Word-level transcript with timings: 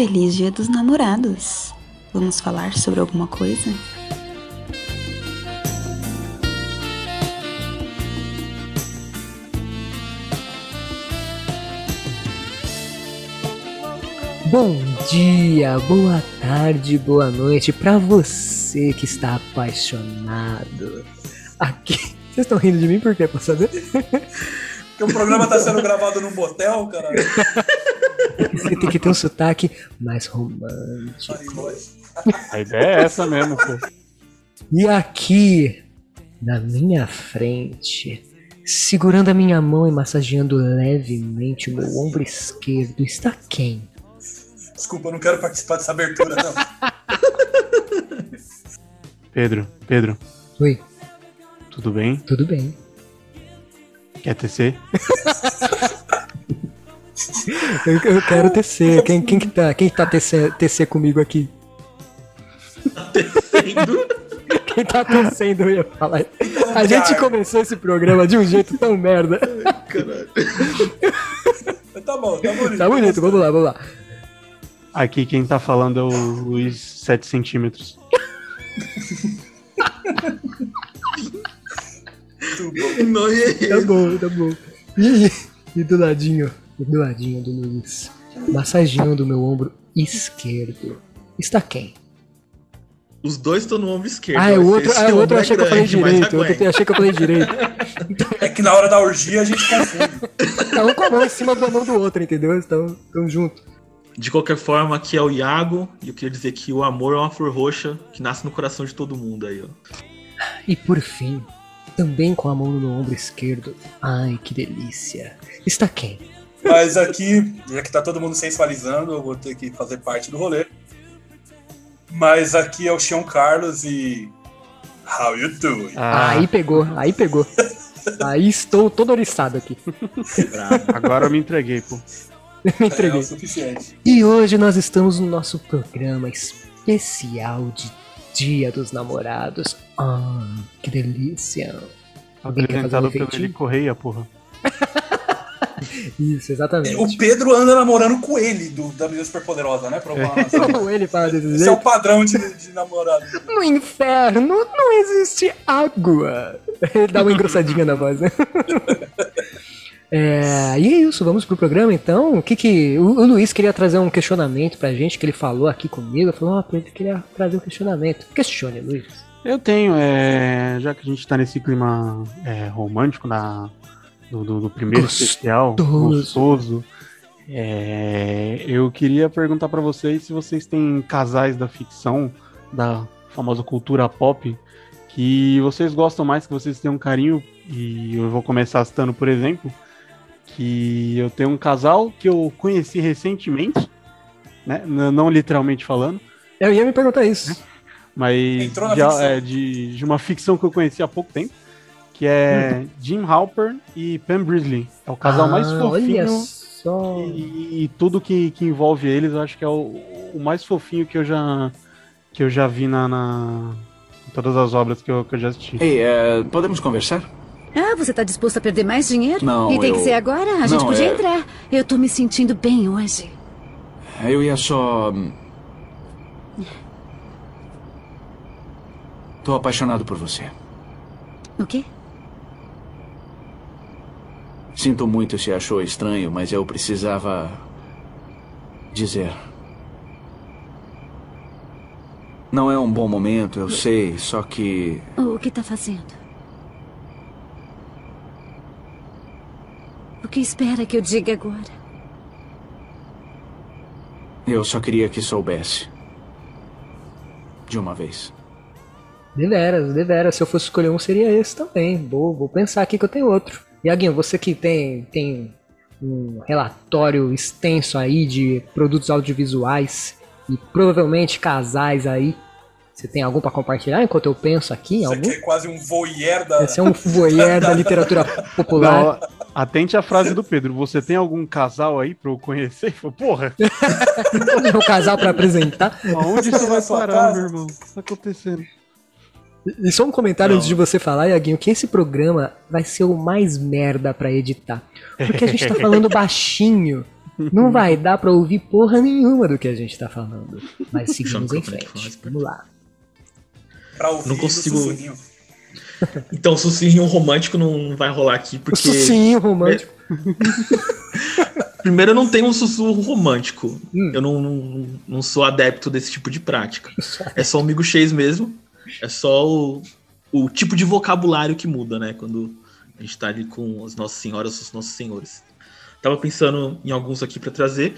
Feliz 0.00 0.34
Dia 0.34 0.50
dos 0.50 0.66
Namorados! 0.66 1.74
Vamos 2.14 2.40
falar 2.40 2.72
sobre 2.72 3.00
alguma 3.00 3.26
coisa? 3.26 3.70
Bom 14.46 14.74
dia, 15.10 15.78
boa 15.80 16.22
tarde, 16.40 16.96
boa 16.96 17.30
noite 17.30 17.70
para 17.70 17.98
você 17.98 18.94
que 18.94 19.04
está 19.04 19.34
apaixonado. 19.34 21.04
Aqui. 21.58 21.98
Vocês 22.32 22.46
estão 22.46 22.56
rindo 22.56 22.78
de 22.78 22.88
mim 22.88 23.00
por 23.00 23.14
quê? 23.14 23.28
Pra 23.28 23.38
saber? 23.38 23.68
Porque 23.68 25.04
o 25.04 25.08
programa 25.08 25.46
tá 25.46 25.58
sendo 25.58 25.82
gravado 25.82 26.22
num 26.22 26.34
motel, 26.34 26.86
cara. 26.86 27.10
Você 28.52 28.76
tem 28.76 28.90
que 28.90 28.98
ter 28.98 29.08
um 29.08 29.14
sotaque 29.14 29.70
mais 30.00 30.26
romântico. 30.26 31.72
A 32.52 32.60
ideia 32.60 33.00
é 33.00 33.04
essa 33.04 33.26
mesmo, 33.26 33.56
pô. 33.56 33.78
E 34.72 34.86
aqui, 34.86 35.82
na 36.40 36.60
minha 36.60 37.06
frente, 37.06 38.22
segurando 38.64 39.28
a 39.30 39.34
minha 39.34 39.60
mão 39.60 39.86
e 39.86 39.90
massageando 39.90 40.56
levemente 40.56 41.70
o 41.70 41.76
meu 41.76 41.88
ombro 41.98 42.22
esquerdo, 42.22 43.02
está 43.02 43.34
quem? 43.48 43.88
Desculpa, 44.74 45.08
eu 45.08 45.12
não 45.12 45.18
quero 45.18 45.40
participar 45.40 45.76
dessa 45.76 45.92
abertura, 45.92 46.36
não. 46.36 46.54
Pedro, 49.32 49.66
Pedro, 49.86 50.18
Oi, 50.58 50.80
tudo 51.70 51.92
bem? 51.92 52.16
tudo 52.16 52.46
bem? 52.46 52.76
Quer 54.22 54.34
tecer? 54.34 54.78
Eu, 57.86 58.14
eu 58.14 58.22
quero 58.22 58.50
TC. 58.50 59.02
Quem, 59.02 59.22
quem 59.22 59.38
que 59.38 59.48
tá, 59.48 59.72
quem 59.74 59.88
tá 59.88 60.06
TC, 60.06 60.52
TC 60.58 60.86
comigo 60.86 61.20
aqui? 61.20 61.48
Quem 64.66 64.84
tá 64.84 65.04
tecendo, 65.04 65.64
eu 65.64 65.70
ia 65.70 65.84
falar. 65.84 66.24
A 66.74 66.84
gente 66.84 67.14
começou 67.16 67.60
esse 67.60 67.76
programa 67.76 68.26
de 68.26 68.38
um 68.38 68.44
jeito 68.44 68.78
tão 68.78 68.96
merda. 68.96 69.40
Mas 71.94 72.04
tá 72.04 72.16
bom, 72.16 72.38
tá 72.38 72.52
bonito. 72.52 72.78
Tá 72.78 72.88
bonito, 72.88 73.20
vamos 73.20 73.40
lá, 73.40 73.50
vamos 73.50 73.64
lá. 73.64 73.74
Aqui 74.94 75.26
quem 75.26 75.44
tá 75.44 75.58
falando 75.58 76.00
é 76.00 76.02
o 76.02 76.08
Luiz 76.08 76.80
7 76.80 77.26
centímetros. 77.26 77.98
Tá 83.68 83.80
bom, 83.82 84.16
tá 84.18 84.28
bom. 84.28 84.50
E, 84.98 85.30
e 85.76 85.84
do 85.84 85.96
ladinho, 85.96 86.50
e 86.80 86.84
do 86.84 86.98
ladinho 86.98 87.42
do 87.42 87.50
Luiz, 87.50 88.10
massageando 88.48 89.26
meu 89.26 89.42
ombro 89.42 89.72
esquerdo, 89.94 91.00
está 91.38 91.60
quem? 91.60 91.94
Os 93.22 93.36
dois 93.36 93.64
estão 93.64 93.76
no 93.76 93.88
ombro 93.88 94.06
esquerdo. 94.06 94.40
Ah, 94.40 94.50
é 94.50 94.58
o 94.58 94.66
outro, 94.66 94.90
ah, 94.96 95.14
o 95.14 95.18
outro 95.18 95.34
eu 95.34 95.38
é 95.38 95.42
achei 95.42 95.56
que 95.56 95.62
eu 95.62 95.68
falei 95.68 95.84
direito. 95.84 96.32
O 96.34 96.38
outro 96.38 96.40
aguenta. 96.40 96.64
eu 96.64 96.70
achei 96.70 96.84
que 96.86 96.92
eu 96.92 96.96
falei 96.96 97.12
direito. 97.12 97.54
É 98.40 98.48
que 98.48 98.62
na 98.62 98.72
hora 98.72 98.88
da 98.88 98.98
orgia 98.98 99.42
a 99.42 99.44
gente 99.44 99.68
confunde. 99.68 100.70
Tá 100.70 100.86
um 100.86 100.94
com 100.94 101.02
a 101.02 101.10
mão 101.10 101.24
em 101.24 101.28
cima 101.28 101.54
da 101.54 101.68
mão 101.68 101.84
do 101.84 101.94
outro, 101.94 102.22
entendeu? 102.22 102.58
Estão 102.58 102.96
tão 103.12 103.28
junto. 103.28 103.62
De 104.16 104.30
qualquer 104.30 104.56
forma, 104.56 104.96
aqui 104.96 105.18
é 105.18 105.22
o 105.22 105.30
Iago, 105.30 105.86
e 106.02 106.08
eu 106.08 106.14
queria 106.14 106.30
dizer 106.30 106.52
que 106.52 106.72
o 106.72 106.82
amor 106.82 107.14
é 107.14 107.18
uma 107.18 107.30
flor 107.30 107.52
roxa 107.52 107.98
que 108.12 108.22
nasce 108.22 108.44
no 108.44 108.50
coração 108.50 108.86
de 108.86 108.94
todo 108.94 109.16
mundo 109.16 109.46
aí, 109.46 109.62
ó. 109.62 109.68
E 110.66 110.74
por 110.74 111.00
fim, 111.00 111.42
também 111.96 112.34
com 112.34 112.48
a 112.48 112.54
mão 112.54 112.70
no 112.70 112.90
ombro 112.90 113.12
esquerdo, 113.12 113.76
ai 114.00 114.38
que 114.42 114.54
delícia, 114.54 115.36
está 115.66 115.86
quem? 115.86 116.18
Mas 116.62 116.96
aqui, 116.96 117.54
já 117.70 117.82
que 117.82 117.90
tá 117.90 118.02
todo 118.02 118.20
mundo 118.20 118.34
sensualizando, 118.34 119.12
eu 119.12 119.22
vou 119.22 119.34
ter 119.36 119.54
que 119.54 119.70
fazer 119.70 119.98
parte 119.98 120.30
do 120.30 120.36
rolê. 120.38 120.66
Mas 122.10 122.54
aqui 122.54 122.86
é 122.88 122.92
o 122.92 122.98
Xion 122.98 123.22
Carlos 123.22 123.84
e. 123.84 124.30
How 125.18 125.36
you 125.36 125.58
doing? 125.58 125.92
Ah, 125.96 126.30
Aí 126.30 126.46
pegou, 126.46 126.86
aí 126.96 127.12
pegou. 127.12 127.46
Aí 128.24 128.48
estou 128.48 128.88
todo 128.90 129.10
oriçado 129.10 129.56
aqui. 129.58 129.76
agora 130.94 131.26
eu 131.26 131.30
me 131.30 131.38
entreguei, 131.38 131.80
pô. 131.80 131.98
Me 132.62 132.72
É 132.78 132.82
o 132.82 132.86
entreguei. 132.86 133.22
suficiente. 133.22 133.98
E 134.04 134.22
hoje 134.22 134.58
nós 134.58 134.76
estamos 134.76 135.18
no 135.18 135.26
nosso 135.26 135.58
programa 135.58 136.28
especial 136.28 137.72
de 137.74 137.90
Dia 138.34 138.70
dos 138.70 138.92
Namorados. 138.92 139.76
Ah, 139.96 140.56
que 140.82 140.90
delícia. 140.90 141.74
Alguém 142.44 142.66
quer 142.66 142.82
fazer 142.82 142.96
um 142.96 142.98
Apresentado 143.06 143.10
pelo 143.30 143.44
Eli? 143.44 143.52
Correia, 143.52 143.94
porra. 143.94 144.28
Isso, 146.18 146.52
exatamente. 146.52 146.96
O 146.96 147.16
Pedro 147.16 147.54
anda 147.54 147.74
namorando 147.74 148.20
com 148.20 148.38
ele, 148.38 148.68
do, 148.70 148.88
da 148.92 149.06
menina 149.06 149.24
super 149.24 149.44
poderosa, 149.44 149.90
né? 149.90 150.00
Razão. 150.00 150.60
Como 150.72 150.90
ele 150.90 151.06
fala 151.06 151.30
desse 151.30 151.54
Esse 151.54 151.68
é 151.68 151.70
o 151.70 151.76
padrão 151.76 152.24
de, 152.24 152.38
de 152.54 152.72
namorado. 152.72 153.24
No 153.46 153.62
inferno 153.62 154.40
não 154.40 154.92
existe 155.00 155.52
água. 155.66 156.60
Ele 156.94 157.06
dá 157.08 157.22
uma 157.22 157.32
engrossadinha 157.32 157.84
na 157.84 157.94
voz, 157.94 158.20
né? 158.20 158.30
É, 160.12 160.76
e 160.76 160.92
é 160.92 160.96
isso, 161.02 161.24
vamos 161.24 161.44
pro 161.44 161.56
programa 161.56 161.94
então. 161.94 162.36
O 162.36 162.42
que 162.42 162.56
que. 162.56 162.98
O, 162.98 163.20
o 163.20 163.26
Luiz 163.26 163.52
queria 163.52 163.72
trazer 163.72 163.98
um 163.98 164.10
questionamento 164.10 164.76
pra 164.76 164.92
gente, 164.92 165.16
que 165.16 165.24
ele 165.24 165.32
falou 165.32 165.68
aqui 165.68 165.88
comigo. 165.88 166.28
Ele 166.28 166.36
falou, 166.36 166.56
ó, 166.56 166.64
oh, 166.68 166.76
ele 166.76 166.90
queria 166.90 167.22
trazer 167.36 167.56
um 167.56 167.60
questionamento. 167.60 168.26
Questione, 168.34 168.80
Luiz. 168.80 169.04
Eu 169.44 169.58
tenho, 169.58 169.94
é, 169.96 170.78
já 170.80 170.94
que 170.94 171.00
a 171.00 171.04
gente 171.04 171.26
tá 171.26 171.36
nesse 171.36 171.60
clima 171.60 172.24
é, 172.44 172.66
romântico 172.66 173.26
da, 173.26 173.70
do, 174.30 174.44
do- 174.44 174.60
do 174.62 174.70
primeiro 174.70 175.02
Gostoso. 175.06 175.24
especial, 175.24 175.76
gostoso, 175.76 176.84
é, 177.48 178.64
eu 178.66 178.90
queria 178.90 179.28
perguntar 179.28 179.68
pra 179.68 179.80
vocês 179.80 180.22
se 180.22 180.32
vocês 180.32 180.66
têm 180.66 181.02
casais 181.02 181.56
da 181.56 181.66
ficção, 181.66 182.30
da 182.72 183.06
famosa 183.30 183.62
cultura 183.62 184.08
pop, 184.08 184.56
que 185.08 185.60
vocês 185.60 185.92
gostam 185.92 186.24
mais, 186.24 186.46
que 186.46 186.52
vocês 186.52 186.78
têm 186.78 186.90
um 186.90 186.98
carinho, 186.98 187.42
e 187.68 188.16
eu 188.16 188.30
vou 188.30 188.42
começar 188.42 188.84
citando, 188.84 189.12
por 189.12 189.26
exemplo, 189.28 189.70
que 190.46 191.18
eu 191.18 191.28
tenho 191.30 191.48
um 191.50 191.56
casal 191.58 192.12
que 192.18 192.28
eu 192.28 192.52
conheci 192.58 193.00
recentemente, 193.00 193.88
né, 194.66 194.82
não 194.86 195.28
literalmente 195.28 195.84
falando, 195.84 196.20
Eu 196.60 196.72
ia 196.72 196.84
me 196.84 196.92
perguntar 196.92 197.24
isso. 197.24 197.60
mas 198.14 198.36
Entrou 198.62 198.88
na 198.88 198.94
de, 198.94 199.00
é, 199.24 199.40
de, 199.40 199.96
de 199.96 200.04
uma 200.04 200.18
ficção 200.18 200.56
que 200.56 200.64
eu 200.64 200.70
conheci 200.70 201.02
há 201.02 201.08
pouco 201.08 201.32
tempo, 201.32 201.52
que 202.20 202.26
é 202.26 202.84
Jim 203.00 203.24
Halper 203.24 203.76
e 203.96 204.18
Pam 204.18 204.44
Brisley. 204.44 204.86
É 205.06 205.10
o 205.10 205.16
casal 205.16 205.48
mais 205.48 205.66
Ah, 205.68 205.86
Olha 205.86 206.00
fofinho 206.02 206.28
só. 206.28 207.16
e, 207.34 207.84
e 207.84 207.88
tudo 207.96 208.20
que, 208.20 208.50
que 208.50 208.66
envolve 208.66 209.08
eles, 209.08 209.32
eu 209.32 209.40
acho 209.40 209.56
que 209.56 209.64
é 209.64 209.68
o, 209.68 209.96
o 210.34 210.38
mais 210.38 210.62
fofinho 210.62 211.06
que 211.06 211.16
eu 211.16 211.24
já 211.24 211.72
que 212.30 212.42
eu 212.42 212.50
já 212.50 212.66
vi 212.66 212.86
na, 212.86 213.08
na- 213.08 213.72
em 214.28 214.30
todas 214.32 214.54
as 214.54 214.74
obras 214.74 215.00
que 215.00 215.10
eu, 215.10 215.24
que 215.24 215.34
eu 215.34 215.38
já 215.38 215.48
assisti. 215.48 215.78
Ei, 215.80 216.00
é, 216.02 216.42
podemos 216.44 216.78
conversar? 216.78 217.24
Ah, 217.74 217.96
você 217.96 218.12
tá 218.12 218.22
disposto 218.22 218.58
a 218.58 218.60
perder 218.60 218.84
mais 218.84 219.08
dinheiro? 219.08 219.42
Não, 219.42 219.72
E 219.72 219.78
tem 219.80 219.88
eu- 219.88 219.94
que 219.96 220.02
ser 220.02 220.12
agora? 220.12 220.56
A 220.62 220.66
gente 220.66 220.80
Não, 220.80 220.86
podia 220.88 221.06
é- 221.06 221.12
entrar. 221.14 221.46
Eu 221.72 221.82
tô 221.86 221.96
me 221.96 222.06
sentindo 222.08 222.54
bem 222.54 222.86
hoje. 222.86 223.30
Eu 224.24 224.42
ia 224.42 224.58
só. 224.58 225.10
Tô 229.42 229.54
apaixonado 229.54 230.04
por 230.04 230.18
você. 230.18 230.50
O 231.58 231.64
quê? 231.64 231.82
Sinto 234.80 235.06
muito 235.06 235.38
se 235.38 235.52
achou 235.52 235.82
estranho, 235.82 236.30
mas 236.30 236.50
eu 236.52 236.64
precisava. 236.64 237.50
dizer. 238.94 239.30
Não 242.50 242.70
é 242.70 242.78
um 242.78 242.90
bom 242.90 243.06
momento, 243.06 243.60
eu 243.60 243.68
sei, 243.68 244.16
só 244.16 244.42
que. 244.42 244.98
O 245.18 245.38
que 245.38 245.50
tá 245.50 245.62
fazendo? 245.62 246.14
O 250.24 250.28
que 250.28 250.40
espera 250.40 250.86
que 250.86 250.96
eu 250.96 251.02
diga 251.02 251.34
agora? 251.34 251.72
Eu 254.48 254.64
só 254.64 254.80
queria 254.80 255.10
que 255.10 255.20
soubesse. 255.20 255.90
De 257.68 257.78
uma 257.78 257.94
vez. 257.94 258.32
Deveras, 259.36 259.92
deveras. 259.92 260.36
Se 260.36 260.42
eu 260.42 260.46
fosse 260.46 260.64
escolher 260.64 260.88
um, 260.88 260.98
seria 260.98 261.30
esse 261.30 261.54
também. 261.54 262.08
Vou, 262.08 262.34
vou 262.34 262.48
pensar 262.48 262.80
aqui 262.80 262.96
que 262.96 263.04
eu 263.04 263.10
tenho 263.10 263.30
outro. 263.30 263.68
Iaguinho, 263.84 264.12
você 264.14 264.38
que 264.38 264.54
tem, 264.54 265.02
tem 265.12 265.54
um 266.02 266.40
relatório 266.46 267.32
extenso 267.32 267.96
aí 267.98 268.26
de 268.26 268.62
produtos 268.74 269.10
audiovisuais 269.10 270.16
e 270.48 270.56
provavelmente 270.72 271.38
casais 271.38 272.06
aí. 272.06 272.34
Você 272.92 273.08
tem 273.08 273.22
algum 273.22 273.40
pra 273.40 273.50
compartilhar 273.50 274.02
enquanto 274.02 274.26
eu 274.26 274.34
penso 274.34 274.74
aqui 274.74 274.96
em 274.96 275.00
Isso 275.04 275.08
algum? 275.14 275.20
aqui 275.26 275.30
é 275.38 275.40
quase 275.40 275.68
um 275.68 275.78
voyeur 275.78 276.46
da. 276.46 276.62
Esse 276.64 276.80
é 276.80 276.82
um 276.82 276.92
voyeur 276.92 277.58
da 277.58 277.72
literatura 277.72 278.24
popular. 278.54 279.18
Não, 279.20 279.28
atente 279.54 279.96
à 279.96 280.02
frase 280.02 280.34
do 280.34 280.44
Pedro. 280.44 280.74
Você 280.74 281.00
tem 281.00 281.16
algum 281.16 281.46
casal 281.46 281.98
aí 281.98 282.14
pra 282.14 282.30
eu 282.30 282.38
conhecer? 282.38 282.86
Ele 282.86 282.96
falou, 282.96 283.12
Porra, 283.16 283.54
É 284.70 284.76
um 284.76 284.80
casal 284.80 285.16
pra 285.16 285.30
apresentar. 285.30 285.98
aonde 286.14 286.50
isso 286.50 286.66
vai 286.66 286.82
sua 286.82 286.98
parar, 286.98 287.32
meu 287.32 287.44
irmão? 287.44 287.64
O 287.64 287.66
que 287.68 287.94
tá 287.94 288.00
acontecendo? 288.00 288.62
E 289.82 289.92
só 289.92 290.04
um 290.04 290.10
comentário 290.10 290.52
Não. 290.52 290.56
antes 290.58 290.66
de 290.68 290.74
você 290.74 290.98
falar, 290.98 291.26
Iaguinho, 291.28 291.58
que 291.58 291.70
esse 291.70 291.86
programa 291.86 292.52
vai 292.70 292.82
ser 292.84 293.04
o 293.04 293.14
mais 293.16 293.58
merda 293.58 294.14
pra 294.14 294.32
editar. 294.32 294.82
Porque 295.18 295.44
a 295.44 295.48
gente 295.48 295.66
tá 295.68 295.74
falando 295.74 296.08
baixinho. 296.10 297.04
Não 297.52 297.70
vai 297.72 297.96
dar 297.96 298.18
pra 298.18 298.30
ouvir 298.30 298.58
porra 298.58 299.00
nenhuma 299.00 299.48
do 299.48 299.58
que 299.58 299.68
a 299.68 299.74
gente 299.74 299.98
tá 299.98 300.08
falando. 300.08 300.60
Mas 300.92 301.14
seguimos 301.16 301.52
em 301.52 301.62
frente. 301.62 301.88
Vamos 302.24 302.42
lá. 302.42 302.64
Pra 303.96 304.10
ouvir 304.10 304.28
Não 304.28 304.36
consigo- 304.36 304.76
sussurrinho. 304.76 305.14
Então, 306.32 306.56
sussurrinho 306.56 307.04
romântico 307.04 307.58
não 307.58 307.94
vai 307.94 308.10
rolar 308.10 308.36
aqui, 308.36 308.56
O 308.56 308.60
porque. 308.60 308.80
Sucinho 308.80 309.38
romântico. 309.38 309.92
Primeiro, 311.82 312.10
eu 312.12 312.14
não 312.14 312.26
tenho 312.28 312.46
um 312.46 312.52
sussurro 312.52 313.00
romântico. 313.02 313.80
Hum. 313.94 314.10
Eu 314.14 314.20
não, 314.20 314.40
não, 314.40 314.86
não 315.08 315.22
sou 315.22 315.44
adepto 315.44 315.90
desse 315.90 316.10
tipo 316.12 316.30
de 316.30 316.40
prática. 316.40 316.90
É 317.34 317.42
só 317.44 317.58
o 317.58 317.60
amigo 317.60 317.82
Chase 317.82 318.14
mesmo. 318.14 318.54
É 319.00 319.08
só 319.08 319.46
o, 319.46 319.82
o 320.32 320.48
tipo 320.48 320.76
de 320.76 320.84
vocabulário 320.84 321.56
que 321.56 321.66
muda, 321.66 321.98
né? 321.98 322.12
Quando 322.12 322.54
a 322.98 323.02
gente 323.02 323.18
tá 323.18 323.28
ali 323.28 323.44
com 323.44 323.84
as 323.84 323.96
nossas 323.96 324.18
senhoras, 324.18 324.60
os 324.60 324.72
nossos 324.72 324.92
senhores. 324.92 325.42
Tava 326.02 326.16
pensando 326.16 326.80
em 326.84 326.90
alguns 326.90 327.22
aqui 327.22 327.38
pra 327.38 327.50
trazer, 327.50 327.94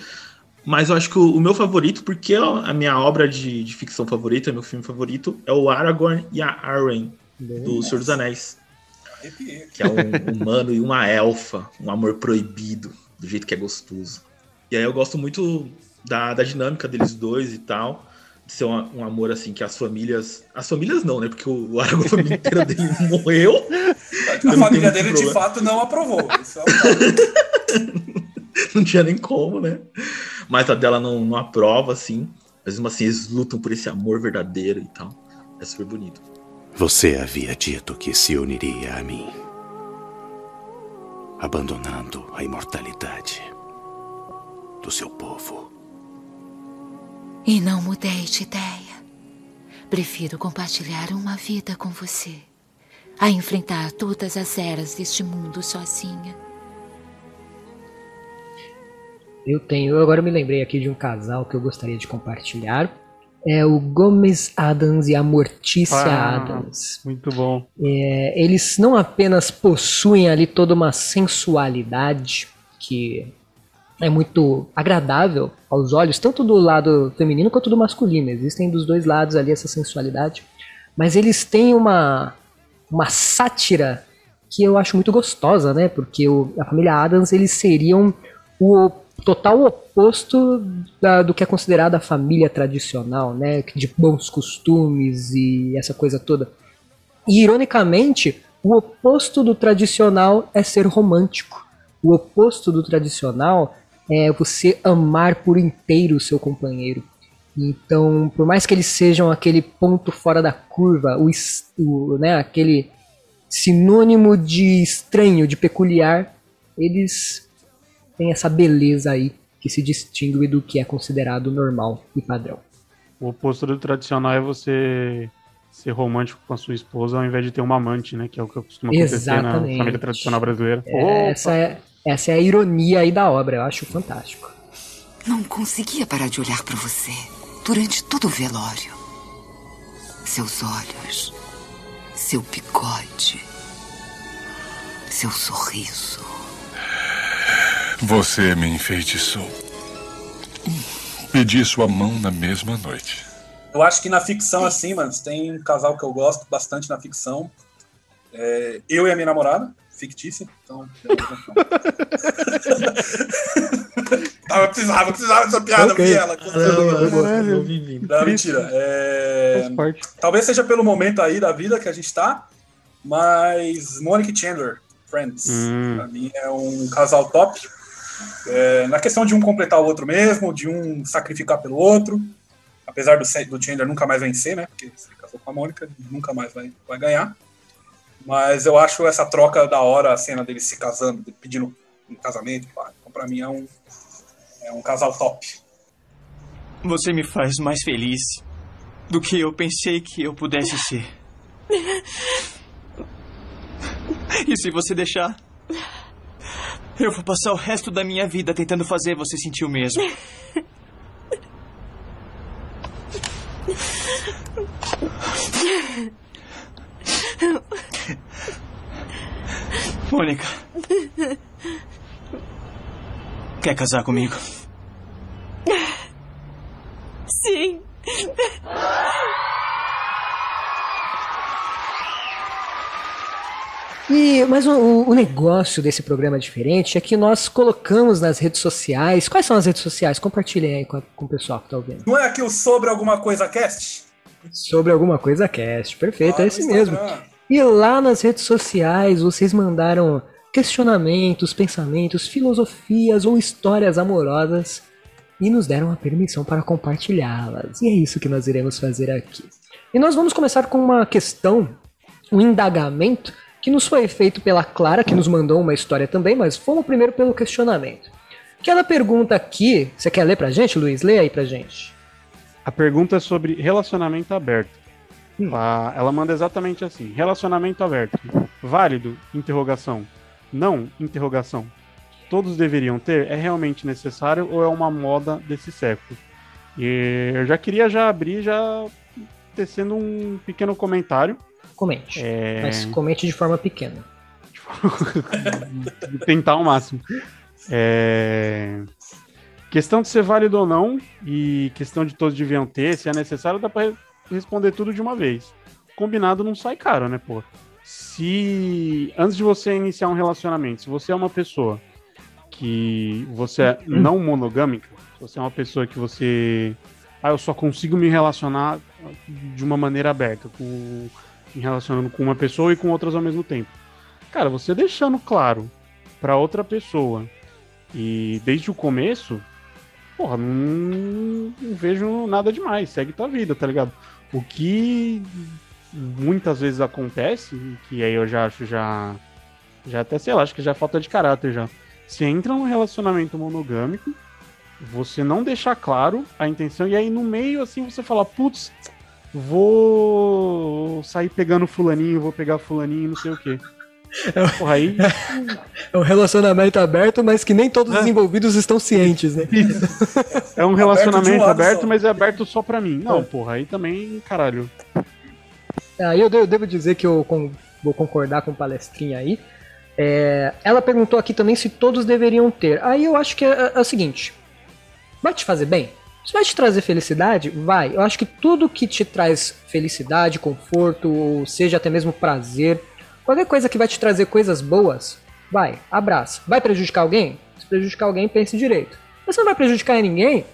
mas 0.65 0.91
eu 0.91 0.97
acho 0.97 1.11
que 1.11 1.19
o, 1.19 1.35
o 1.35 1.41
meu 1.41 1.55
favorito, 1.55 2.05
porque 2.05 2.35
a 2.35 2.73
minha 2.73 2.99
obra 2.99 3.29
de, 3.29 3.65
de 3.65 3.75
ficção 3.75 4.07
favorita, 4.07 4.53
meu 4.53 4.63
filme 4.63 4.85
favorito, 4.85 5.41
é 5.47 5.53
o 5.53 5.69
Aragorn 5.69 6.27
e 6.33 6.41
a 6.41 6.49
Arwen, 6.49 7.13
do 7.39 7.83
Senhor 7.83 7.99
dos 7.99 8.11
Anéis. 8.11 8.59
Arrepiei. 9.19 9.67
Que 9.73 9.83
é 9.83 9.87
um 9.87 10.33
humano 10.35 10.73
e 10.73 10.81
uma 10.81 11.07
elfa, 11.07 11.69
um 11.81 11.91
amor 11.91 12.15
proibido, 12.15 12.93
do 13.19 13.27
jeito 13.27 13.47
que 13.47 13.55
é 13.55 13.57
gostoso. 13.57 14.23
E 14.71 14.77
aí 14.77 14.83
eu 14.83 14.93
gosto 14.93 15.19
muito 15.19 15.69
da, 16.05 16.35
da 16.35 16.43
dinâmica 16.43 16.89
deles 16.89 17.15
dois 17.15 17.53
e 17.53 17.59
tal. 17.59 18.07
Ser 18.47 18.65
um, 18.65 18.99
um 18.99 19.05
amor 19.05 19.31
assim 19.31 19.53
que 19.53 19.65
as 19.65 19.77
famílias. 19.77 20.45
As 20.55 20.69
famílias 20.69 21.05
não, 21.05 21.21
né? 21.21 21.29
Porque 21.29 21.49
o 21.49 21.81
Aragorn, 21.81 22.07
a 22.07 22.09
família 22.09 22.35
inteira 22.35 22.65
dele 22.65 22.83
morreu. 23.09 23.67
A 24.47 24.57
família 24.57 24.91
dele, 24.91 25.11
muito 25.11 25.19
de 25.19 25.25
problema. 25.25 25.33
fato, 25.33 25.65
não 25.65 25.81
aprovou. 25.81 26.29
Isso 26.41 26.59
é 26.59 26.63
um 26.63 28.23
não 28.75 28.85
tinha 28.85 29.03
nem 29.03 29.17
como, 29.17 29.61
né? 29.61 29.81
Mas 30.49 30.69
a 30.69 30.75
dela 30.75 31.01
não, 31.01 31.25
não 31.25 31.37
aprova, 31.37 31.93
assim. 31.93 32.29
Mas 32.65 32.75
mesmo 32.75 32.87
assim, 32.87 33.05
eles 33.05 33.29
lutam 33.29 33.59
por 33.59 33.73
esse 33.73 33.89
amor 33.89 34.21
verdadeiro 34.21 34.81
e 34.81 34.89
tal. 34.89 35.11
É 35.61 35.65
super 35.65 35.87
bonito. 35.87 36.21
Você 36.75 37.17
havia 37.17 37.55
dito 37.55 37.95
que 37.95 38.15
se 38.15 38.37
uniria 38.37 38.97
a 38.97 39.03
mim, 39.03 39.29
abandonando 41.39 42.27
a 42.35 42.43
imortalidade 42.43 43.43
do 44.83 44.91
seu 44.91 45.11
povo. 45.11 45.72
E 47.45 47.61
não 47.61 47.83
mudei 47.83 48.23
de 48.25 48.45
ideia. 48.45 49.03
Prefiro 49.91 50.39
compartilhar 50.39 51.11
uma 51.11 51.37
vida 51.37 51.75
com 51.77 51.89
você 51.89 52.37
a 53.19 53.29
enfrentar 53.29 53.93
todas 53.93 54.37
as 54.37 54.57
eras 54.59 54.95
deste 54.95 55.23
mundo 55.23 55.63
sozinha. 55.63 56.35
Eu 59.47 59.59
tenho, 59.59 59.97
eu 59.97 60.03
agora 60.03 60.23
me 60.23 60.31
lembrei 60.31 60.63
aqui 60.63 60.79
de 60.79 60.89
um 60.89 60.95
casal 60.95 61.45
que 61.45 61.55
eu 61.55 61.61
gostaria 61.61 61.99
de 61.99 62.07
compartilhar. 62.07 62.97
É 63.47 63.65
o 63.67 63.79
Gomes 63.81 64.53
Adams 64.57 65.09
e 65.09 65.17
a 65.17 65.23
Mortícia 65.23 65.97
Ah. 65.97 66.37
Adams. 66.37 67.01
Muito 67.05 67.29
bom. 67.31 67.67
É, 67.83 68.41
eles 68.41 68.79
não 68.79 68.97
apenas 68.97 69.51
possuem 69.51 70.31
ali 70.31 70.47
toda 70.47 70.75
uma 70.75 70.93
sensualidade 70.93 72.47
que 72.79 73.33
é 74.03 74.11
muito 74.11 74.67
agradável 74.75 75.51
aos 75.71 75.93
olhos, 75.93 76.19
tanto 76.19 76.43
do 76.43 76.55
lado 76.55 77.13
feminino 77.17 77.49
quanto 77.51 77.71
do 77.71 77.77
masculino. 77.77 78.29
Existem 78.31 78.69
dos 78.69 78.85
dois 78.85 79.07
lados 79.07 79.37
ali 79.37 79.53
essa 79.53 79.69
sensualidade. 79.69 80.43
Mas 80.97 81.15
eles 81.15 81.45
têm 81.45 81.73
uma, 81.73 82.35
uma 82.91 83.07
sátira 83.09 84.05
que 84.51 84.65
eu 84.65 84.77
acho 84.77 84.97
muito 84.97 85.13
gostosa, 85.13 85.73
né? 85.73 85.89
Porque 85.89 86.29
o- 86.29 86.53
a 86.59 86.65
família 86.65 86.95
Adams 86.97 87.33
eles 87.33 87.53
seriam 87.53 88.13
o 88.61 88.91
total 89.25 89.63
oposto 89.65 90.61
da- 91.01 91.23
do 91.23 91.33
que 91.33 91.45
é 91.45 91.47
considerada 91.47 91.97
a 91.97 92.01
família 92.01 92.51
tradicional, 92.51 93.33
né? 93.33 93.63
De 93.75 93.87
bons 93.97 94.29
costumes 94.29 95.33
e 95.33 95.77
essa 95.79 95.95
coisa 95.95 96.19
toda. 96.19 96.51
E, 97.27 97.43
ironicamente, 97.45 98.43
o 98.65 98.77
oposto 98.77 99.45
do 99.45 99.55
tradicional 99.55 100.51
é 100.53 100.63
ser 100.65 100.87
romântico. 100.87 101.65
O 102.03 102.13
oposto 102.13 102.73
do 102.73 102.83
tradicional 102.83 103.77
é 104.11 104.31
você 104.33 104.79
amar 104.85 105.37
por 105.37 105.57
inteiro 105.59 106.17
o 106.17 106.21
seu 106.21 106.39
companheiro. 106.39 107.03
Então, 107.57 108.33
por 108.35 108.47
mais 108.47 108.65
que 108.65 108.73
eles 108.75 108.87
sejam 108.87 109.31
aquele 109.31 109.61
ponto 109.61 110.11
fora 110.11 110.41
da 110.41 110.53
curva, 110.53 111.19
o, 111.19 111.31
o- 111.79 112.19
né, 112.19 112.37
aquele 112.37 112.91
sinônimo 113.49 114.37
de 114.37 114.83
estranho, 114.83 115.47
de 115.47 115.57
peculiar, 115.57 116.35
eles 116.79 117.49
têm 118.17 118.33
essa 118.33 118.49
beleza 118.49 119.11
aí 119.11 119.33
que 119.61 119.69
se 119.69 119.83
distingue 119.83 120.47
do 120.49 120.61
que 120.63 120.81
é 120.81 120.85
considerado 120.85 121.51
normal 121.51 122.05
e 122.17 122.23
padrão. 122.23 122.59
O 123.21 123.29
oposto 123.29 123.67
do 123.67 123.79
tradicional 123.79 124.33
é 124.33 124.41
você 124.41 125.31
ser 125.71 125.91
romântico 125.93 126.41
com 126.47 126.55
a 126.55 126.57
sua 126.57 126.75
esposa 126.75 127.17
ao 127.19 127.25
invés 127.25 127.45
de 127.45 127.51
ter 127.51 127.61
uma 127.61 127.77
amante, 127.77 128.17
né? 128.17 128.29
Que 128.29 128.41
é 128.41 128.43
o 128.43 128.49
que 128.49 128.55
costuma 128.55 128.91
acontecer 128.93 129.31
na 129.31 129.39
Exatamente. 129.39 129.79
família 129.79 129.99
tradicional 129.99 130.41
brasileira. 130.41 130.83
Essa 130.87 131.55
é, 131.55 131.79
essa 132.05 132.33
é 132.33 132.35
a 132.35 132.41
ironia 132.41 133.01
aí 133.01 133.13
da 133.13 133.31
obra, 133.31 133.57
eu 133.57 133.63
acho 133.63 133.87
fantástico. 133.87 134.51
Não 135.27 135.43
conseguia 135.45 136.07
parar 136.07 136.29
de 136.29 136.41
olhar 136.41 136.63
para 136.65 136.77
você 136.77 137.13
durante 137.65 138.03
todo 138.05 138.27
o 138.27 138.31
velório. 138.31 138.93
Seus 140.25 140.63
olhos, 140.63 141.33
seu 142.15 142.41
bigode, 142.43 143.45
seu 145.09 145.31
sorriso. 145.31 146.21
Você 148.01 148.55
me 148.57 148.67
enfeitiçou. 148.67 149.49
Pedi 151.31 151.65
sua 151.65 151.87
mão 151.87 152.19
na 152.19 152.31
mesma 152.31 152.77
noite. 152.79 153.25
Eu 153.73 153.81
acho 153.81 154.03
que 154.03 154.09
na 154.09 154.21
ficção, 154.21 154.65
assim, 154.65 154.93
mano, 154.93 155.13
tem 155.25 155.53
um 155.53 155.63
casal 155.63 155.97
que 155.97 156.05
eu 156.05 156.13
gosto 156.13 156.47
bastante 156.51 156.91
na 156.91 157.01
ficção. 157.01 157.51
É, 158.33 158.83
eu 158.89 159.07
e 159.07 159.13
a 159.13 159.15
minha 159.15 159.27
namorada, 159.27 159.73
fictícia. 160.07 160.49
Então. 160.65 160.89
ah, 164.51 164.61
eu 164.63 164.69
precisava, 164.69 165.03
eu 165.09 165.13
precisava 165.13 165.45
dessa 165.45 165.61
piada, 165.61 165.93
Ok. 165.93 166.05
okay. 166.05 166.17
ela. 166.17 166.37
Caralho, 166.37 167.51
Eu 167.53 167.63
vivi. 167.63 168.01
Não, 168.05 168.27
mentira. 168.27 168.69
É, 168.73 169.71
talvez 170.21 170.45
seja 170.45 170.65
pelo 170.65 170.83
momento 170.83 171.23
aí 171.23 171.39
da 171.39 171.53
vida 171.53 171.79
que 171.79 171.89
a 171.89 171.93
gente 171.93 172.13
tá, 172.13 172.49
mas 173.05 174.01
Monica 174.01 174.33
e 174.33 174.37
Chandler, 174.37 174.81
Friends, 175.07 175.47
Hum. 175.49 175.95
pra 175.97 176.09
mim 176.09 176.33
é 176.35 176.51
um 176.51 176.89
casal 176.89 177.31
top. 177.31 177.61
É, 178.47 178.87
na 178.89 178.99
questão 178.99 179.25
de 179.25 179.35
um 179.35 179.41
completar 179.41 179.81
o 179.81 179.85
outro 179.85 180.05
mesmo, 180.07 180.53
de 180.53 180.69
um 180.69 181.05
sacrificar 181.05 181.61
pelo 181.63 181.77
outro, 181.77 182.21
apesar 182.87 183.17
do, 183.19 183.25
do 183.25 183.63
Chandler 183.65 183.87
nunca 183.87 184.07
mais 184.07 184.21
vencer, 184.21 184.57
né? 184.57 184.67
Porque 184.67 184.91
se 184.97 185.09
casou 185.17 185.39
com 185.45 185.51
a 185.51 185.55
Mônica, 185.55 185.89
nunca 186.11 186.35
mais 186.35 186.53
vai, 186.53 186.73
vai 186.89 186.99
ganhar. 186.99 187.37
Mas 188.27 188.67
eu 188.67 188.79
acho 188.79 189.07
essa 189.07 189.27
troca 189.27 189.67
da 189.67 189.81
hora, 189.81 190.13
a 190.13 190.17
cena 190.17 190.45
deles 190.45 190.65
se 190.65 190.79
casando, 190.79 191.23
de- 191.23 191.33
pedindo 191.33 191.75
um 192.09 192.15
casamento. 192.15 192.69
pá. 192.75 192.93
Então, 193.01 193.11
pra 193.13 193.27
mim 193.27 193.41
é 193.41 193.49
um, 193.49 193.67
é 194.63 194.73
um 194.73 194.83
casal 194.83 195.13
top. 195.17 195.47
Você 196.85 197.13
me 197.13 197.25
faz 197.25 197.57
mais 197.59 197.81
feliz 197.85 198.21
do 199.11 199.21
que 199.21 199.41
eu 199.41 199.53
pensei 199.53 200.01
que 200.01 200.23
eu 200.23 200.35
pudesse 200.35 200.77
ser. 200.79 201.05
E 204.49 204.57
se 204.57 204.71
você 204.71 204.95
deixar, 204.95 205.37
eu 206.99 207.13
vou 207.13 207.23
passar 207.23 207.53
o 207.53 207.57
resto 207.57 207.91
da 207.91 208.03
minha 208.03 208.27
vida 208.27 208.53
tentando 208.53 208.85
fazer 208.85 209.15
você 209.15 209.37
sentir 209.37 209.65
o 209.65 209.69
mesmo. 209.69 210.03
Mônica. 220.11 220.45
Quer 223.63 223.75
casar 223.75 224.05
comigo? 224.05 224.35
Sim. 227.27 227.81
E, 234.11 234.45
mas 234.47 234.67
o, 234.67 235.05
o 235.09 235.15
negócio 235.15 235.83
desse 235.83 236.03
programa 236.03 236.39
diferente 236.39 236.99
é 236.99 237.01
que 237.01 237.17
nós 237.17 237.49
colocamos 237.49 238.21
nas 238.21 238.39
redes 238.39 238.61
sociais. 238.61 239.29
Quais 239.29 239.47
são 239.47 239.57
as 239.57 239.65
redes 239.65 239.81
sociais? 239.81 240.19
Compartilhem 240.19 240.75
aí 240.77 240.85
com, 240.85 240.99
a- 240.99 241.03
com 241.15 241.25
o 241.25 241.29
pessoal 241.29 241.61
que 241.61 241.71
tá 241.71 241.77
ouvindo. 241.77 242.03
Não 242.07 242.19
é 242.19 242.27
aqui 242.27 242.43
o 242.43 242.51
Sobre 242.51 242.91
Alguma 242.91 243.19
Coisa 243.21 243.49
Cast? 243.49 244.05
Sobre 244.51 244.93
alguma 244.93 245.19
coisa 245.21 245.47
cast. 245.47 245.97
Perfeito, 245.97 246.39
Lá 246.39 246.45
é 246.45 246.49
esse 246.49 246.67
mesmo. 246.67 246.97
Instagram. 246.97 247.23
E 247.53 247.63
lá 247.63 248.01
nas 248.01 248.23
redes 248.23 248.45
sociais 248.45 249.21
vocês 249.21 249.53
mandaram 249.53 250.23
questionamentos, 250.55 251.53
pensamentos, 251.53 252.27
filosofias 252.27 253.27
ou 253.27 253.37
histórias 253.37 253.99
amorosas 253.99 254.83
e 255.39 255.51
nos 255.51 255.67
deram 255.67 255.93
a 255.93 255.97
permissão 255.97 256.45
para 256.47 256.63
compartilhá-las. 256.63 257.83
E 257.83 257.89
é 257.91 257.93
isso 257.93 258.19
que 258.19 258.27
nós 258.27 258.47
iremos 258.47 258.79
fazer 258.79 259.11
aqui. 259.11 259.45
E 259.93 259.99
nós 259.99 260.15
vamos 260.15 260.33
começar 260.33 260.65
com 260.65 260.83
uma 260.83 261.05
questão, 261.05 261.69
um 262.33 262.41
indagamento 262.41 263.35
que 263.61 263.71
nos 263.71 263.87
foi 263.87 264.09
feito 264.09 264.41
pela 264.41 264.65
Clara, 264.65 265.05
que 265.05 265.15
nos 265.15 265.29
mandou 265.29 265.61
uma 265.61 265.75
história 265.75 266.09
também, 266.09 266.35
mas 266.35 266.57
fomos 266.57 266.87
primeiro 266.87 267.13
pelo 267.13 267.35
questionamento. 267.35 268.11
que 268.63 268.71
ela 268.71 268.83
pergunta 268.83 269.35
aqui. 269.35 269.91
Você 269.95 270.11
quer 270.11 270.25
ler 270.25 270.37
pra 270.37 270.51
gente, 270.51 270.79
Luiz? 270.79 271.03
Lê 271.03 271.19
aí 271.19 271.29
pra 271.29 271.45
gente. 271.45 271.93
A 272.65 272.73
pergunta 272.73 273.17
é 273.17 273.21
sobre 273.21 273.61
relacionamento 273.61 274.33
aberto. 274.33 274.82
Hum. 275.41 275.51
Ah, 275.55 275.93
Ela 275.97 276.13
manda 276.13 276.33
exatamente 276.33 276.85
assim: 276.85 277.13
relacionamento 277.13 277.83
aberto. 277.83 278.19
Válido? 278.63 279.17
Interrogação. 279.35 280.07
Não? 280.53 280.89
Interrogação. 281.01 281.67
Todos 282.31 282.57
deveriam 282.57 282.99
ter? 282.99 283.31
É 283.31 283.35
realmente 283.35 283.87
necessário 283.87 284.49
ou 284.51 284.63
é 284.63 284.69
uma 284.69 284.91
moda 284.91 285.37
desse 285.49 285.71
século? 285.73 286.19
E 286.79 287.33
eu 287.35 287.45
já 287.47 287.59
queria 287.59 287.89
já 287.89 288.09
abrir 288.09 288.43
já 288.43 288.87
tecendo 289.55 289.95
um 289.95 290.39
pequeno 290.47 290.75
comentário. 290.75 291.37
Comente. 291.77 292.21
É... 292.23 292.61
Mas 292.63 292.85
comente 292.87 293.27
de 293.27 293.33
forma 293.33 293.59
pequena. 293.59 294.05
tentar 296.27 296.53
ao 296.53 296.65
máximo. 296.65 297.01
É... 297.71 298.83
Questão 299.71 300.03
de 300.03 300.09
ser 300.09 300.23
válido 300.23 300.59
ou 300.59 300.67
não, 300.67 300.99
e 301.27 301.73
questão 301.75 302.05
de 302.05 302.15
todos 302.15 302.37
deviam 302.37 302.67
ter, 302.67 302.97
se 302.97 303.09
é 303.09 303.13
necessário, 303.13 303.59
dá 303.59 303.71
pra 303.71 303.83
re- 303.85 303.95
responder 304.35 304.73
tudo 304.73 304.93
de 304.93 305.01
uma 305.01 305.15
vez. 305.15 305.55
Combinado 305.97 306.43
não 306.43 306.55
sai 306.55 306.77
caro, 306.77 307.09
né, 307.09 307.19
pô? 307.19 307.43
Se 307.83 309.13
antes 309.19 309.37
de 309.37 309.43
você 309.43 309.75
iniciar 309.75 310.09
um 310.09 310.15
relacionamento, 310.15 310.83
se 310.83 310.89
você 310.89 311.13
é 311.13 311.15
uma 311.15 311.29
pessoa 311.29 311.81
que 312.51 313.27
você 313.33 313.63
é 313.63 313.79
não 313.87 314.19
monogâmica, 314.19 314.89
se 315.15 315.21
você 315.21 315.39
é 315.39 315.43
uma 315.43 315.51
pessoa 315.51 315.87
que 315.87 315.99
você. 315.99 316.77
Ah, 317.23 317.31
eu 317.31 317.39
só 317.39 317.55
consigo 317.55 317.97
me 317.97 318.09
relacionar 318.09 318.79
de 319.55 319.65
uma 319.65 319.77
maneira 319.77 320.11
aberta, 320.11 320.49
com, 320.49 321.09
me 321.55 321.61
relacionando 321.61 322.11
com 322.11 322.23
uma 322.23 322.35
pessoa 322.35 322.73
e 322.73 322.77
com 322.77 322.89
outras 322.91 323.15
ao 323.15 323.23
mesmo 323.23 323.43
tempo. 323.43 323.71
Cara, 324.33 324.49
você 324.49 324.75
deixando 324.75 325.19
claro 325.19 325.71
pra 326.21 326.37
outra 326.37 326.65
pessoa 326.65 327.29
e 327.95 328.41
desde 328.45 328.71
o 328.71 328.75
começo, 328.75 329.41
porra, 330.17 330.37
não, 330.37 331.53
não 331.61 331.75
vejo 331.75 332.27
nada 332.27 332.53
demais. 332.53 332.91
Segue 332.91 333.13
tua 333.13 333.29
vida, 333.29 333.55
tá 333.55 333.67
ligado? 333.67 333.93
O 334.33 334.43
que 334.43 335.23
muitas 335.93 336.61
vezes 336.61 336.81
acontece, 336.81 337.77
que 337.89 338.03
aí 338.03 338.15
eu 338.15 338.27
já 338.27 338.47
acho 338.47 338.65
já. 338.65 339.15
Já 339.87 340.01
até 340.01 340.19
sei 340.19 340.33
lá, 340.33 340.43
acho 340.43 340.55
que 340.55 340.63
já 340.63 340.71
é 340.71 340.75
falta 340.75 341.01
de 341.01 341.09
caráter 341.09 341.53
já. 341.53 341.69
Você 342.07 342.25
entra 342.25 342.53
num 342.53 342.65
relacionamento 342.65 343.37
monogâmico, 343.37 344.15
você 344.81 345.25
não 345.25 345.43
deixa 345.43 345.75
claro 345.75 346.25
a 346.39 346.47
intenção, 346.47 346.87
e 346.87 346.95
aí 346.95 347.11
no 347.11 347.23
meio 347.23 347.63
assim 347.63 347.89
você 347.89 348.03
fala, 348.03 348.25
putz, 348.25 348.73
vou 349.35 351.03
sair 351.03 351.29
pegando 351.29 351.67
fulaninho, 351.67 352.21
vou 352.21 352.33
pegar 352.33 352.59
fulaninho, 352.59 353.11
não 353.11 353.17
sei 353.17 353.33
o 353.33 353.37
quê. 353.37 353.59
Porra, 354.59 354.75
aí. 354.75 354.97
É 355.93 355.99
um 355.99 356.03
relacionamento 356.03 356.79
aberto, 356.79 357.25
mas 357.25 357.43
que 357.45 357.55
nem 357.55 357.71
todos 357.71 357.95
os 357.97 358.07
envolvidos 358.07 358.55
estão 358.55 358.79
cientes, 358.79 359.37
né? 359.37 359.49
É 360.57 360.65
um 360.65 360.71
um 360.71 360.75
relacionamento 360.75 361.45
aberto, 361.45 361.81
só. 361.83 361.87
mas 361.87 362.05
é 362.05 362.09
aberto 362.09 362.45
só 362.47 362.63
pra 362.63 362.81
mim. 362.81 363.01
Não, 363.03 363.21
É. 363.21 363.23
porra, 363.23 363.55
aí 363.55 363.65
também, 363.65 364.23
caralho. 364.29 364.71
Aí 366.01 366.21
eu 366.21 366.29
devo, 366.29 366.67
dizer 366.67 366.95
que 366.95 367.07
eu 367.07 367.27
vou 367.83 367.95
concordar 367.95 368.43
com 368.43 368.51
o 368.51 368.55
palestrinha 368.55 369.19
aí. 369.19 369.39
É, 369.97 370.53
ela 370.65 370.81
perguntou 370.81 371.19
aqui 371.19 371.35
também 371.35 371.55
se 371.55 371.69
todos 371.69 372.05
deveriam 372.05 372.51
ter. 372.51 372.83
Aí 372.83 373.05
eu 373.05 373.17
acho 373.17 373.37
que 373.37 373.45
é, 373.45 373.73
é 373.75 373.81
o 373.81 373.85
seguinte: 373.85 374.33
vai 375.23 375.35
te 375.35 375.45
fazer 375.45 375.67
bem? 375.67 375.91
Se 376.25 376.33
vai 376.33 376.45
te 376.45 376.55
trazer 376.55 376.81
felicidade, 376.83 377.51
vai. 377.51 377.95
Eu 377.95 378.01
acho 378.01 378.19
que 378.19 378.25
tudo 378.25 378.69
que 378.69 378.87
te 378.87 379.05
traz 379.05 379.55
felicidade, 379.67 380.39
conforto, 380.39 381.13
ou 381.13 381.45
seja 381.47 381.77
até 381.79 381.91
mesmo 381.91 382.13
prazer, 382.13 382.81
qualquer 383.25 383.47
coisa 383.47 383.69
que 383.69 383.79
vai 383.79 383.89
te 383.89 383.99
trazer 383.99 384.27
coisas 384.27 384.61
boas, 384.61 385.19
vai, 385.51 385.79
abraça. 385.91 386.41
Vai 386.47 386.61
prejudicar 386.61 387.03
alguém? 387.03 387.39
Se 387.59 387.67
prejudicar 387.67 388.07
alguém, 388.07 388.29
pense 388.29 388.57
direito. 388.57 388.99
Se 389.31 389.39
não 389.39 389.45
vai 389.45 389.55
prejudicar 389.55 390.01
ninguém, 390.03 390.45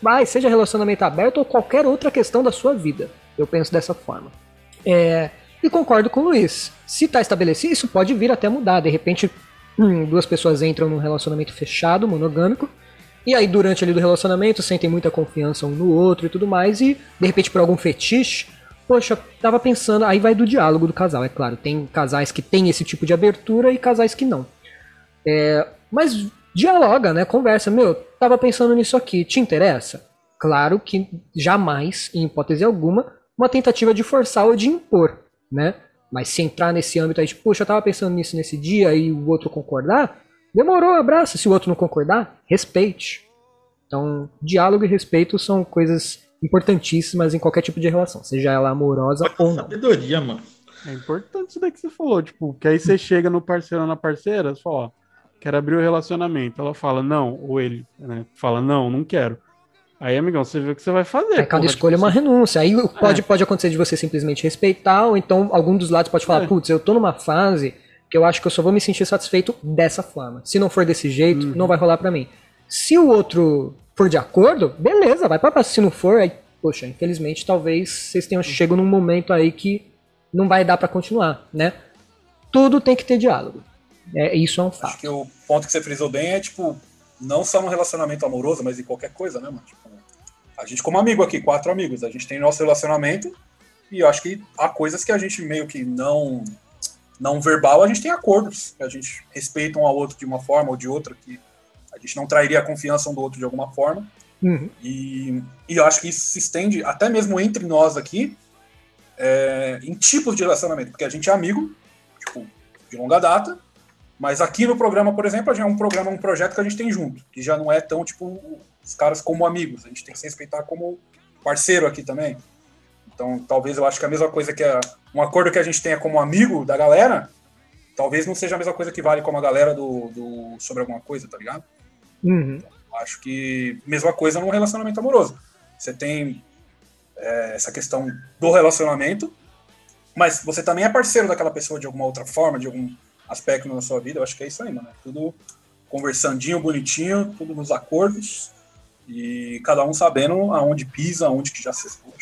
vai, 0.00 0.24
seja 0.24 0.48
relacionamento 0.48 1.04
aberto 1.04 1.38
ou 1.38 1.44
qualquer 1.44 1.86
outra 1.86 2.10
questão 2.10 2.42
da 2.42 2.52
sua 2.52 2.74
vida. 2.74 3.10
Eu 3.36 3.46
penso 3.46 3.72
dessa 3.72 3.94
forma. 3.94 4.30
É, 4.84 5.30
e 5.62 5.70
concordo 5.70 6.10
com 6.10 6.20
o 6.20 6.24
Luiz. 6.24 6.72
Se 6.86 7.04
está 7.04 7.20
estabelecido, 7.20 7.72
isso 7.72 7.88
pode 7.88 8.12
vir 8.14 8.30
até 8.30 8.48
mudar. 8.48 8.80
De 8.80 8.90
repente, 8.90 9.30
hum, 9.78 10.04
duas 10.04 10.26
pessoas 10.26 10.62
entram 10.62 10.88
num 10.88 10.98
relacionamento 10.98 11.52
fechado, 11.52 12.08
monogâmico, 12.08 12.68
e 13.24 13.34
aí 13.34 13.46
durante 13.46 13.84
ali 13.84 13.92
do 13.92 14.00
relacionamento 14.00 14.62
sentem 14.62 14.90
muita 14.90 15.10
confiança 15.10 15.66
um 15.66 15.70
no 15.70 15.92
outro 15.92 16.26
e 16.26 16.28
tudo 16.28 16.46
mais, 16.46 16.80
e 16.80 16.96
de 17.20 17.26
repente 17.26 17.50
por 17.50 17.60
algum 17.60 17.76
fetiche, 17.76 18.48
poxa, 18.92 19.18
tava 19.40 19.58
pensando, 19.58 20.04
aí 20.04 20.18
vai 20.18 20.34
do 20.34 20.44
diálogo 20.44 20.86
do 20.86 20.92
casal, 20.92 21.24
é 21.24 21.28
claro. 21.30 21.56
Tem 21.56 21.86
casais 21.86 22.30
que 22.30 22.42
têm 22.42 22.68
esse 22.68 22.84
tipo 22.84 23.06
de 23.06 23.14
abertura 23.14 23.72
e 23.72 23.78
casais 23.78 24.14
que 24.14 24.22
não. 24.22 24.44
É, 25.26 25.66
mas 25.90 26.26
dialoga, 26.54 27.14
né? 27.14 27.24
Conversa, 27.24 27.70
meu, 27.70 27.94
tava 27.94 28.36
pensando 28.36 28.74
nisso 28.74 28.94
aqui, 28.94 29.24
te 29.24 29.40
interessa? 29.40 30.06
Claro 30.38 30.78
que 30.78 31.08
jamais, 31.34 32.10
em 32.12 32.26
hipótese 32.26 32.62
alguma, 32.62 33.14
uma 33.38 33.48
tentativa 33.48 33.94
de 33.94 34.02
forçar 34.02 34.44
ou 34.44 34.54
de 34.54 34.68
impor, 34.68 35.20
né? 35.50 35.74
Mas 36.12 36.28
se 36.28 36.42
entrar 36.42 36.70
nesse 36.70 36.98
âmbito 36.98 37.22
aí, 37.22 37.26
tipo, 37.26 37.44
poxa, 37.44 37.62
eu 37.62 37.66
tava 37.66 37.80
pensando 37.80 38.14
nisso 38.14 38.36
nesse 38.36 38.58
dia 38.58 38.94
e 38.94 39.10
o 39.10 39.26
outro 39.26 39.48
concordar, 39.48 40.20
demorou, 40.54 40.90
abraça. 40.90 41.38
Se 41.38 41.48
o 41.48 41.52
outro 41.52 41.70
não 41.70 41.74
concordar, 41.74 42.42
respeite. 42.44 43.26
Então, 43.86 44.28
diálogo 44.42 44.84
e 44.84 44.88
respeito 44.88 45.38
são 45.38 45.64
coisas 45.64 46.30
importantíssimas 46.42 47.34
em 47.34 47.38
qualquer 47.38 47.62
tipo 47.62 47.78
de 47.80 47.88
relação, 47.88 48.22
seja 48.24 48.50
ela 48.52 48.70
amorosa 48.70 49.24
ou 49.38 49.48
não. 49.48 49.56
Sabedoria, 49.56 50.20
mano. 50.20 50.40
É 50.86 50.92
importante 50.92 51.50
isso 51.50 51.60
daí 51.60 51.70
que 51.70 51.78
você 51.80 51.88
falou, 51.88 52.20
tipo, 52.22 52.54
que 52.60 52.66
aí 52.66 52.78
você 52.78 52.98
chega 52.98 53.30
no 53.30 53.40
parceiro 53.40 53.82
ou 53.82 53.88
na 53.88 53.94
parceira, 53.96 54.54
você 54.54 54.60
fala, 54.62 54.76
ó, 54.76 54.90
quero 55.40 55.56
abrir 55.56 55.76
o 55.76 55.80
relacionamento. 55.80 56.60
Ela 56.60 56.74
fala, 56.74 57.02
não, 57.02 57.38
ou 57.40 57.60
ele, 57.60 57.86
né, 57.98 58.26
fala, 58.34 58.60
não, 58.60 58.90
não 58.90 59.04
quero. 59.04 59.38
Aí, 60.00 60.16
amigão, 60.18 60.42
você 60.44 60.58
vê 60.58 60.72
o 60.72 60.74
que 60.74 60.82
você 60.82 60.90
vai 60.90 61.04
fazer. 61.04 61.34
Aí 61.34 61.46
cada 61.46 61.60
porra, 61.62 61.66
escolha 61.66 61.94
é 61.94 61.96
tipo, 61.96 62.04
uma 62.04 62.10
renúncia. 62.10 62.60
Aí 62.60 62.74
pode, 62.98 63.20
É. 63.20 63.22
pode 63.22 63.42
acontecer 63.44 63.70
de 63.70 63.76
você 63.76 63.96
simplesmente 63.96 64.42
respeitar, 64.42 65.06
ou 65.06 65.16
então 65.16 65.50
algum 65.52 65.76
dos 65.76 65.90
lados 65.90 66.10
pode 66.10 66.26
falar, 66.26 66.42
É. 66.42 66.46
putz, 66.48 66.68
eu 66.68 66.80
tô 66.80 66.92
numa 66.92 67.12
fase 67.12 67.72
que 68.10 68.18
eu 68.18 68.24
acho 68.24 68.40
que 68.40 68.46
eu 68.48 68.50
só 68.50 68.60
vou 68.62 68.72
me 68.72 68.80
sentir 68.80 69.06
satisfeito 69.06 69.54
dessa 69.62 70.02
forma. 70.02 70.40
Se 70.44 70.58
não 70.58 70.68
for 70.68 70.84
desse 70.84 71.08
jeito, 71.08 71.46
Uhum. 71.46 71.52
não 71.54 71.68
vai 71.68 71.78
rolar 71.78 71.96
pra 71.98 72.10
mim. 72.10 72.26
Se 72.68 72.98
o 72.98 73.06
outro 73.08 73.76
for 73.94 74.08
de 74.08 74.16
acordo, 74.16 74.70
beleza, 74.78 75.28
vai 75.28 75.38
pra 75.38 75.50
próxima. 75.50 75.74
Se 75.74 75.80
não 75.80 75.90
for, 75.90 76.20
aí, 76.20 76.32
poxa, 76.60 76.86
infelizmente, 76.86 77.46
talvez 77.46 77.90
vocês 77.90 78.26
tenham 78.26 78.42
chego 78.42 78.76
num 78.76 78.86
momento 78.86 79.32
aí 79.32 79.52
que 79.52 79.86
não 80.32 80.48
vai 80.48 80.64
dar 80.64 80.76
pra 80.76 80.88
continuar, 80.88 81.48
né? 81.52 81.74
Tudo 82.50 82.80
tem 82.80 82.96
que 82.96 83.04
ter 83.04 83.18
diálogo. 83.18 83.62
É, 84.14 84.34
isso 84.34 84.60
é 84.60 84.64
um 84.64 84.70
fato. 84.70 84.90
Acho 84.90 84.98
que 84.98 85.08
o 85.08 85.26
ponto 85.46 85.66
que 85.66 85.72
você 85.72 85.80
frisou 85.80 86.08
bem 86.08 86.32
é, 86.32 86.40
tipo, 86.40 86.78
não 87.20 87.44
só 87.44 87.62
no 87.62 87.68
relacionamento 87.68 88.26
amoroso, 88.26 88.62
mas 88.62 88.78
em 88.78 88.84
qualquer 88.84 89.12
coisa, 89.12 89.40
né, 89.40 89.48
mano? 89.48 89.62
Tipo, 89.64 89.82
a 90.58 90.66
gente, 90.66 90.82
como 90.82 90.98
amigo 90.98 91.22
aqui, 91.22 91.40
quatro 91.40 91.70
amigos, 91.70 92.04
a 92.04 92.10
gente 92.10 92.26
tem 92.26 92.38
nosso 92.38 92.62
relacionamento 92.62 93.34
e 93.90 94.00
eu 94.00 94.08
acho 94.08 94.22
que 94.22 94.42
há 94.58 94.68
coisas 94.68 95.04
que 95.04 95.12
a 95.12 95.18
gente 95.18 95.42
meio 95.42 95.66
que 95.66 95.84
não. 95.84 96.44
Não 97.20 97.40
verbal, 97.40 97.84
a 97.84 97.86
gente 97.86 98.02
tem 98.02 98.10
acordos, 98.10 98.74
que 98.76 98.82
a 98.82 98.88
gente 98.88 99.24
respeita 99.30 99.78
um 99.78 99.86
ao 99.86 99.94
outro 99.94 100.16
de 100.16 100.24
uma 100.24 100.40
forma 100.40 100.70
ou 100.70 100.76
de 100.76 100.88
outra, 100.88 101.14
que 101.14 101.38
a 101.94 101.98
gente 101.98 102.16
não 102.16 102.26
trairia 102.26 102.58
a 102.58 102.62
confiança 102.62 103.08
um 103.10 103.14
do 103.14 103.20
outro 103.20 103.38
de 103.38 103.44
alguma 103.44 103.72
forma. 103.72 104.06
Uhum. 104.42 104.68
E, 104.82 105.42
e 105.68 105.76
eu 105.76 105.84
acho 105.84 106.00
que 106.00 106.08
isso 106.08 106.26
se 106.26 106.38
estende 106.38 106.82
até 106.84 107.08
mesmo 107.08 107.38
entre 107.38 107.64
nós 107.64 107.96
aqui, 107.96 108.36
é, 109.16 109.78
em 109.84 109.94
tipos 109.94 110.34
de 110.34 110.42
relacionamento, 110.42 110.90
porque 110.90 111.04
a 111.04 111.08
gente 111.08 111.30
é 111.30 111.32
amigo, 111.32 111.74
tipo, 112.18 112.46
de 112.90 112.96
longa 112.96 113.20
data, 113.20 113.58
mas 114.18 114.40
aqui 114.40 114.66
no 114.66 114.76
programa, 114.76 115.14
por 115.14 115.26
exemplo, 115.26 115.50
a 115.50 115.54
gente 115.54 115.64
é 115.64 115.66
um 115.66 115.76
programa, 115.76 116.10
um 116.10 116.18
projeto 116.18 116.54
que 116.54 116.60
a 116.60 116.64
gente 116.64 116.76
tem 116.76 116.90
junto, 116.90 117.24
que 117.32 117.40
já 117.40 117.56
não 117.56 117.70
é 117.70 117.80
tão, 117.80 118.04
tipo, 118.04 118.40
os 118.84 118.94
caras 118.94 119.20
como 119.20 119.46
amigos, 119.46 119.84
a 119.84 119.88
gente 119.88 120.04
tem 120.04 120.12
que 120.12 120.18
se 120.18 120.26
respeitar 120.26 120.62
como 120.64 120.98
parceiro 121.42 121.86
aqui 121.86 122.02
também. 122.02 122.36
Então, 123.14 123.38
talvez 123.40 123.76
eu 123.76 123.86
acho 123.86 123.98
que 123.98 124.06
a 124.06 124.08
mesma 124.08 124.28
coisa 124.28 124.52
que 124.52 124.62
é 124.62 124.80
um 125.14 125.22
acordo 125.22 125.50
que 125.50 125.58
a 125.58 125.62
gente 125.62 125.82
tenha 125.82 125.98
como 125.98 126.20
amigo 126.20 126.64
da 126.64 126.76
galera, 126.76 127.30
talvez 127.96 128.26
não 128.26 128.34
seja 128.34 128.54
a 128.54 128.58
mesma 128.58 128.72
coisa 128.72 128.90
que 128.90 129.02
vale 129.02 129.22
como 129.22 129.38
a 129.38 129.40
galera 129.40 129.74
do, 129.74 130.08
do 130.08 130.56
sobre 130.58 130.80
alguma 130.80 131.00
coisa, 131.00 131.28
tá 131.28 131.36
ligado? 131.36 131.62
Uhum. 132.22 132.62
Acho 133.00 133.20
que 133.20 133.78
mesma 133.86 134.12
coisa 134.12 134.40
num 134.40 134.50
relacionamento 134.50 135.00
amoroso. 135.00 135.38
Você 135.78 135.92
tem 135.92 136.42
é, 137.16 137.56
essa 137.56 137.72
questão 137.72 138.10
do 138.38 138.52
relacionamento, 138.52 139.32
mas 140.14 140.42
você 140.44 140.62
também 140.62 140.84
é 140.84 140.88
parceiro 140.88 141.28
daquela 141.28 141.50
pessoa 141.50 141.80
de 141.80 141.86
alguma 141.86 142.04
outra 142.04 142.24
forma, 142.24 142.58
de 142.58 142.66
algum 142.66 142.94
aspecto 143.28 143.72
na 143.72 143.80
sua 143.80 143.98
vida. 144.00 144.18
Eu 144.18 144.22
acho 144.22 144.36
que 144.36 144.44
é 144.44 144.46
isso 144.46 144.62
aí, 144.62 144.72
mano. 144.72 144.88
É 144.88 144.94
Tudo 145.02 145.34
conversandinho, 145.88 146.60
bonitinho, 146.60 147.34
tudo 147.36 147.54
nos 147.54 147.70
acordos 147.70 148.50
e 149.08 149.60
cada 149.64 149.84
um 149.84 149.92
sabendo 149.92 150.52
aonde 150.52 150.84
pisa, 150.84 151.26
aonde 151.26 151.50
que 151.50 151.62
já 151.62 151.72
se 151.72 151.86
expôs. 151.86 152.12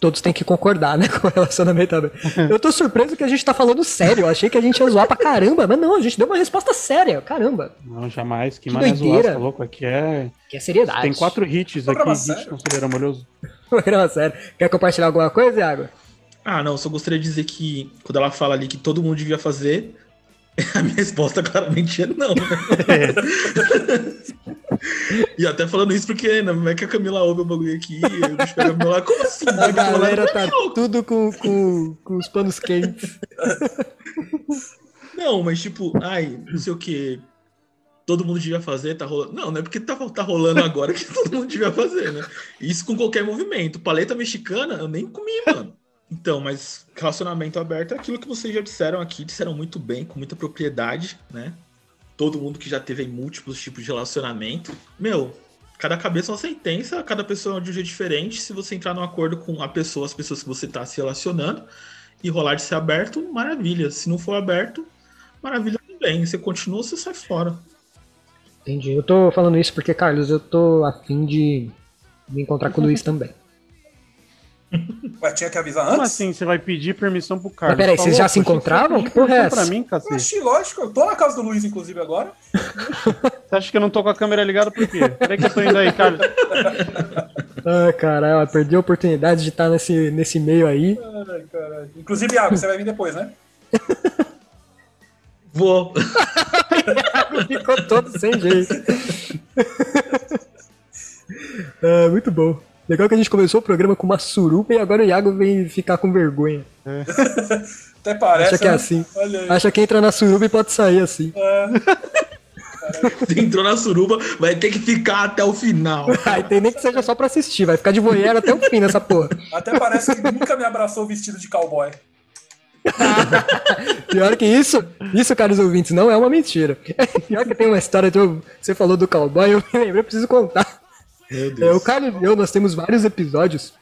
Todos 0.00 0.20
têm 0.20 0.32
que 0.32 0.44
concordar, 0.44 0.96
né, 0.98 1.08
com 1.20 1.26
o 1.26 1.30
relacionamento 1.30 1.94
aberto. 1.96 2.16
Eu 2.50 2.58
tô 2.58 2.70
surpreso 2.72 3.16
que 3.16 3.24
a 3.24 3.28
gente 3.28 3.44
tá 3.44 3.54
falando 3.54 3.82
sério. 3.84 4.22
Eu 4.24 4.28
achei 4.28 4.48
que 4.50 4.58
a 4.58 4.60
gente 4.60 4.78
ia 4.80 4.90
zoar 4.90 5.06
pra 5.06 5.16
caramba, 5.16 5.66
mas 5.66 5.78
não, 5.78 5.96
a 5.96 6.00
gente 6.00 6.18
deu 6.18 6.26
uma 6.26 6.36
resposta 6.36 6.72
séria. 6.74 7.20
Caramba. 7.20 7.74
Não, 7.84 8.08
jamais. 8.10 8.58
Que, 8.58 8.68
Que 8.68 8.74
mané 8.74 8.94
zoar, 8.94 9.22
tá 9.22 9.38
louco? 9.38 9.62
Aqui 9.62 9.84
é. 9.84 10.30
Que 10.48 10.56
é 10.56 10.60
seriedade. 10.60 11.02
Tem 11.02 11.12
quatro 11.12 11.44
hits 11.44 11.76
aqui, 11.76 11.84
Programa 11.84 12.12
hits 12.12 12.22
sério. 12.24 12.50
considera 12.50 12.88
molhoso. 12.88 13.26
Programa 13.68 14.08
sério. 14.10 14.36
Quer 14.58 14.68
compartilhar 14.68 15.06
alguma 15.06 15.30
coisa, 15.30 15.58
Iago? 15.58 15.88
Ah, 16.44 16.62
não, 16.62 16.76
só 16.78 16.88
gostaria 16.88 17.18
de 17.18 17.24
dizer 17.24 17.44
que 17.44 17.92
quando 18.02 18.16
ela 18.16 18.30
fala 18.30 18.54
ali 18.54 18.66
que 18.66 18.76
todo 18.78 19.02
mundo 19.02 19.16
devia 19.16 19.38
fazer, 19.38 19.94
A 20.74 20.82
minha 20.82 20.96
resposta 20.96 21.42
claramente 21.42 22.02
é 22.02 22.06
não. 22.06 22.34
Né? 22.34 22.44
e 25.38 25.46
até 25.46 25.66
falando 25.66 25.94
isso 25.94 26.06
porque 26.06 26.42
né, 26.42 26.52
como 26.52 26.68
é 26.68 26.74
que 26.74 26.84
a 26.84 26.88
Camila 26.88 27.22
ouve 27.22 27.42
o 27.42 27.44
bagulho 27.44 27.76
aqui? 27.76 28.00
Eu 28.02 28.76
meu 28.76 28.88
lado, 28.88 29.04
como 29.04 29.22
assim? 29.22 29.48
A 29.48 29.70
galera 29.70 30.26
tá 30.32 30.48
tudo 30.74 31.02
com, 31.02 31.32
com, 31.32 31.96
com 32.02 32.16
os 32.16 32.28
panos 32.28 32.58
quentes. 32.58 33.18
Não, 35.16 35.42
mas 35.42 35.60
tipo, 35.60 35.92
ai, 36.02 36.40
não 36.48 36.58
sei 36.58 36.72
o 36.72 36.76
que. 36.76 37.20
Todo 38.06 38.24
mundo 38.24 38.40
devia 38.40 38.60
fazer, 38.60 38.94
tá 38.94 39.04
rolando. 39.04 39.34
Não, 39.34 39.50
não 39.50 39.58
é 39.58 39.62
porque 39.62 39.78
tá, 39.78 39.94
tá 39.96 40.22
rolando 40.22 40.64
agora 40.64 40.94
que 40.94 41.04
todo 41.04 41.32
mundo 41.32 41.48
devia 41.48 41.70
fazer, 41.70 42.12
né? 42.12 42.24
Isso 42.60 42.86
com 42.86 42.96
qualquer 42.96 43.22
movimento. 43.22 43.80
Paleta 43.80 44.14
mexicana, 44.14 44.74
eu 44.74 44.88
nem 44.88 45.06
comi, 45.06 45.42
mano. 45.46 45.76
Então, 46.10 46.40
mas 46.40 46.86
relacionamento 46.96 47.58
aberto 47.58 47.92
é 47.92 47.96
aquilo 47.96 48.18
que 48.18 48.26
vocês 48.26 48.54
já 48.54 48.60
disseram 48.60 49.00
aqui, 49.00 49.24
disseram 49.24 49.54
muito 49.54 49.78
bem, 49.78 50.04
com 50.04 50.18
muita 50.18 50.34
propriedade, 50.34 51.18
né? 51.30 51.52
Todo 52.16 52.38
mundo 52.38 52.58
que 52.58 52.68
já 52.68 52.80
teve 52.80 53.06
múltiplos 53.06 53.60
tipos 53.60 53.84
de 53.84 53.90
relacionamento. 53.90 54.72
Meu, 54.98 55.36
cada 55.78 55.96
cabeça 55.96 56.30
é 56.30 56.32
uma 56.32 56.38
sentença, 56.38 57.02
cada 57.02 57.22
pessoa 57.22 57.58
é 57.58 57.60
de 57.60 57.70
um 57.70 57.72
jeito 57.72 57.86
diferente. 57.86 58.40
Se 58.40 58.52
você 58.52 58.74
entrar 58.74 58.94
num 58.94 59.02
acordo 59.02 59.36
com 59.36 59.62
a 59.62 59.68
pessoa, 59.68 60.06
as 60.06 60.14
pessoas 60.14 60.42
que 60.42 60.48
você 60.48 60.66
está 60.66 60.84
se 60.84 60.96
relacionando, 60.96 61.62
e 62.22 62.28
rolar 62.30 62.54
de 62.54 62.62
ser 62.62 62.74
aberto, 62.74 63.22
maravilha. 63.32 63.90
Se 63.90 64.08
não 64.08 64.18
for 64.18 64.34
aberto, 64.34 64.86
maravilha 65.42 65.78
também. 65.86 66.24
Você 66.24 66.38
continua, 66.38 66.82
você 66.82 66.96
sai 66.96 67.14
fora. 67.14 67.56
Entendi. 68.62 68.92
Eu 68.92 69.02
tô 69.02 69.30
falando 69.30 69.56
isso 69.56 69.72
porque, 69.72 69.94
Carlos, 69.94 70.30
eu 70.30 70.40
tô 70.40 70.84
afim 70.84 71.24
de 71.24 71.70
me 72.28 72.42
encontrar 72.42 72.70
com 72.70 72.80
o 72.80 72.84
Luiz 72.84 73.02
também. 73.02 73.30
Ué, 75.22 75.32
tinha 75.32 75.50
que 75.50 75.58
avisar 75.58 75.86
Como 75.86 76.00
antes? 76.02 76.12
assim? 76.12 76.32
Você 76.32 76.44
vai 76.44 76.58
pedir 76.58 76.94
permissão 76.94 77.38
pro 77.38 77.50
Carlos? 77.50 77.76
Mas 77.76 77.86
peraí, 77.86 77.98
vocês 77.98 78.16
já 78.16 78.28
se 78.28 78.38
Achei 78.40 79.02
que 79.02 79.10
porra 79.10 79.34
é 79.34 79.48
pra 79.48 79.62
essa? 79.62 79.70
mim, 79.70 79.82
cacete. 79.82 80.14
Oxi, 80.14 80.40
lógico, 80.40 80.82
eu 80.82 80.90
tô 80.90 81.04
na 81.06 81.16
casa 81.16 81.36
do 81.36 81.42
Luiz, 81.42 81.64
inclusive, 81.64 81.98
agora. 82.00 82.32
Você 82.52 83.56
acha 83.56 83.70
que 83.70 83.76
eu 83.76 83.80
não 83.80 83.90
tô 83.90 84.02
com 84.02 84.10
a 84.10 84.14
câmera 84.14 84.44
ligada 84.44 84.70
por 84.70 84.86
quê? 84.86 85.08
Peraí 85.08 85.38
que 85.38 85.46
eu 85.46 85.50
tô 85.54 85.62
indo 85.62 85.76
aí, 85.78 85.92
Carlos. 85.92 86.20
Ah, 87.70 87.92
caralho, 87.92 88.48
perdi 88.48 88.76
a 88.76 88.80
oportunidade 88.80 89.42
de 89.42 89.50
estar 89.50 89.68
nesse, 89.68 90.10
nesse 90.10 90.40
meio 90.40 90.66
aí. 90.66 90.98
Ai, 91.28 91.42
caralho. 91.52 91.90
Inclusive, 91.96 92.32
Iago, 92.34 92.56
você 92.56 92.66
vai 92.66 92.78
vir 92.78 92.84
depois, 92.84 93.14
né? 93.14 93.30
Vou. 95.52 95.92
Ficou 97.46 97.76
todo 97.86 98.16
sem 98.18 98.32
jeito. 98.40 98.74
Ah, 101.82 102.08
muito 102.08 102.30
bom. 102.30 102.58
Legal 102.88 103.06
que 103.06 103.14
a 103.14 103.18
gente 103.18 103.28
começou 103.28 103.60
o 103.60 103.62
programa 103.62 103.94
com 103.94 104.06
uma 104.06 104.18
suruba 104.18 104.72
e 104.72 104.78
agora 104.78 105.02
o 105.02 105.04
Iago 105.04 105.32
vem 105.32 105.68
ficar 105.68 105.98
com 105.98 106.10
vergonha. 106.10 106.64
Até 108.00 108.14
parece. 108.14 108.54
Acha 108.54 108.58
que 108.58 108.66
é 108.66 108.70
né? 108.70 108.74
assim. 108.74 109.06
Acha 109.48 109.70
que 109.70 109.80
entra 109.80 110.00
na 110.00 110.10
suruba 110.10 110.46
e 110.46 110.48
pode 110.48 110.72
sair 110.72 111.00
assim. 111.00 111.32
É. 111.36 111.66
Você 113.20 113.40
entrou 113.40 113.62
na 113.62 113.76
suruba, 113.76 114.18
vai 114.38 114.54
ter 114.56 114.70
que 114.70 114.78
ficar 114.78 115.24
até 115.24 115.44
o 115.44 115.52
final. 115.52 116.06
Aí 116.24 116.42
tem 116.42 116.60
nem 116.60 116.72
que 116.72 116.80
seja 116.80 117.02
só 117.02 117.14
pra 117.14 117.26
assistir, 117.26 117.66
vai 117.66 117.76
ficar 117.76 117.92
de 117.92 118.00
voyeur 118.00 118.36
até 118.36 118.54
o 118.54 118.58
fim 118.58 118.80
nessa 118.80 119.00
porra. 119.00 119.28
Até 119.52 119.78
parece 119.78 120.14
que 120.14 120.22
nunca 120.22 120.56
me 120.56 120.64
abraçou 120.64 121.06
vestido 121.06 121.38
de 121.38 121.48
cowboy. 121.48 121.90
Pior 124.10 124.34
que 124.36 124.46
isso, 124.46 124.82
isso, 125.12 125.36
caros 125.36 125.58
ouvintes, 125.58 125.90
não 125.90 126.10
é 126.10 126.16
uma 126.16 126.30
mentira. 126.30 126.78
Pior 127.26 127.44
que 127.44 127.54
tem 127.54 127.66
uma 127.66 127.76
história, 127.76 128.10
de, 128.10 128.18
você 128.60 128.74
falou 128.74 128.96
do 128.96 129.06
cowboy, 129.06 129.52
eu 129.52 129.58
me 129.58 129.78
lembrei, 129.78 130.00
eu 130.00 130.04
preciso 130.04 130.26
contar. 130.26 130.87
Meu 131.30 131.68
É, 131.68 131.72
o 131.74 131.80
Carlos 131.80 132.14
e 132.20 132.24
eu, 132.24 132.34
nós 132.36 132.50
temos 132.50 132.74
vários 132.74 133.04
episódios 133.04 133.74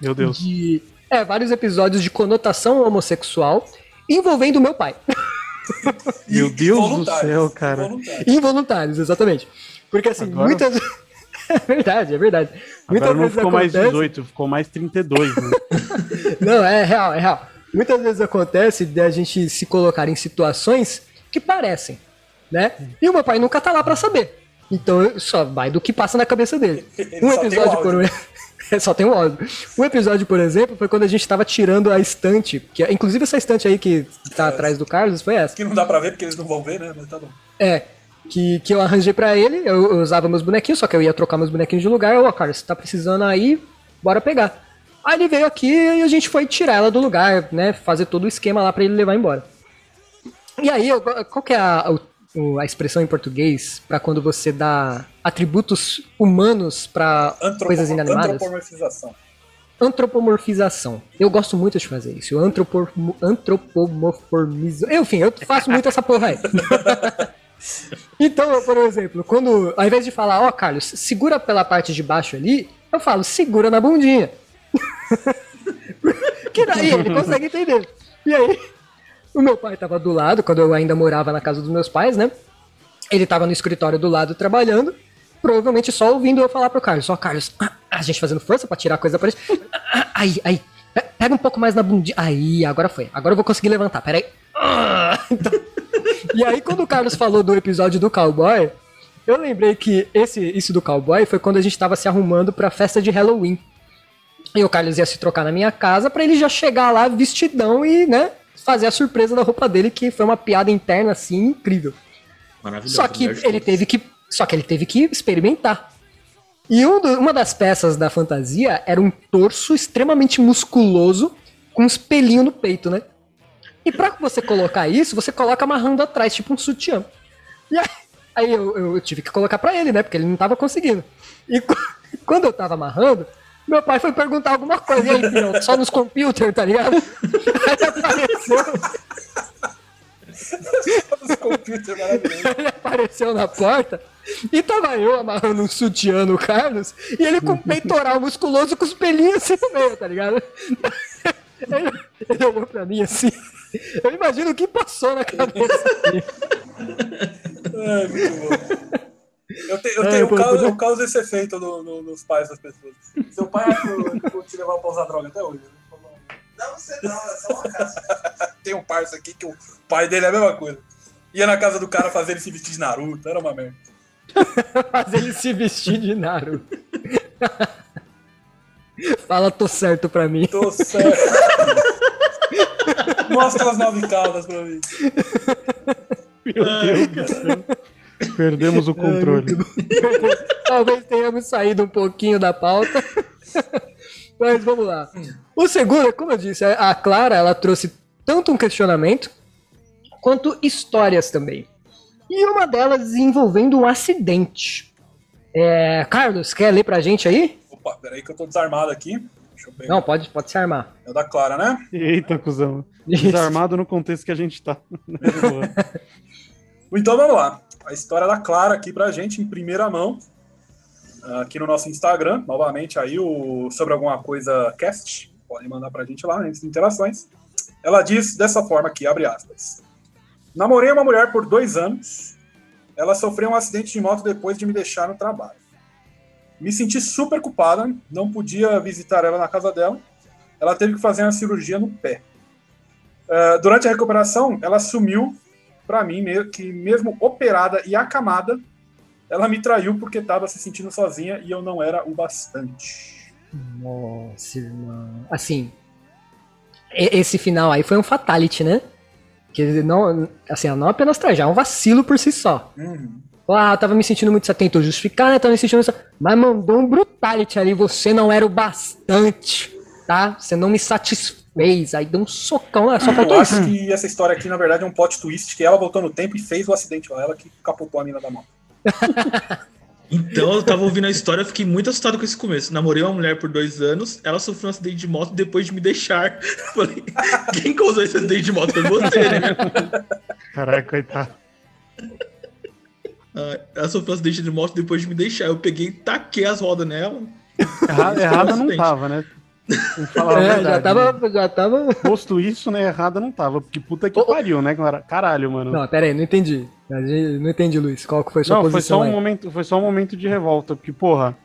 Meu 0.00 0.14
Deus. 0.14 0.38
de. 0.38 0.82
É, 1.10 1.24
vários 1.24 1.50
episódios 1.50 2.02
de 2.02 2.10
conotação 2.10 2.82
homossexual 2.86 3.66
envolvendo 4.08 4.60
meu 4.60 4.74
pai. 4.74 4.94
Meu 6.28 6.48
Deus 6.50 6.88
do 6.98 7.04
céu, 7.04 7.50
cara. 7.50 7.82
voluntários. 7.88 8.26
Involuntários, 8.28 8.98
exatamente. 8.98 9.48
Porque 9.90 10.08
assim, 10.08 10.24
Agora- 10.24 10.46
muitas. 10.48 10.80
É 11.48 11.58
verdade, 11.60 12.12
é 12.12 12.18
verdade. 12.18 12.50
Muitas 12.88 13.08
Agora 13.10 13.14
não 13.14 13.20
vezes 13.20 13.36
ficou 13.36 13.50
mais 13.52 13.72
acontece- 13.72 13.92
18, 13.92 14.24
ficou 14.24 14.48
mais 14.48 14.66
32, 14.68 15.36
né? 15.36 15.50
Não, 16.40 16.64
é 16.64 16.82
real, 16.82 17.14
é 17.14 17.20
real. 17.20 17.46
Muitas 17.72 18.02
vezes 18.02 18.20
acontece 18.20 18.84
de 18.84 19.00
a 19.00 19.08
gente 19.10 19.48
se 19.48 19.64
colocar 19.64 20.08
em 20.08 20.16
situações 20.16 21.02
que 21.30 21.38
parecem, 21.38 22.00
né? 22.50 22.72
E 23.00 23.08
o 23.08 23.12
meu 23.12 23.22
pai 23.22 23.38
nunca 23.38 23.60
tá 23.60 23.70
lá 23.70 23.84
pra 23.84 23.94
saber. 23.94 24.45
Então 24.70 25.18
só 25.18 25.44
vai 25.44 25.70
do 25.70 25.80
que 25.80 25.92
passa 25.92 26.18
na 26.18 26.26
cabeça 26.26 26.58
dele. 26.58 26.84
Ele 26.98 27.24
Um 27.24 27.32
episódio 27.32 27.82
por. 27.82 27.94
É, 28.68 28.80
só 28.80 28.92
tem 28.92 29.06
um 29.06 29.12
áudio. 29.14 29.38
Um 29.78 29.84
episódio, 29.84 30.26
por 30.26 30.40
exemplo, 30.40 30.76
foi 30.76 30.88
quando 30.88 31.04
a 31.04 31.06
gente 31.06 31.28
tava 31.28 31.44
tirando 31.44 31.88
a 31.88 32.00
estante, 32.00 32.58
que 32.74 32.82
inclusive 32.92 33.22
essa 33.22 33.36
estante 33.36 33.68
aí 33.68 33.78
que 33.78 34.04
tá 34.34 34.48
atrás 34.48 34.76
do 34.76 34.84
Carlos 34.84 35.22
foi 35.22 35.36
essa. 35.36 35.54
Que 35.54 35.62
não 35.62 35.72
dá 35.72 35.86
pra 35.86 36.00
ver 36.00 36.10
porque 36.10 36.24
eles 36.24 36.34
não 36.36 36.44
vão 36.44 36.64
ver, 36.64 36.80
né? 36.80 36.92
Mas 36.96 37.06
tá 37.06 37.16
bom. 37.16 37.28
É, 37.60 37.82
que, 38.28 38.58
que 38.58 38.74
eu 38.74 38.80
arranjei 38.80 39.12
pra 39.12 39.36
ele, 39.36 39.58
eu, 39.58 39.92
eu 39.92 40.00
usava 40.00 40.28
meus 40.28 40.42
bonequinhos, 40.42 40.80
só 40.80 40.88
que 40.88 40.96
eu 40.96 41.02
ia 41.02 41.14
trocar 41.14 41.36
meus 41.36 41.48
bonequinhos 41.48 41.80
de 41.82 41.88
lugar. 41.88 42.12
Eu, 42.16 42.24
ó, 42.24 42.32
Carlos, 42.32 42.56
você 42.58 42.66
tá 42.66 42.74
precisando 42.74 43.22
aí, 43.22 43.62
bora 44.02 44.20
pegar. 44.20 44.60
Aí 45.04 45.14
ele 45.14 45.28
veio 45.28 45.46
aqui 45.46 45.70
e 45.72 46.02
a 46.02 46.08
gente 46.08 46.28
foi 46.28 46.44
tirar 46.44 46.74
ela 46.74 46.90
do 46.90 46.98
lugar, 46.98 47.48
né? 47.52 47.72
Fazer 47.72 48.06
todo 48.06 48.24
o 48.24 48.28
esquema 48.28 48.64
lá 48.64 48.72
pra 48.72 48.82
ele 48.82 48.94
levar 48.94 49.14
embora. 49.14 49.44
E 50.60 50.68
aí, 50.68 50.88
qual 51.30 51.42
que 51.42 51.52
é 51.52 51.56
a, 51.60 51.84
o- 51.88 52.00
a 52.60 52.64
expressão 52.64 53.02
em 53.02 53.06
português 53.06 53.82
pra 53.88 53.98
quando 54.00 54.20
você 54.22 54.52
dá 54.52 55.04
atributos 55.22 56.02
humanos 56.18 56.86
pra 56.86 57.36
Antropo- 57.42 57.66
coisas 57.66 57.90
inanimadas? 57.90 58.34
Antropomorfização. 58.34 59.14
Antropomorfização. 59.80 61.02
Eu 61.20 61.28
gosto 61.28 61.56
muito 61.56 61.78
de 61.78 61.86
fazer 61.86 62.12
isso. 62.16 62.38
Antropor, 62.38 62.88
antropomorfização. 63.22 64.90
Enfim, 65.00 65.18
eu 65.18 65.32
faço 65.46 65.70
muito 65.70 65.88
essa 65.88 66.02
porra 66.02 66.28
aí. 66.28 66.38
então, 68.18 68.62
por 68.62 68.76
exemplo, 68.78 69.22
quando 69.24 69.74
ao 69.76 69.86
invés 69.86 70.04
de 70.04 70.10
falar, 70.10 70.40
ó, 70.40 70.50
Carlos, 70.52 70.84
segura 70.84 71.38
pela 71.38 71.64
parte 71.64 71.92
de 71.92 72.02
baixo 72.02 72.36
ali, 72.36 72.68
eu 72.92 72.98
falo, 73.00 73.22
segura 73.22 73.70
na 73.70 73.80
bundinha. 73.80 74.30
que 76.52 76.64
daí 76.66 76.90
ele 76.90 77.14
consegue 77.14 77.46
entender. 77.46 77.88
E 78.24 78.34
aí, 78.34 78.58
o 79.38 79.42
meu 79.42 79.56
pai 79.56 79.76
tava 79.76 79.98
do 79.98 80.12
lado, 80.12 80.42
quando 80.42 80.58
eu 80.60 80.72
ainda 80.74 80.94
morava 80.94 81.32
na 81.32 81.40
casa 81.40 81.60
dos 81.60 81.70
meus 81.70 81.88
pais, 81.88 82.16
né? 82.16 82.30
Ele 83.10 83.26
tava 83.26 83.46
no 83.46 83.52
escritório 83.52 83.98
do 83.98 84.08
lado 84.08 84.34
trabalhando, 84.34 84.94
provavelmente 85.40 85.92
só 85.92 86.12
ouvindo 86.12 86.40
eu 86.40 86.48
falar 86.48 86.70
pro 86.70 86.80
Carlos, 86.80 87.08
ó, 87.08 87.16
Carlos, 87.16 87.52
ah, 87.60 87.70
a 87.90 88.02
gente 88.02 88.18
fazendo 88.20 88.40
força 88.40 88.66
pra 88.66 88.76
tirar 88.76 88.96
a 88.96 88.98
coisa 88.98 89.18
pra 89.18 89.30
gente. 89.30 89.38
Ah, 89.92 90.06
Aí, 90.14 90.40
aí, 90.44 90.60
pe- 90.94 91.04
pega 91.18 91.34
um 91.34 91.38
pouco 91.38 91.60
mais 91.60 91.74
na 91.74 91.82
bundinha. 91.82 92.14
Aí, 92.16 92.64
agora 92.64 92.88
foi. 92.88 93.08
Agora 93.12 93.32
eu 93.32 93.36
vou 93.36 93.44
conseguir 93.44 93.68
levantar, 93.68 94.00
peraí. 94.02 94.24
Ah, 94.54 95.18
então- 95.30 95.52
E 96.34 96.44
aí, 96.44 96.60
quando 96.60 96.82
o 96.82 96.86
Carlos 96.86 97.14
falou 97.14 97.42
do 97.42 97.54
episódio 97.54 98.00
do 98.00 98.10
cowboy, 98.10 98.70
eu 99.26 99.36
lembrei 99.38 99.74
que 99.74 100.08
esse, 100.14 100.40
isso 100.56 100.72
do 100.72 100.80
cowboy 100.82 101.24
foi 101.26 101.38
quando 101.38 101.58
a 101.58 101.60
gente 101.60 101.78
tava 101.78 101.94
se 101.96 102.08
arrumando 102.08 102.52
pra 102.52 102.70
festa 102.70 103.00
de 103.02 103.10
Halloween. 103.10 103.58
E 104.54 104.64
o 104.64 104.68
Carlos 104.68 104.96
ia 104.98 105.04
se 105.06 105.18
trocar 105.18 105.44
na 105.44 105.52
minha 105.52 105.70
casa 105.70 106.08
pra 106.08 106.24
ele 106.24 106.36
já 106.38 106.48
chegar 106.48 106.90
lá 106.90 107.08
vestidão 107.08 107.84
e, 107.84 108.06
né, 108.06 108.30
fazer 108.66 108.86
a 108.86 108.90
surpresa 108.90 109.34
da 109.36 109.42
roupa 109.42 109.68
dele, 109.68 109.90
que 109.90 110.10
foi 110.10 110.24
uma 110.26 110.36
piada 110.36 110.70
interna 110.70 111.12
assim 111.12 111.36
incrível. 111.46 111.94
Maravilhoso. 112.62 112.96
Só 112.96 113.06
que 113.08 113.32
de 113.32 113.46
ele 113.46 113.60
teve 113.60 113.86
que, 113.86 114.02
só 114.28 114.44
que 114.44 114.54
ele 114.56 114.62
teve 114.64 114.84
que 114.84 115.04
experimentar. 115.04 115.92
E 116.68 116.84
um 116.84 117.00
do- 117.00 117.18
uma 117.20 117.32
das 117.32 117.54
peças 117.54 117.96
da 117.96 118.10
fantasia 118.10 118.82
era 118.84 119.00
um 119.00 119.10
torso 119.30 119.72
extremamente 119.74 120.40
musculoso 120.40 121.32
com 121.72 121.84
uns 121.84 121.96
pelinhos 121.96 122.44
no 122.44 122.50
peito, 122.52 122.90
né? 122.90 123.02
E 123.84 123.92
pra 123.92 124.10
você 124.20 124.42
colocar 124.42 124.88
isso, 124.88 125.14
você 125.14 125.30
coloca 125.30 125.64
amarrando 125.64 126.02
atrás, 126.02 126.34
tipo 126.34 126.52
um 126.52 126.58
sutiã. 126.58 127.04
E 127.70 127.78
aí, 127.78 127.86
aí 128.34 128.52
eu, 128.52 128.76
eu 128.94 129.00
tive 129.00 129.22
que 129.22 129.30
colocar 129.30 129.58
pra 129.58 129.76
ele, 129.76 129.92
né? 129.92 130.02
Porque 130.02 130.16
ele 130.16 130.26
não 130.26 130.36
tava 130.36 130.56
conseguindo. 130.56 131.04
E 131.48 131.60
qu- 131.60 131.76
quando 132.26 132.46
eu 132.46 132.52
tava 132.52 132.74
amarrando, 132.74 133.24
meu 133.66 133.82
pai 133.82 133.98
foi 133.98 134.12
perguntar 134.12 134.52
alguma 134.52 134.78
coisa. 134.78 135.06
E 135.06 135.10
aí, 135.10 135.62
só 135.62 135.76
nos 135.76 135.90
computers, 135.90 136.54
tá 136.54 136.64
ligado? 136.64 136.94
Aí 136.94 137.88
apareceu. 137.88 138.56
Os 141.22 141.36
computers 141.36 141.98
maravilhosos. 141.98 142.58
Ele 142.58 142.68
apareceu 142.68 143.34
na 143.34 143.48
porta 143.48 144.00
e 144.52 144.62
tava 144.62 144.96
eu 144.96 145.18
amarrando 145.18 145.62
um 145.62 145.68
sutiã 145.68 146.26
no 146.26 146.36
Carlos 146.36 146.94
e 147.18 147.24
ele 147.24 147.40
com 147.40 147.52
o 147.52 147.62
peitoral 147.62 148.20
musculoso 148.20 148.76
com 148.76 148.84
os 148.84 148.92
pelinhos 148.92 149.36
assim 149.36 149.56
no 149.60 149.72
meio, 149.72 149.96
tá 149.96 150.06
ligado? 150.06 150.42
Ele, 151.60 151.90
ele 152.28 152.44
olhou 152.44 152.66
pra 152.66 152.84
mim 152.84 153.02
assim. 153.02 153.32
Eu 154.04 154.12
imagino 154.12 154.50
o 154.50 154.54
que 154.54 154.68
passou 154.68 155.14
na 155.14 155.24
cabeça 155.24 155.84
dele. 156.02 156.24
Ai, 157.74 158.08
muito 158.08 158.40
bom. 158.40 159.05
Eu, 159.68 159.80
te- 159.80 159.94
eu 159.96 160.04
É, 160.04 160.10
tenho, 160.10 160.20
eu, 160.28 160.36
causo, 160.36 160.64
eu 160.64 160.76
causo 160.76 161.02
esse 161.02 161.18
efeito 161.18 161.58
no- 161.58 161.82
no- 161.82 162.02
nos 162.02 162.22
pais 162.22 162.48
das 162.48 162.58
pessoas. 162.58 162.94
Seu 163.32 163.46
pai 163.46 163.64
vou 164.32 164.42
te 164.42 164.56
levar 164.56 164.78
pra 164.78 164.90
usar 164.90 165.04
droga 165.04 165.28
até 165.28 165.42
hoje. 165.42 165.60
né? 165.60 165.70
Não, 166.58 166.72
você 166.78 166.98
não, 167.02 167.12
é 167.14 167.36
só 167.36 167.52
uma 167.54 167.62
casa. 167.72 168.02
Tem 168.62 168.74
um 168.74 168.82
parça 168.82 169.16
aqui 169.16 169.34
que 169.34 169.44
o 169.46 169.54
pai 169.88 170.08
dele 170.08 170.26
é 170.26 170.28
a 170.28 170.32
mesma 170.32 170.56
coisa. 170.56 170.78
Ia 171.34 171.46
na 171.46 171.56
casa 171.56 171.78
do 171.78 171.86
cara 171.88 172.10
fazer 172.10 172.32
ele 172.32 172.40
se 172.40 172.50
vestir 172.50 172.72
de 172.72 172.78
Naruto, 172.78 173.28
era 173.28 173.38
uma 173.38 173.54
merda. 173.54 173.74
Fazer 174.90 175.18
ele 175.18 175.32
se 175.34 175.52
vestir 175.52 175.98
de 176.00 176.14
Naruto. 176.14 176.66
Fala, 179.28 179.50
tô 179.50 179.68
certo 179.68 180.08
pra 180.08 180.26
mim. 180.28 180.46
Tô 180.46 180.70
certo. 180.72 181.18
Mostra 183.30 183.70
as 183.70 183.78
nove 183.78 184.06
caudas 184.08 184.46
pra 184.46 184.62
mim. 184.62 184.80
Meu 186.44 186.64
Deus 186.64 187.08
do 187.08 187.28
céu. 187.28 187.64
Perdemos 188.36 188.88
o 188.88 188.94
controle. 188.94 189.56
Talvez 190.66 191.04
tenhamos 191.04 191.46
saído 191.46 191.84
um 191.84 191.88
pouquinho 191.88 192.38
da 192.38 192.52
pauta. 192.52 193.02
Mas 194.38 194.62
vamos 194.62 194.86
lá. 194.86 195.10
O 195.54 195.66
segundo, 195.66 196.12
como 196.12 196.32
eu 196.32 196.36
disse, 196.36 196.64
a 196.64 196.94
Clara 196.94 197.36
ela 197.36 197.54
trouxe 197.54 197.92
tanto 198.24 198.52
um 198.52 198.56
questionamento 198.56 199.30
quanto 200.20 200.58
histórias 200.62 201.30
também. 201.30 201.66
E 202.28 202.44
uma 202.46 202.66
delas 202.66 203.14
envolvendo 203.14 203.78
um 203.78 203.86
acidente. 203.86 204.92
É, 205.54 206.04
Carlos, 206.10 206.52
quer 206.52 206.70
ler 206.70 206.84
pra 206.84 207.00
gente 207.00 207.26
aí? 207.26 207.58
Opa, 207.70 207.96
peraí 208.02 208.22
que 208.22 208.30
eu 208.30 208.36
tô 208.36 208.46
desarmado 208.46 208.90
aqui. 208.90 209.18
Deixa 209.54 209.70
eu 209.70 209.72
pegar. 209.72 209.94
Não, 209.94 210.02
pode, 210.02 210.28
pode 210.28 210.50
se 210.50 210.58
armar. 210.58 210.94
É 211.06 211.10
o 211.10 211.14
da 211.14 211.24
Clara, 211.24 211.56
né? 211.56 211.78
Eita, 211.90 212.38
cuzão. 212.38 212.84
Isso. 213.08 213.24
Desarmado 213.24 213.76
no 213.76 213.86
contexto 213.86 214.26
que 214.26 214.32
a 214.32 214.34
gente 214.34 214.60
tá. 214.60 214.76
Boa. 215.06 215.70
Então 216.94 217.16
vamos 217.16 217.36
lá. 217.36 217.62
A 217.86 217.92
história 217.92 218.26
da 218.26 218.36
Clara 218.36 218.74
aqui 218.74 218.92
pra 218.92 219.12
gente 219.12 219.40
em 219.40 219.46
primeira 219.46 219.88
mão. 219.88 220.18
Aqui 221.40 221.56
no 221.56 221.68
nosso 221.68 221.88
Instagram, 221.88 222.42
novamente 222.46 222.98
aí 222.98 223.16
o 223.16 223.70
sobre 223.70 223.94
alguma 223.94 224.20
coisa 224.20 224.74
cast. 224.76 225.32
Podem 225.46 225.68
mandar 225.68 225.90
pra 225.92 226.04
gente 226.04 226.26
lá 226.26 226.40
nas 226.40 226.64
interações. 226.64 227.28
Ela 227.84 228.02
diz 228.02 228.36
dessa 228.36 228.64
forma 228.64 228.88
aqui, 228.88 229.06
abre 229.06 229.24
aspas. 229.24 229.84
Namorei 230.54 230.90
uma 230.90 231.04
mulher 231.04 231.30
por 231.30 231.46
dois 231.46 231.76
anos. 231.76 232.36
Ela 232.96 233.14
sofreu 233.14 233.50
um 233.50 233.54
acidente 233.54 233.92
de 233.92 234.00
moto 234.00 234.24
depois 234.24 234.58
de 234.58 234.66
me 234.66 234.72
deixar 234.72 235.06
no 235.06 235.14
trabalho. 235.14 235.58
Me 236.60 236.72
senti 236.72 237.00
super 237.00 237.40
culpada, 237.40 237.94
não 238.10 238.32
podia 238.32 238.80
visitar 238.80 239.24
ela 239.24 239.38
na 239.38 239.46
casa 239.46 239.70
dela. 239.70 240.00
Ela 240.58 240.74
teve 240.74 240.94
que 240.94 241.00
fazer 241.00 241.22
uma 241.22 241.30
cirurgia 241.30 241.78
no 241.78 241.88
pé. 241.88 242.22
Uh, 243.28 243.60
durante 243.62 243.86
a 243.86 243.92
recuperação, 243.92 244.58
ela 244.60 244.76
assumiu 244.76 245.36
para 245.86 246.04
mim 246.04 246.24
que, 246.52 246.72
mesmo 246.72 247.16
operada 247.20 247.82
e 247.86 247.94
acamada, 247.94 248.58
ela 249.28 249.48
me 249.48 249.60
traiu 249.60 249.98
porque 249.98 250.18
estava 250.18 250.46
se 250.46 250.58
sentindo 250.58 250.90
sozinha 250.90 251.40
e 251.44 251.50
eu 251.50 251.62
não 251.62 251.82
era 251.82 252.08
o 252.08 252.14
bastante. 252.14 253.32
Nossa, 253.80 254.58
irmão. 254.58 255.26
Assim, 255.30 255.72
esse 256.92 257.38
final 257.38 257.72
aí 257.72 257.82
foi 257.82 257.96
um 257.96 258.02
fatality, 258.02 258.62
né? 258.62 258.80
Que 259.52 259.82
não, 259.82 260.28
assim, 260.48 260.68
não 260.70 260.88
apenas 260.88 261.18
trajar, 261.18 261.44
é 261.44 261.46
um 261.46 261.54
vacilo 261.54 262.04
por 262.04 262.18
si 262.18 262.30
só. 262.30 262.72
Uhum. 262.76 263.20
Ah, 263.48 263.72
eu 263.74 263.78
tava 263.78 263.94
me 263.94 264.02
sentindo 264.02 264.32
muito 264.32 264.52
tentou 264.52 264.82
justificar, 264.82 265.30
né? 265.30 265.38
Tava 265.38 265.52
me 265.52 265.58
sentindo 265.58 265.78
muito... 265.78 265.94
Mas 266.20 266.36
mandou 266.36 266.78
um 266.78 266.86
brutality 266.86 267.58
ali, 267.58 267.72
você 267.72 268.12
não 268.12 268.30
era 268.30 268.44
o 268.44 268.48
bastante, 268.48 269.72
tá? 270.06 270.36
Você 270.38 270.56
não 270.56 270.68
me 270.68 270.78
satisfez. 270.78 271.45
Aí 271.94 272.04
deu 272.04 272.20
um 272.20 272.26
socão, 272.26 272.90
né? 272.90 273.00
só 273.00 273.10
Eu 273.10 273.14
faltou 273.14 273.40
acho 273.40 273.54
isso. 273.54 273.64
que 273.64 273.92
essa 273.92 274.06
história 274.06 274.36
aqui, 274.36 274.48
na 274.48 274.56
verdade, 274.56 274.84
é 274.84 274.86
um 274.86 274.90
plot 274.90 275.20
twist, 275.20 275.56
que 275.56 275.64
ela 275.64 275.76
voltou 275.76 276.02
no 276.02 276.10
tempo 276.10 276.36
e 276.36 276.40
fez 276.40 276.68
o 276.68 276.72
acidente 276.72 277.10
lá. 277.10 277.22
Ela 277.22 277.34
que 277.34 277.50
capotou 277.64 278.00
a 278.00 278.04
mina 278.04 278.20
da 278.20 278.30
moto. 278.30 278.46
Então 280.10 280.52
eu 280.54 280.62
tava 280.62 280.82
ouvindo 280.82 281.06
a 281.06 281.10
história, 281.10 281.42
eu 281.42 281.46
fiquei 281.46 281.64
muito 281.66 281.90
assustado 281.90 282.16
com 282.16 282.24
esse 282.24 282.36
começo. 282.36 282.72
Namorei 282.72 283.02
uma 283.02 283.12
mulher 283.12 283.38
por 283.38 283.48
dois 283.48 283.82
anos, 283.82 284.20
ela 284.22 284.38
sofreu 284.38 284.68
um 284.68 284.70
acidente 284.70 284.96
de 284.96 285.08
moto 285.08 285.34
depois 285.34 285.66
de 285.66 285.74
me 285.74 285.80
deixar. 285.80 286.38
Falei, 286.74 287.02
quem 287.60 287.74
causou 287.74 288.02
esse 288.02 288.16
acidente 288.16 288.42
de 288.42 288.52
moto 288.52 288.72
foi 288.72 288.82
você, 288.82 289.28
né? 289.28 289.56
Caraca, 290.54 290.88
coitado. 290.88 291.34
Ah, 293.34 293.60
Ela 293.74 293.88
sofreu 293.88 294.12
um 294.12 294.14
acidente 294.14 294.42
de 294.42 294.50
moto 294.50 294.74
depois 294.74 295.02
de 295.02 295.08
me 295.08 295.14
deixar. 295.14 295.46
Eu 295.46 295.58
peguei 295.58 295.88
e 295.88 295.92
taquei 295.92 296.44
as 296.44 296.60
rodas 296.60 296.86
nela. 296.86 297.22
Errada, 297.88 298.22
errada 298.22 298.56
não 298.56 298.76
tava, 298.76 299.08
né? 299.08 299.24
É, 299.68 300.62
já 300.62 300.70
né? 300.70 300.78
tava, 300.78 301.30
já 301.30 301.48
tava... 301.48 301.94
Posto 301.94 302.38
isso, 302.38 302.70
né? 302.70 302.84
Errada 302.84 303.20
não 303.20 303.32
tava. 303.32 303.60
Porque 303.60 303.80
puta 303.80 304.08
que 304.08 304.24
pariu, 304.24 304.62
né, 304.62 304.74
cara? 304.74 305.00
Caralho, 305.02 305.50
mano. 305.50 305.72
Não, 305.72 305.86
pera 305.88 306.06
aí, 306.06 306.14
não 306.14 306.22
entendi. 306.22 306.68
Não 306.88 307.50
entendi, 307.50 307.80
Luiz. 307.80 308.06
Qual 308.06 308.22
que 308.22 308.32
foi 308.32 308.44
sua 308.44 308.56
Não, 308.56 308.62
foi 308.62 308.72
posição 308.72 308.98
só, 308.98 309.02
um 309.02 309.06
aí? 309.06 309.12
momento, 309.12 309.50
foi 309.50 309.64
só 309.64 309.78
um 309.78 309.82
momento 309.82 310.16
de 310.16 310.28
revolta, 310.28 310.76
porque, 310.76 310.92
porra, 310.92 311.36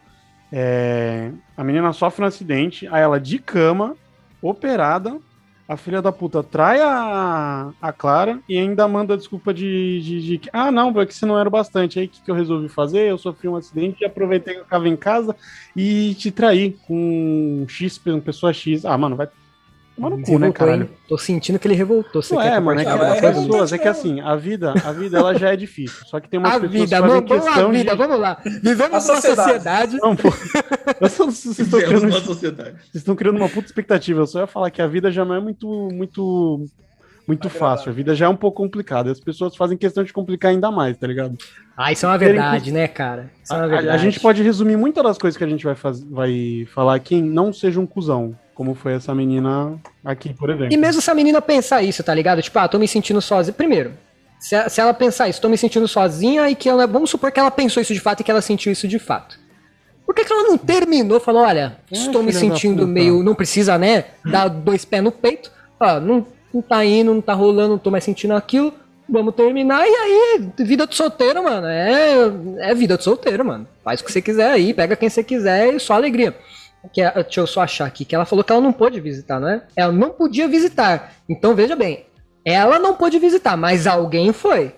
é, 0.52 1.32
a 1.58 1.64
menina 1.64 1.92
sofre 1.94 2.24
um 2.24 2.28
acidente, 2.28 2.88
aí 2.92 3.02
ela 3.02 3.20
de 3.20 3.40
cama, 3.40 3.96
operada, 4.42 5.18
a 5.72 5.78
filha 5.78 6.02
da 6.02 6.12
puta 6.12 6.44
trai 6.44 6.82
a, 6.82 7.72
a 7.82 7.94
Clara 7.94 8.42
e 8.48 8.58
ainda 8.58 8.86
manda 8.90 9.16
desculpa 9.16 9.54
de, 9.54 10.02
de, 10.02 10.38
de 10.38 10.50
ah, 10.52 10.70
não, 10.70 10.92
porque 10.92 11.14
você 11.14 11.26
não 11.26 11.40
era 11.40 11.50
bastante. 11.50 11.98
Aí 11.98 12.08
o 12.08 12.10
que, 12.10 12.22
que 12.22 12.30
eu 12.30 12.36
resolvi 12.36 12.68
fazer? 12.68 13.10
Eu 13.10 13.18
sofri 13.18 13.48
um 13.48 13.56
acidente 13.56 14.02
e 14.02 14.06
aproveitei 14.06 14.56
que 14.56 14.60
eu 14.60 14.66
tava 14.66 14.90
em 14.90 14.98
casa 14.98 15.34
e 15.74 16.14
te 16.16 16.30
traí 16.30 16.78
com 16.86 17.64
um 17.64 17.68
X, 17.70 17.98
pessoa 18.24 18.52
X. 18.52 18.84
Ah, 18.84 18.98
mano, 18.98 19.16
vai 19.16 19.30
tomar 19.96 20.10
no 20.10 20.16
cu, 20.18 20.22
né, 20.22 20.48
Revoltou, 20.48 20.54
caralho? 20.54 20.82
hein? 20.84 20.90
Tô 21.08 21.18
sentindo 21.18 21.60
que 21.60 21.68
ele 21.68 21.76
revoltou. 21.76 22.22
Você 22.22 22.34
Não 22.34 22.42
quer 22.42 22.54
é, 22.54 22.60
mano, 22.60 22.80
é 22.82 22.86
que 22.86 22.92
coisa, 22.92 23.32
Luiz? 23.32 23.48
pessoas, 23.48 23.74
é 23.74 23.78
que 23.78 23.88
assim, 23.88 24.20
a 24.22 24.36
vida, 24.36 24.74
a 24.84 24.92
vida 24.92 25.18
ela 25.18 25.34
já 25.36 25.52
é 25.52 25.56
difícil. 25.56 26.06
Só 26.08 26.20
que 26.20 26.30
tem 26.30 26.40
umas 26.40 26.52
A 26.56 26.60
pessoas 26.60 26.72
vida, 26.72 26.96
que 26.96 27.02
fazem 27.02 27.18
a 27.18 27.22
questão 27.22 27.72
vida, 27.72 27.92
de... 27.92 27.98
vamos 27.98 28.20
lá. 28.20 28.38
Vivemos 28.44 28.82
A 28.84 28.88
numa 28.90 29.02
sociedade. 29.02 29.36
sociedade. 29.54 29.98
Não, 29.98 30.16
pô. 30.16 30.30
Eu 31.00 31.10
só- 31.10 31.26
vocês, 31.26 31.60
estão 31.60 31.80
Vivemos 31.80 32.00
criando, 32.00 32.14
numa 32.14 32.26
sociedade. 32.26 32.72
vocês 32.72 32.96
estão 32.96 33.16
criando 33.16 33.38
uma 33.38 33.50
puta 33.50 33.66
expectativa. 33.68 34.22
Eu 34.22 34.28
só 34.28 34.40
ia 34.42 34.48
falar 34.48 34.72
que 34.72 34.82
a 34.82 34.88
vida 34.88 35.12
já 35.12 35.24
não 35.26 35.36
é 35.36 35.40
muito, 35.40 35.68
muito, 35.94 36.66
muito 37.28 37.50
fácil. 37.50 37.90
A 37.92 37.94
vida 37.94 38.16
já 38.16 38.26
é 38.26 38.30
um 38.30 38.36
pouco 38.36 38.58
complicada. 38.58 39.12
As 39.12 39.20
pessoas 39.20 39.56
fazem 39.56 39.78
questão 39.78 40.04
de 40.04 40.12
complicar 40.14 40.52
ainda 40.52 40.72
mais, 40.72 40.98
tá 40.98 41.06
ligado? 41.08 41.38
Ah, 41.78 41.92
isso 41.92 42.06
é 42.06 42.10
uma 42.10 42.18
verdade, 42.18 42.72
né, 42.72 42.88
cara? 42.88 43.30
Isso 43.44 43.54
é 43.54 43.56
uma 43.58 43.64
A, 43.64 43.66
a- 43.66 43.70
verdade. 43.70 43.90
a 43.90 43.98
gente 43.98 44.20
pode 44.20 44.42
resumir 44.44 44.78
muitas 44.78 45.04
das 45.04 45.18
coisas 45.18 45.38
que 45.38 45.44
a 45.44 45.48
gente 45.48 45.64
vai, 45.64 45.76
faz, 45.76 46.04
vai 46.04 46.66
falar 46.74 46.96
aqui 46.96 47.16
em 47.16 47.24
não 47.24 47.52
seja 47.52 47.80
um 47.80 47.86
cuzão, 47.88 48.36
como 48.54 48.76
foi 48.76 48.94
essa 48.94 49.14
menina 49.16 49.74
aqui, 50.04 50.34
por 50.34 50.50
exemplo. 50.50 50.74
E 50.74 50.78
mesmo 50.78 51.02
se 51.02 51.10
a 51.10 51.14
menina 51.14 51.42
pensar 51.42 51.82
isso, 51.82 52.04
tá 52.04 52.14
ligado? 52.14 52.42
Tipo, 52.42 52.60
ah, 52.60 52.68
tô 52.68 52.78
me 52.78 52.88
sentindo 52.88 53.22
sozinha. 53.22 53.54
Primeiro, 53.54 53.94
se, 54.40 54.70
se 54.70 54.82
ela 54.82 54.94
pensar 54.94 55.30
isso, 55.30 55.42
tô 55.42 55.50
me 55.50 55.58
sentindo 55.58 55.88
sozinha 55.88 56.50
e 56.50 56.56
que 56.56 56.68
ela. 56.68 56.86
Vamos 56.88 57.10
supor 57.10 57.32
que 57.32 57.40
ela 57.40 57.52
pensou 57.52 57.82
isso 57.82 57.94
de 57.94 58.00
fato 58.00 58.22
e 58.22 58.24
que 58.24 58.32
ela 58.32 58.42
sentiu 58.42 58.72
isso 58.72 58.88
de 58.88 59.00
fato. 59.00 59.40
Por 60.06 60.16
que, 60.16 60.26
que 60.26 60.34
ela 60.34 60.44
não 60.44 60.58
terminou? 60.58 61.20
Falou, 61.20 61.44
olha, 61.44 61.78
É, 61.92 61.96
estou 61.96 62.22
me 62.22 62.34
sentindo 62.34 62.86
meio. 62.86 63.24
Não 63.24 63.34
precisa, 63.34 63.78
né? 63.78 64.06
Dar 64.26 64.50
dois 64.50 64.84
pés 64.84 65.04
no 65.04 65.12
peito. 65.12 65.52
Ó, 65.80 66.00
não, 66.00 66.26
não 66.54 66.62
tá 66.62 66.84
indo, 66.84 67.14
não 67.14 67.22
tá 67.22 67.34
rolando, 67.34 67.70
não 67.70 67.78
tô 67.78 67.90
mais 67.90 68.04
sentindo 68.04 68.34
aquilo. 68.34 68.74
Vamos 69.08 69.36
terminar. 69.36 69.86
E 69.86 69.90
aí, 69.90 70.50
vida 70.60 70.86
de 70.86 70.96
solteiro, 70.96 71.44
mano. 71.44 71.68
É, 71.68 72.14
é 72.60 72.74
vida 72.74 72.98
de 72.98 73.04
solteiro, 73.04 73.46
mano. 73.46 73.68
Faz 73.84 74.02
o 74.02 74.04
que 74.04 74.12
você 74.12 74.22
quiser 74.22 74.52
aí, 74.52 74.74
pega 74.74 74.96
quem 74.96 75.10
você 75.10 75.24
quiser 75.24 75.74
e 75.76 75.80
só 75.80 75.94
alegria. 75.94 76.36
Que 76.94 77.02
é- 77.02 77.12
deixa 77.12 77.40
eu 77.40 77.48
só 77.48 77.62
achar 77.62 77.86
aqui, 77.86 78.04
que 78.06 78.16
ela 78.16 78.26
falou 78.26 78.44
que 78.44 78.52
ela 78.52 78.62
não 78.62 78.74
pôde 78.74 79.00
visitar, 79.00 79.40
não 79.40 79.48
é? 79.48 79.64
Ela 79.76 79.92
não 79.92 80.10
podia 80.10 80.48
visitar. 80.48 81.14
Então 81.30 81.54
veja 81.56 81.76
bem, 81.76 82.06
ela 82.44 82.80
não 82.80 82.96
pôde 82.96 83.20
visitar, 83.20 83.56
mas 83.56 83.86
alguém 83.86 84.34
foi. 84.34 84.76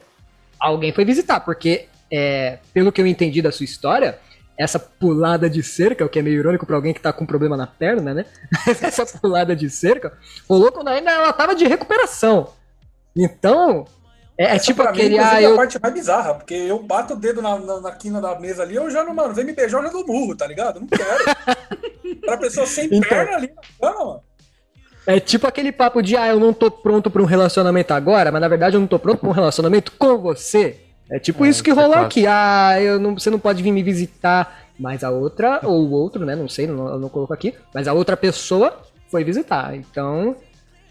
Alguém 0.60 0.92
foi 0.92 1.06
visitar, 1.06 1.40
porque, 1.40 1.88
é, 2.12 2.60
pelo 2.74 2.92
que 2.92 3.02
eu 3.02 3.08
entendi 3.08 3.42
da 3.42 3.52
sua 3.52 3.64
história, 3.64 4.20
essa 4.58 4.78
pulada 4.80 5.50
de 5.50 5.64
cerca, 5.64 6.06
o 6.06 6.10
que 6.10 6.20
é 6.20 6.22
meio 6.22 6.40
irônico 6.40 6.66
pra 6.66 6.76
alguém 6.76 6.94
que 6.94 7.02
tá 7.02 7.12
com 7.12 7.26
problema 7.26 7.58
na 7.58 7.68
perna, 7.68 8.14
né? 8.14 8.26
essa 8.82 9.06
pulada 9.06 9.56
de 9.56 9.70
cerca 9.70 10.14
rolou 10.48 10.72
quando 10.72 10.90
ainda 10.90 11.12
ela 11.12 11.34
tava 11.34 11.56
de 11.56 11.66
recuperação. 11.66 12.50
Então, 13.16 13.86
é, 14.38 14.56
é 14.56 14.60
tipo 14.60 14.82
mim, 14.84 14.90
aquele. 14.90 15.16
inclusive, 15.16 15.36
Ah, 15.36 15.42
é 15.42 15.46
a 15.46 15.56
parte 15.56 15.80
mais 15.82 15.94
bizarra, 15.94 16.34
porque 16.36 16.54
eu 16.54 16.80
bato 16.80 17.14
o 17.14 17.18
dedo 17.18 17.42
na, 17.42 17.58
na, 17.60 17.80
na 17.82 17.92
quina 17.92 18.20
da 18.22 18.40
mesa 18.40 18.64
ali, 18.64 18.76
eu 18.76 18.90
já 18.90 19.04
não, 19.04 19.14
mano, 19.14 19.34
vem 19.34 19.46
me 19.46 19.54
beijar, 19.54 19.78
eu 19.80 19.84
já 19.84 19.90
dou 19.90 20.06
murro, 20.06 20.36
tá 20.36 20.48
ligado? 20.48 20.80
Não 20.80 20.88
quero. 20.88 21.24
pra 22.22 22.38
pessoa 22.38 22.66
sem 22.66 22.86
Então. 22.86 23.02
perna 23.02 23.36
ali 23.38 23.52
na 23.54 23.62
cama, 23.92 24.06
mano. 24.06 24.22
É 25.06 25.20
tipo 25.20 25.46
aquele 25.46 25.72
papo 25.72 26.02
de, 26.02 26.16
ah, 26.16 26.28
eu 26.30 26.40
não 26.40 26.54
tô 26.54 26.72
pronto 26.72 27.12
pra 27.12 27.22
um 27.22 27.26
relacionamento 27.26 27.94
agora, 27.94 28.32
mas 28.32 28.40
na 28.42 28.48
verdade 28.48 28.76
eu 28.78 28.80
não 28.80 28.88
tô 28.88 28.98
pronto 28.98 29.20
pra 29.20 29.30
um 29.30 29.34
relacionamento 29.34 29.92
com 30.00 30.18
você. 30.18 30.80
É 31.12 31.20
tipo 31.20 31.46
isso 31.46 31.62
que 31.62 31.70
isso 31.72 31.80
é 31.80 31.84
rolou 31.84 32.00
aqui. 32.00 32.26
Ah, 32.26 32.80
eu 32.82 32.98
não, 33.00 33.14
você 33.20 33.30
não 33.30 33.38
pode 33.38 33.62
vir 33.62 33.72
me 33.72 33.84
visitar. 33.84 34.62
Mas 34.80 35.04
a 35.04 35.12
outra, 35.12 35.60
ou 35.64 35.86
o 35.88 35.92
outro, 35.92 36.26
né? 36.26 36.36
Não 36.36 36.48
sei, 36.48 36.66
não, 36.66 36.88
eu 36.88 37.00
não 37.00 37.10
coloco 37.10 37.34
aqui. 37.34 37.54
Mas 37.74 37.88
a 37.88 37.94
outra 37.94 38.16
pessoa 38.18 38.82
foi 39.12 39.24
visitar. 39.24 39.76
Então, 39.76 40.36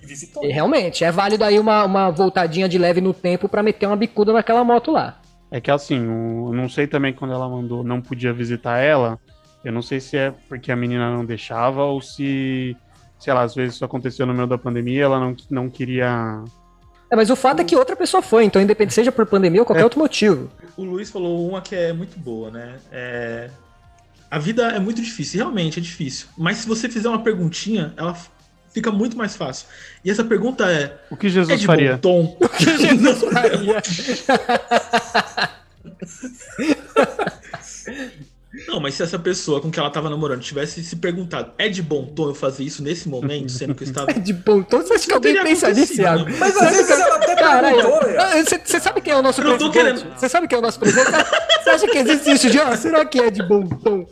E 0.03 0.07
visitou. 0.07 0.45
e 0.45 0.49
realmente, 0.49 1.05
é 1.05 1.13
válido 1.13 1.45
aí 1.45 1.59
uma, 1.59 1.85
uma 1.85 2.11
voltadinha 2.11 2.69
de 2.69 2.77
leve 2.77 3.01
no 3.01 3.15
tempo 3.15 3.49
pra 3.49 3.63
meter 3.63 3.87
uma 3.87 3.97
bicuda 3.97 4.33
naquela 4.33 4.65
moto 4.65 4.91
lá. 4.91 5.21
É 5.51 5.61
que 5.61 5.71
assim, 5.71 5.97
eu 5.97 6.53
não 6.53 6.69
sei 6.69 6.87
também 6.87 7.13
quando 7.13 7.35
ela 7.35 7.49
mandou 7.49 7.85
não 7.85 8.01
podia 8.01 8.33
visitar 8.33 8.79
ela. 8.79 9.19
Eu 9.65 9.73
não 9.73 9.83
sei 9.83 10.01
se 10.01 10.17
é 10.17 10.33
porque 10.49 10.73
a 10.73 10.77
menina 10.77 11.15
não 11.15 11.25
deixava 11.25 11.85
ou 11.85 12.01
se, 12.01 12.77
sei 13.19 13.33
lá, 13.33 13.43
às 13.43 13.55
vezes 13.55 13.77
isso 13.77 13.85
aconteceu 13.85 14.27
no 14.27 14.35
meio 14.35 14.47
da 14.47 14.59
pandemia, 14.59 15.05
ela 15.05 15.21
não, 15.21 15.37
não 15.51 15.71
queria. 15.71 16.43
É, 17.11 17.15
mas 17.15 17.31
o 17.31 17.37
fato 17.37 17.61
é 17.61 17.65
que 17.65 17.77
outra 17.77 17.95
pessoa 17.95 18.23
foi, 18.23 18.45
então 18.45 18.61
independente 18.61 18.95
seja 18.95 19.13
por 19.13 19.27
pandemia 19.27 19.61
ou 19.61 19.67
qualquer 19.67 19.85
outro 19.85 20.01
motivo. 20.01 20.51
O 20.77 20.83
Luiz 20.83 21.11
falou 21.11 21.49
uma 21.49 21.61
que 21.61 21.75
é 21.77 21.93
muito 21.93 22.19
boa, 22.19 22.51
né? 22.51 22.77
É... 22.91 23.51
A 24.31 24.39
vida 24.39 24.69
é 24.69 24.81
muito 24.81 25.03
difícil, 25.03 25.41
realmente 25.41 25.79
é 25.79 25.83
difícil. 25.83 26.27
Mas 26.39 26.57
se 26.57 26.67
você 26.67 26.89
fizer 26.89 27.11
uma 27.11 27.23
perguntinha, 27.23 27.93
ela 27.99 28.17
fica 28.73 28.91
muito 28.91 29.17
mais 29.17 29.37
fácil. 29.37 29.67
E 30.05 30.11
essa 30.11 30.25
pergunta 30.25 30.71
é: 30.71 30.97
O 31.11 31.17
que 31.17 31.29
Jesus 31.29 31.51
é 31.51 31.57
de 31.57 31.67
faria? 31.67 31.93
bom 31.93 31.99
tom? 31.99 32.37
O 32.41 32.49
que 32.49 32.65
Jesus 32.79 33.23
faria? 33.33 33.83
Não, 38.69 38.79
mas 38.81 38.95
se 38.95 39.03
essa 39.03 39.19
pessoa 39.19 39.63
com 39.63 39.71
que 39.71 39.79
ela 39.81 39.89
tava 39.89 40.11
namorando 40.11 40.41
tivesse 40.43 40.85
se 40.85 40.97
perguntado, 40.97 41.53
é 41.57 41.71
de 41.71 41.83
bom 41.83 42.05
tom 42.05 42.29
eu 42.29 42.35
fazer 42.35 42.63
isso 42.65 42.83
nesse 42.83 43.09
momento, 43.09 43.51
sendo 43.51 43.75
que 43.75 43.83
eu 43.83 43.89
estava. 43.89 44.11
É 44.13 44.19
de 44.19 44.33
bom 44.35 44.63
tom? 44.63 44.79
Você 44.83 44.93
acha 44.95 45.07
que 45.07 45.13
alguém 45.15 45.43
pensa 45.43 45.71
nisso, 45.73 45.95
Thiago? 45.95 46.25
né? 46.25 46.37
Mas 46.39 46.55
às 46.57 46.77
vezes 46.77 46.91
ela 46.91 47.17
até 47.17 47.35
Caralho, 47.35 47.77
perguntou, 47.77 48.61
você 48.65 48.79
sabe 48.81 49.01
quem 49.01 49.13
é 49.13 49.17
o 49.17 49.23
nosso 49.23 49.41
Eu 49.41 49.57
presidente? 49.57 49.73
querendo. 49.73 50.19
Você 50.19 50.29
sabe 50.29 50.47
quem 50.49 50.57
é 50.57 50.59
o 50.59 50.63
nosso 50.63 50.79
presidente? 50.79 51.11
Você 51.65 51.71
acha 51.71 51.87
que 51.87 51.99
existe 51.99 52.31
isso 52.31 52.51
de, 52.51 52.59
ó, 52.59 52.77
será 52.77 53.05
que 53.07 53.19
é 53.21 53.31
de 53.31 53.43
bom 53.43 53.67
tom? 53.67 54.07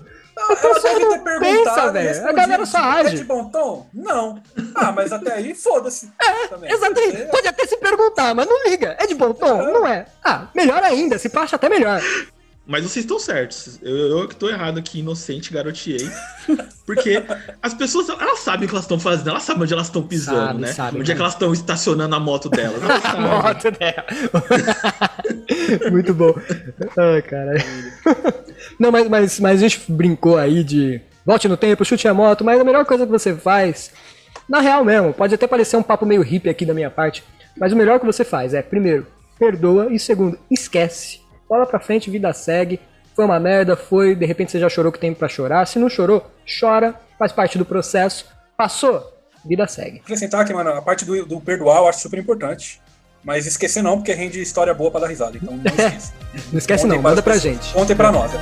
Ela 0.49 0.57
pessoa 0.57 0.81
deve 0.95 1.01
não 1.05 1.11
ter 1.13 1.25
perguntado 1.25 1.93
pensa, 1.93 1.93
velho. 1.93 2.29
A 2.29 2.33
galera 2.33 2.67
só 2.67 2.79
É 2.79 3.01
age. 3.01 3.17
de 3.17 3.25
bom 3.25 3.45
tom? 3.51 3.87
Não. 3.95 4.43
Ah, 4.75 4.93
mas 4.93 5.13
até 5.13 5.33
aí, 5.35 5.55
foda-se. 5.55 6.11
também. 6.49 6.73
Exatamente. 6.73 7.31
Pode 7.31 7.47
até 7.49 7.67
se 7.67 7.77
perguntar, 7.77 8.35
mas 8.35 8.47
não 8.47 8.65
liga. 8.69 8.97
É 8.99 9.07
de 9.07 9.15
bom 9.15 9.33
tom? 9.33 9.63
Não 9.73 9.87
é. 9.87 10.07
Ah, 10.25 10.49
melhor 10.55 10.83
ainda. 10.83 11.19
Se 11.19 11.29
passa 11.29 11.57
até 11.57 11.69
melhor. 11.69 12.01
Mas 12.67 12.83
vocês 12.85 13.05
estão 13.05 13.19
certos. 13.19 13.81
Eu, 13.83 14.21
eu 14.21 14.29
que 14.29 14.37
tô 14.37 14.49
errado 14.49 14.79
aqui, 14.79 15.01
inocente, 15.01 15.53
garoteei. 15.53 16.09
Porque 16.87 17.21
as 17.61 17.75
pessoas, 17.75 18.09
elas 18.09 18.39
sabem 18.41 18.67
o 18.67 18.69
que 18.69 18.75
elas 18.75 18.85
estão 18.85 19.01
fazendo, 19.01 19.31
elas 19.31 19.43
sabem 19.43 19.63
onde 19.65 19.73
elas 19.73 19.87
estão 19.89 20.03
pisando, 20.07 20.47
Sabe, 20.47 20.61
né? 20.61 20.73
sabe, 20.73 20.99
onde 21.01 21.11
é 21.11 21.15
que 21.15 21.19
né? 21.19 21.25
elas 21.25 21.33
estão 21.35 21.53
estacionando 21.53 22.15
a 22.15 22.21
moto 22.21 22.49
delas. 22.49 22.79
Elas 22.83 23.05
A 23.07 23.19
moto 23.19 23.71
dela. 23.73 24.05
Muito 25.91 26.15
bom. 26.15 26.33
Ai, 26.97 27.23
caralho. 27.23 27.65
Não, 28.79 28.91
mas, 28.91 29.09
mas, 29.09 29.41
mas 29.41 29.59
a 29.63 29.69
gente 29.69 29.91
brincou 29.91 30.39
aí 30.39 30.65
de 30.65 31.01
volte 31.25 31.49
no 31.49 31.57
tempo, 31.57 31.85
chute 31.85 32.09
a 32.09 32.15
moto, 32.15 32.45
mas 32.45 32.61
a 32.61 32.65
melhor 32.65 32.85
coisa 32.85 33.05
que 33.05 33.13
você 33.13 33.35
faz, 33.35 33.93
na 34.49 34.61
real 34.61 34.85
mesmo, 34.85 35.13
pode 35.13 35.35
até 35.35 35.47
parecer 35.47 35.77
um 35.77 35.83
papo 35.83 36.07
meio 36.07 36.23
hippie 36.23 36.49
aqui 36.49 36.65
da 36.65 36.75
minha 36.75 36.91
parte, 36.91 37.23
mas 37.57 37.73
o 37.73 37.77
melhor 37.77 38.01
que 38.01 38.07
você 38.07 38.25
faz 38.25 38.55
é, 38.55 38.63
primeiro, 38.63 39.07
perdoa 39.39 39.93
e 39.93 39.99
segundo, 39.99 40.39
esquece. 40.51 41.21
Bola 41.49 41.67
pra 41.67 41.81
frente, 41.81 42.11
vida 42.11 42.33
segue. 42.33 42.79
Foi 43.15 43.25
uma 43.25 43.41
merda, 43.41 43.77
foi, 43.77 44.15
de 44.15 44.25
repente 44.25 44.53
você 44.53 44.61
já 44.61 44.69
chorou 44.69 44.93
que 44.93 44.99
tem 44.99 45.13
pra 45.13 45.29
chorar. 45.29 45.67
Se 45.67 45.79
não 45.79 45.89
chorou, 45.89 46.25
chora, 46.61 46.95
faz 47.19 47.33
parte 47.33 47.59
do 47.59 47.65
processo. 47.65 48.27
Passou, 48.57 49.03
vida 49.45 49.67
segue. 49.67 49.99
Acrescentar 49.99 50.43
aqui, 50.43 50.53
mano, 50.53 50.71
a 50.71 50.83
parte 50.83 51.05
do, 51.05 51.27
do 51.27 51.41
perdoar 51.41 51.79
eu 51.79 51.89
acho 51.89 52.01
super 52.01 52.19
importante. 52.19 52.81
Mas 53.23 53.47
esquecer 53.47 53.83
não, 53.83 53.97
porque 53.99 54.13
rende 54.13 54.41
história 54.41 54.73
boa 54.73 54.91
pra 54.91 55.01
dar 55.01 55.07
risada. 55.09 55.37
Então 55.37 55.57
não 55.57 55.65
esqueça. 55.71 56.13
Não 56.53 56.59
esquece 56.59 56.87
não, 56.87 56.97
para 56.97 57.03
manda 57.03 57.23
pra 57.23 57.37
gente. 57.37 57.73
Contem 57.73 57.95
pra 57.97 58.11
nós. 58.11 58.33
né? 58.33 58.41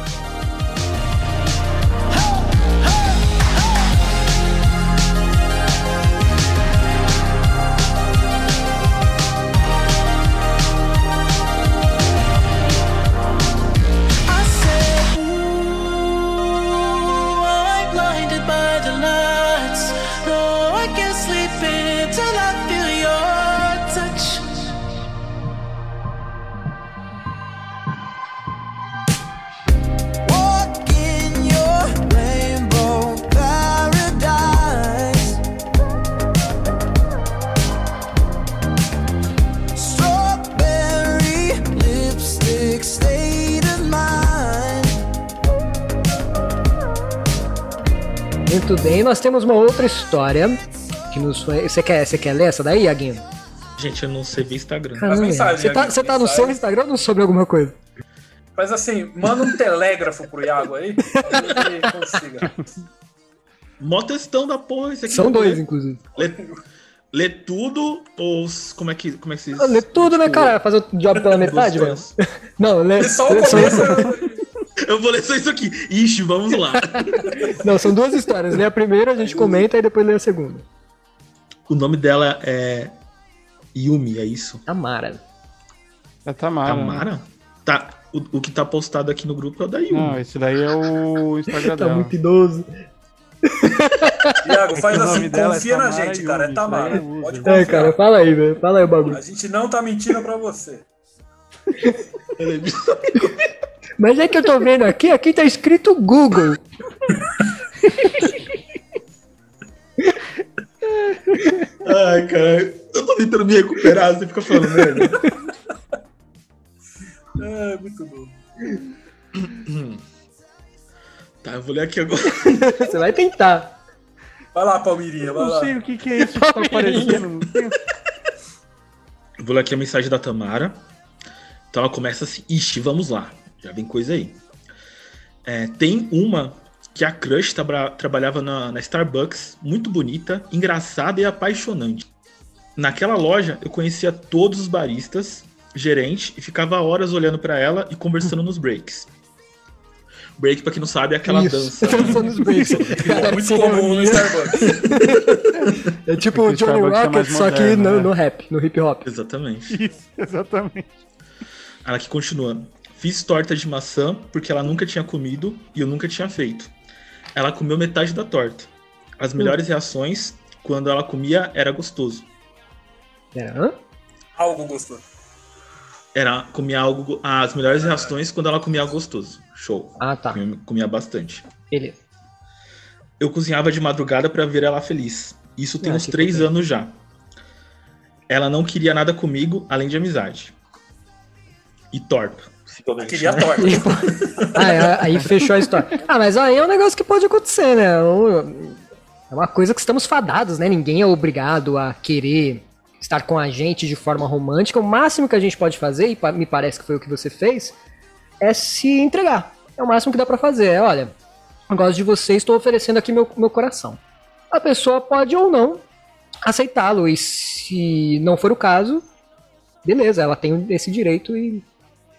Muito 48.69 48.83
bem, 48.83 49.03
nós 49.03 49.19
temos 49.19 49.45
uma 49.45 49.55
outra 49.55 49.87
história 49.87 50.47
que 51.11 51.19
nos 51.19 51.43
foi. 51.43 51.67
Você 51.67 51.83
quer, 51.83 52.05
você 52.05 52.19
quer 52.19 52.35
ler 52.35 52.49
essa 52.49 52.63
daí, 52.63 52.83
Iaguinho? 52.83 53.19
Gente, 53.79 54.03
eu 54.03 54.11
não 54.11 54.23
sei 54.23 54.45
ver 54.45 54.57
Instagram. 54.57 54.95
Caramba, 54.95 55.23
mensagens, 55.23 55.63
você 55.63 55.71
tá, 55.71 55.89
você 55.89 56.05
tá 56.05 56.19
no 56.19 56.29
seu 56.29 56.51
Instagram 56.51 56.83
ou 56.83 56.89
não 56.89 56.97
sobre 56.99 57.23
alguma 57.23 57.47
coisa? 57.47 57.75
Mas 58.55 58.71
assim, 58.71 59.11
manda 59.17 59.43
um 59.43 59.57
telégrafo 59.57 60.29
pro 60.29 60.45
Iago 60.45 60.75
aí. 60.75 60.93
pra 60.93 61.41
ver 61.41 61.55
se 61.55 61.67
ele 61.67 61.93
consiga. 61.93 62.53
Mó 63.81 64.03
textão 64.03 64.47
da 64.47 64.59
porra, 64.59 64.93
esse 64.93 65.07
aqui. 65.07 65.15
São 65.15 65.25
vou 65.25 65.33
dois, 65.33 65.55
ler. 65.55 65.63
inclusive. 65.63 65.99
Lê, 66.19 66.31
lê 67.11 67.31
tudo 67.31 68.03
ou 68.19 68.47
como 68.77 68.91
é 68.91 68.95
que, 68.95 69.13
como 69.13 69.33
é 69.33 69.37
que 69.39 69.45
vocês... 69.45 69.59
Ah, 69.59 69.65
Lê 69.65 69.81
tudo, 69.81 70.19
né, 70.19 70.25
tipo, 70.25 70.35
cara? 70.35 70.61
Fazer 70.61 70.85
o 70.93 70.99
job 70.99 71.23
pela 71.23 71.39
metade, 71.41 71.79
velho? 71.79 71.97
Não, 72.61 72.83
lê. 72.83 73.03
Só 73.03 73.33
o 73.33 73.35
começo. 73.35 74.28
Eu 74.87 75.01
vou 75.01 75.11
ler 75.11 75.23
só 75.23 75.35
isso 75.35 75.49
aqui. 75.51 75.71
Ixi, 75.91 76.23
vamos 76.23 76.53
lá. 76.57 76.73
Não, 77.65 77.79
são 77.79 77.93
duas 77.93 78.13
histórias. 78.15 78.55
Lê 78.57 78.65
a 78.65 78.71
primeira, 78.71 79.13
a 79.13 79.17
gente 79.17 79.35
comenta 79.35 79.77
e 79.79 79.83
depois 79.83 80.07
lê 80.07 80.15
a 80.15 80.19
segunda. 80.19 80.61
o 81.69 81.75
nome 81.75 81.97
dela 81.97 82.39
é 82.43 82.89
Yumi, 83.77 84.19
é 84.19 84.25
isso? 84.25 84.59
Tamara. 84.65 85.21
É 86.25 86.33
Tamara. 86.33 86.75
né? 86.75 86.81
Tamara? 86.81 87.21
Tá, 87.65 87.91
o, 88.13 88.39
o 88.39 88.41
que 88.41 88.51
tá 88.51 88.65
postado 88.65 89.11
aqui 89.11 89.27
no 89.27 89.35
grupo 89.35 89.63
é 89.63 89.67
o 89.67 89.69
da 89.69 89.79
Yumi. 89.79 89.93
Não, 89.93 90.19
esse 90.19 90.39
daí 90.39 90.61
é 90.63 90.71
o 90.75 91.39
Instagram 91.39 91.69
Tá 91.77 91.85
dela. 91.85 91.95
muito 91.95 92.15
idoso. 92.15 92.65
Iago, 94.47 94.77
faz 94.77 95.01
assim, 95.01 95.27
é 95.27 95.31
confia 95.31 95.77
na 95.77 95.91
Tamara 95.91 96.07
gente, 96.15 96.23
cara. 96.27 96.43
É 96.43 96.47
Yumi, 96.47 96.55
Tamara. 96.55 96.97
eu 96.97 97.21
Pode 97.23 97.39
confiar. 97.39 97.59
É, 97.61 97.65
cara, 97.65 97.93
fala 97.93 98.19
aí, 98.19 98.35
velho. 98.35 98.59
Fala 98.61 98.79
aí 98.79 98.85
o 98.85 98.89
bagulho. 98.89 99.17
A 99.17 99.21
gente 99.21 99.49
não 99.49 99.69
tá 99.69 99.81
mentindo 99.83 100.21
pra 100.23 100.37
você. 100.37 100.81
Mas 103.99 104.19
é 104.19 104.29
que 104.29 104.39
eu 104.39 104.45
tô 104.45 104.59
vendo 104.61 104.85
aqui, 104.85 105.11
aqui 105.11 105.33
tá 105.33 105.45
escrito 105.45 105.95
Google. 105.95 106.57
Ai, 111.87 112.27
cara, 112.27 112.75
eu 112.95 113.07
tô 113.07 113.17
tentando 113.17 113.45
me 113.45 113.55
recuperar, 113.55 114.15
você 114.15 114.27
fica 114.27 114.41
falando 114.43 114.69
merda. 114.71 115.21
É, 117.41 117.77
muito 117.79 118.05
bom. 118.07 118.27
Tá, 121.43 121.53
eu 121.53 121.63
vou 121.63 121.75
ler 121.75 121.83
aqui 121.83 122.01
agora. 122.01 122.21
Você 122.79 122.99
vai 122.99 123.13
tentar. 123.13 123.79
Vai 124.55 124.65
lá, 124.65 124.81
Palmirinha, 124.81 125.33
vai 125.33 125.45
Não 125.45 125.51
lá. 125.51 125.61
sei 125.61 125.77
o 125.77 125.83
que, 125.83 125.97
que 125.97 126.13
é 126.13 126.17
isso 126.19 126.33
que 126.33 126.41
tá 126.41 126.49
aparecendo. 126.51 127.29
não. 127.29 127.41
Vou 129.45 129.55
ler 129.55 129.61
aqui 129.61 129.75
a 129.75 129.77
mensagem 129.77 130.11
da 130.11 130.19
Tamara. 130.19 130.75
Então 131.71 131.83
ela 131.85 131.93
começa 131.93 132.25
assim: 132.25 132.43
Ixi, 132.49 132.81
vamos 132.81 133.11
lá. 133.11 133.31
Já 133.63 133.73
vem 133.73 133.85
coisa 133.85 134.15
aí. 134.15 134.33
É, 135.45 135.67
tem 135.67 136.09
uma 136.13 136.53
que 136.95 137.05
a 137.05 137.13
Crush 137.13 137.53
traba- 137.55 137.91
trabalhava 137.91 138.43
na, 138.43 138.73
na 138.73 138.81
Starbucks, 138.81 139.57
muito 139.63 139.89
bonita, 139.89 140.43
engraçada 140.53 141.21
e 141.21 141.25
apaixonante. 141.25 142.07
Naquela 142.77 143.17
loja 143.17 143.59
eu 143.63 143.71
conhecia 143.71 144.13
todos 144.13 144.61
os 144.61 144.69
baristas, 144.69 145.45
gerente, 145.75 146.35
e 146.37 146.41
ficava 146.41 146.81
horas 146.81 147.13
olhando 147.13 147.39
pra 147.39 147.59
ela 147.59 147.89
e 147.91 147.97
conversando 147.97 148.43
nos 148.43 148.59
breaks. 148.59 149.07
Break, 150.39 150.63
pra 150.63 150.73
quem 150.73 150.79
não 150.79 150.87
sabe, 150.87 151.15
é 151.15 151.19
aquela 151.19 151.45
Isso. 151.45 151.57
dança. 151.57 151.87
Dança 151.97 152.23
nos 152.23 152.39
breaks. 152.39 152.71
Cara, 153.05 153.33
Muito 153.33 153.57
comum 153.57 153.95
no. 153.95 154.03
Starbucks. 154.05 154.61
É 156.07 156.15
tipo 156.17 156.43
o 156.43 156.53
Johnny 156.55 156.79
é 156.79 156.81
Rocket, 156.83 157.13
mais 157.13 157.33
só 157.33 157.51
que 157.51 157.75
no, 157.75 157.97
né? 157.97 158.01
no 158.03 158.13
rap, 158.13 158.47
no 158.49 158.65
hip 158.65 158.79
hop. 158.81 159.03
Exatamente. 159.07 159.85
Isso, 159.85 159.99
exatamente. 160.17 160.87
Ela 161.85 161.99
que 161.99 162.09
continua. 162.09 162.57
Fiz 162.99 163.23
torta 163.23 163.55
de 163.55 163.67
maçã 163.69 164.13
porque 164.33 164.51
ela 164.51 164.63
nunca 164.63 164.85
tinha 164.85 165.05
comido 165.05 165.57
e 165.73 165.81
eu 165.81 165.87
nunca 165.87 166.09
tinha 166.09 166.29
feito. 166.29 166.69
Ela 167.33 167.53
comeu 167.53 167.79
metade 167.79 168.13
da 168.13 168.25
torta. 168.25 168.65
As 169.17 169.33
melhores 169.33 169.69
reações, 169.69 170.35
quando 170.65 170.91
ela 170.91 171.05
comia, 171.05 171.51
era 171.55 171.71
gostoso. 171.71 172.25
É, 173.37 173.47
hã? 173.51 173.73
Algo 174.37 174.65
gostoso. 174.67 175.03
Era 176.13 176.43
comia 176.53 176.81
algo. 176.81 177.21
As 177.23 177.55
melhores 177.55 177.85
reações 177.85 178.33
quando 178.33 178.49
ela 178.49 178.59
comia 178.59 178.81
algo 178.81 178.93
gostoso. 178.93 179.41
Show. 179.55 179.95
Ah, 180.01 180.17
tá. 180.17 180.33
Comia, 180.33 180.59
comia 180.67 180.89
bastante. 180.89 181.45
Beleza. 181.71 181.99
Eu 183.21 183.31
cozinhava 183.31 183.71
de 183.71 183.81
madrugada 183.81 184.29
pra 184.29 184.45
ver 184.45 184.65
ela 184.65 184.81
feliz. 184.81 185.37
Isso 185.57 185.79
tem 185.79 185.93
Ah, 185.93 185.95
uns 185.95 186.07
três 186.09 186.41
anos 186.41 186.67
já. 186.67 186.89
Ela 188.29 188.51
não 188.51 188.65
queria 188.65 188.93
nada 188.93 189.15
comigo 189.15 189.67
além 189.69 189.87
de 189.89 189.97
amizade. 189.97 190.53
E 191.93 192.01
torta. 192.01 192.58
Possivelmente, 192.83 193.11
Queria 193.11 193.33
né? 193.33 193.41
torta. 193.41 193.63
É, 194.59 194.99
aí 195.01 195.21
fechou 195.21 195.57
a 195.57 195.59
história. 195.59 196.03
Ah, 196.07 196.19
mas 196.19 196.37
aí 196.37 196.57
é 196.57 196.65
um 196.65 196.69
negócio 196.69 196.97
que 196.97 197.05
pode 197.05 197.25
acontecer, 197.25 197.75
né? 197.77 197.87
É 199.31 199.35
uma 199.35 199.47
coisa 199.47 199.75
que 199.75 199.81
estamos 199.81 200.07
fadados, 200.07 200.59
né? 200.59 200.69
Ninguém 200.69 201.01
é 201.01 201.07
obrigado 201.07 201.77
a 201.77 201.95
querer 201.95 202.63
estar 203.01 203.23
com 203.23 203.39
a 203.39 203.51
gente 203.51 203.87
de 203.87 203.95
forma 203.95 204.27
romântica. 204.27 204.81
O 204.81 204.83
máximo 204.83 205.29
que 205.29 205.37
a 205.37 205.41
gente 205.41 205.57
pode 205.57 205.79
fazer, 205.79 206.09
e 206.09 206.33
me 206.33 206.47
parece 206.47 206.81
que 206.81 206.87
foi 206.87 206.97
o 206.97 207.01
que 207.01 207.09
você 207.09 207.29
fez, 207.31 207.75
é 208.41 208.53
se 208.53 208.89
entregar. 209.01 209.55
É 209.77 209.83
o 209.83 209.87
máximo 209.87 210.13
que 210.13 210.19
dá 210.19 210.27
pra 210.27 210.39
fazer. 210.39 210.69
É, 210.69 210.81
olha, 210.81 211.13
eu 211.69 211.77
gosto 211.77 211.97
de 211.97 212.03
você, 212.03 212.35
estou 212.35 212.57
oferecendo 212.57 212.97
aqui 212.97 213.13
meu, 213.13 213.29
meu 213.37 213.51
coração. 213.51 213.99
A 214.51 214.59
pessoa 214.59 215.01
pode 215.01 215.37
ou 215.37 215.51
não 215.51 215.79
aceitá-lo, 216.43 217.09
e 217.09 217.17
se 217.17 218.19
não 218.21 218.37
for 218.37 218.53
o 218.53 218.57
caso, 218.57 219.03
beleza, 219.85 220.23
ela 220.23 220.37
tem 220.37 220.67
esse 220.71 220.91
direito 220.91 221.37
e 221.37 221.63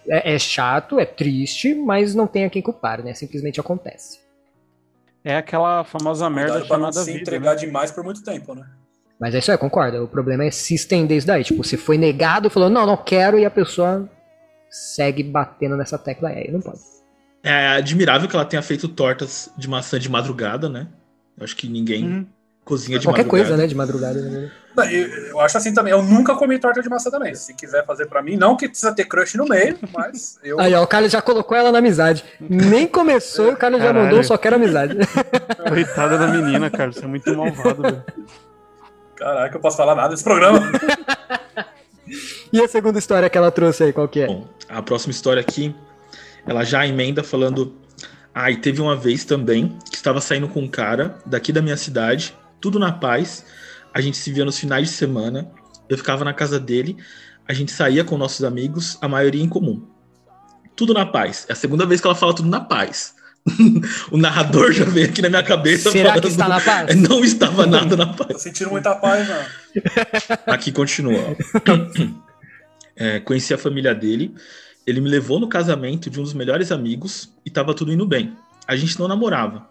É, 0.08 0.34
é 0.34 0.38
chato, 0.38 0.98
é 0.98 1.04
triste, 1.04 1.74
mas 1.74 2.14
não 2.14 2.26
tem 2.26 2.44
a 2.44 2.50
quem 2.50 2.62
culpar, 2.62 3.02
né? 3.02 3.14
Simplesmente 3.14 3.60
acontece. 3.60 4.20
É 5.22 5.36
aquela 5.36 5.84
famosa 5.84 6.28
merda 6.30 6.52
pra 6.52 6.60
não 6.60 6.66
chamada 6.66 7.04
se 7.04 7.12
vida. 7.12 7.20
entregar 7.20 7.50
né? 7.50 7.56
demais 7.56 7.90
por 7.90 8.02
muito 8.02 8.22
tempo, 8.22 8.54
né? 8.54 8.66
Mas 9.20 9.34
é 9.34 9.38
isso 9.38 9.52
aí, 9.52 9.58
concorda. 9.58 10.02
O 10.02 10.08
problema 10.08 10.44
é 10.44 10.50
se 10.50 10.74
estender 10.74 11.18
isso 11.18 11.26
daí. 11.26 11.44
Tipo, 11.44 11.62
você 11.62 11.76
foi 11.76 11.98
negado, 11.98 12.48
falou, 12.48 12.70
não, 12.70 12.86
não 12.86 12.96
quero, 12.96 13.38
e 13.38 13.44
a 13.44 13.50
pessoa 13.50 14.08
segue 14.70 15.22
batendo 15.22 15.76
nessa 15.76 15.98
tecla. 15.98 16.30
É, 16.30 16.38
aí 16.38 16.50
não 16.50 16.60
pode. 16.60 16.78
É 17.42 17.68
admirável 17.68 18.28
que 18.28 18.34
ela 18.34 18.44
tenha 18.44 18.62
feito 18.62 18.88
tortas 18.88 19.50
de 19.58 19.68
maçã 19.68 19.98
de 19.98 20.08
madrugada, 20.08 20.68
né? 20.70 20.88
Eu 21.36 21.44
acho 21.44 21.56
que 21.56 21.68
ninguém 21.68 22.04
Uhum. 22.04 22.26
Cozinha 22.64 22.98
de 22.98 23.06
Qualquer 23.06 23.24
madrugada. 23.24 23.48
coisa, 23.48 23.56
né, 23.62 23.66
de 23.66 23.74
madrugada. 23.74 24.20
né? 24.20 24.50
Não, 24.76 24.84
Eu, 24.84 25.08
eu 25.30 25.40
acho 25.40 25.58
assim 25.58 25.74
também. 25.74 25.90
Eu 25.92 26.02
nunca 26.02 26.34
comi 26.36 26.58
torta 26.58 26.80
de 26.80 26.88
maçã 26.88 27.10
também. 27.10 27.34
Se 27.34 27.54
quiser 27.54 27.84
fazer 27.84 28.06
pra 28.06 28.22
mim, 28.22 28.36
não 28.36 28.56
que 28.56 28.68
precisa 28.68 28.94
ter 28.94 29.04
crush 29.04 29.36
no 29.36 29.44
meio, 29.46 29.76
mas 29.92 30.38
eu. 30.44 30.60
Aí, 30.60 30.72
ó, 30.74 30.82
o 30.82 30.86
Carlos 30.86 31.10
já 31.10 31.20
colocou 31.20 31.56
ela 31.56 31.72
na 31.72 31.78
amizade. 31.78 32.24
Nem 32.40 32.86
começou 32.86 33.46
e 33.46 33.48
o 33.48 33.50
já 33.52 33.56
Caralho. 33.56 33.94
mandou, 33.94 34.22
só 34.22 34.36
quero 34.38 34.56
amizade. 34.56 34.96
Coitada 35.68 36.16
da 36.18 36.28
menina, 36.28 36.70
cara. 36.70 36.92
Você 36.92 37.04
é 37.04 37.08
muito 37.08 37.34
malvado, 37.36 37.82
velho. 37.82 38.04
Caraca, 39.16 39.56
eu 39.56 39.60
posso 39.60 39.76
falar 39.76 39.94
nada 39.94 40.10
desse 40.10 40.24
programa. 40.24 40.60
E 42.52 42.60
a 42.60 42.66
segunda 42.68 42.98
história 42.98 43.28
que 43.28 43.36
ela 43.38 43.50
trouxe 43.50 43.84
aí, 43.84 43.92
qual 43.92 44.08
que 44.08 44.20
é? 44.20 44.26
Bom, 44.26 44.48
a 44.68 44.82
próxima 44.82 45.10
história 45.12 45.40
aqui, 45.40 45.74
ela 46.46 46.64
já 46.64 46.86
emenda 46.86 47.22
falando. 47.22 47.74
Ah, 48.34 48.50
e 48.50 48.56
teve 48.56 48.80
uma 48.80 48.96
vez 48.96 49.24
também 49.24 49.76
que 49.90 49.96
estava 49.96 50.20
saindo 50.20 50.48
com 50.48 50.60
um 50.60 50.68
cara 50.68 51.16
daqui 51.26 51.52
da 51.52 51.60
minha 51.60 51.76
cidade, 51.76 52.34
tudo 52.60 52.78
na 52.78 52.92
paz. 52.92 53.44
A 53.92 54.00
gente 54.00 54.16
se 54.16 54.32
via 54.32 54.44
nos 54.44 54.58
finais 54.58 54.88
de 54.88 54.94
semana. 54.94 55.50
Eu 55.88 55.98
ficava 55.98 56.24
na 56.24 56.32
casa 56.32 56.60
dele, 56.60 56.96
a 57.48 57.52
gente 57.52 57.72
saía 57.72 58.04
com 58.04 58.16
nossos 58.16 58.44
amigos, 58.44 58.96
a 59.00 59.08
maioria 59.08 59.42
em 59.42 59.48
comum. 59.48 59.84
Tudo 60.76 60.94
na 60.94 61.04
paz. 61.04 61.46
É 61.48 61.52
a 61.52 61.56
segunda 61.56 61.84
vez 61.84 62.00
que 62.00 62.06
ela 62.06 62.14
fala 62.14 62.32
tudo 62.32 62.48
na 62.48 62.60
paz. 62.60 63.14
o 64.12 64.16
narrador 64.16 64.70
já 64.70 64.84
veio 64.84 65.08
aqui 65.08 65.20
na 65.20 65.28
minha 65.28 65.42
cabeça 65.42 65.90
Será 65.90 66.10
falando. 66.10 66.22
que 66.22 66.28
está 66.28 66.46
na 66.46 66.60
paz? 66.60 66.94
Não 67.08 67.24
estava 67.24 67.66
nada 67.66 67.96
na 67.96 68.06
paz. 68.06 68.32
Tô 68.32 68.38
sentindo 68.38 68.70
muita 68.70 68.94
paz, 68.94 69.26
não. 69.28 69.42
Aqui 70.54 70.70
continua. 70.70 71.36
É, 72.94 73.18
conheci 73.20 73.52
a 73.54 73.58
família 73.58 73.94
dele. 73.94 74.34
Ele 74.86 75.00
me 75.00 75.08
levou 75.08 75.40
no 75.40 75.48
casamento 75.48 76.10
de 76.10 76.20
um 76.20 76.22
dos 76.22 76.34
melhores 76.34 76.70
amigos 76.70 77.34
e 77.44 77.50
tava 77.50 77.74
tudo 77.74 77.92
indo 77.92 78.06
bem. 78.06 78.36
A 78.66 78.76
gente 78.76 78.98
não 78.98 79.08
namorava. 79.08 79.66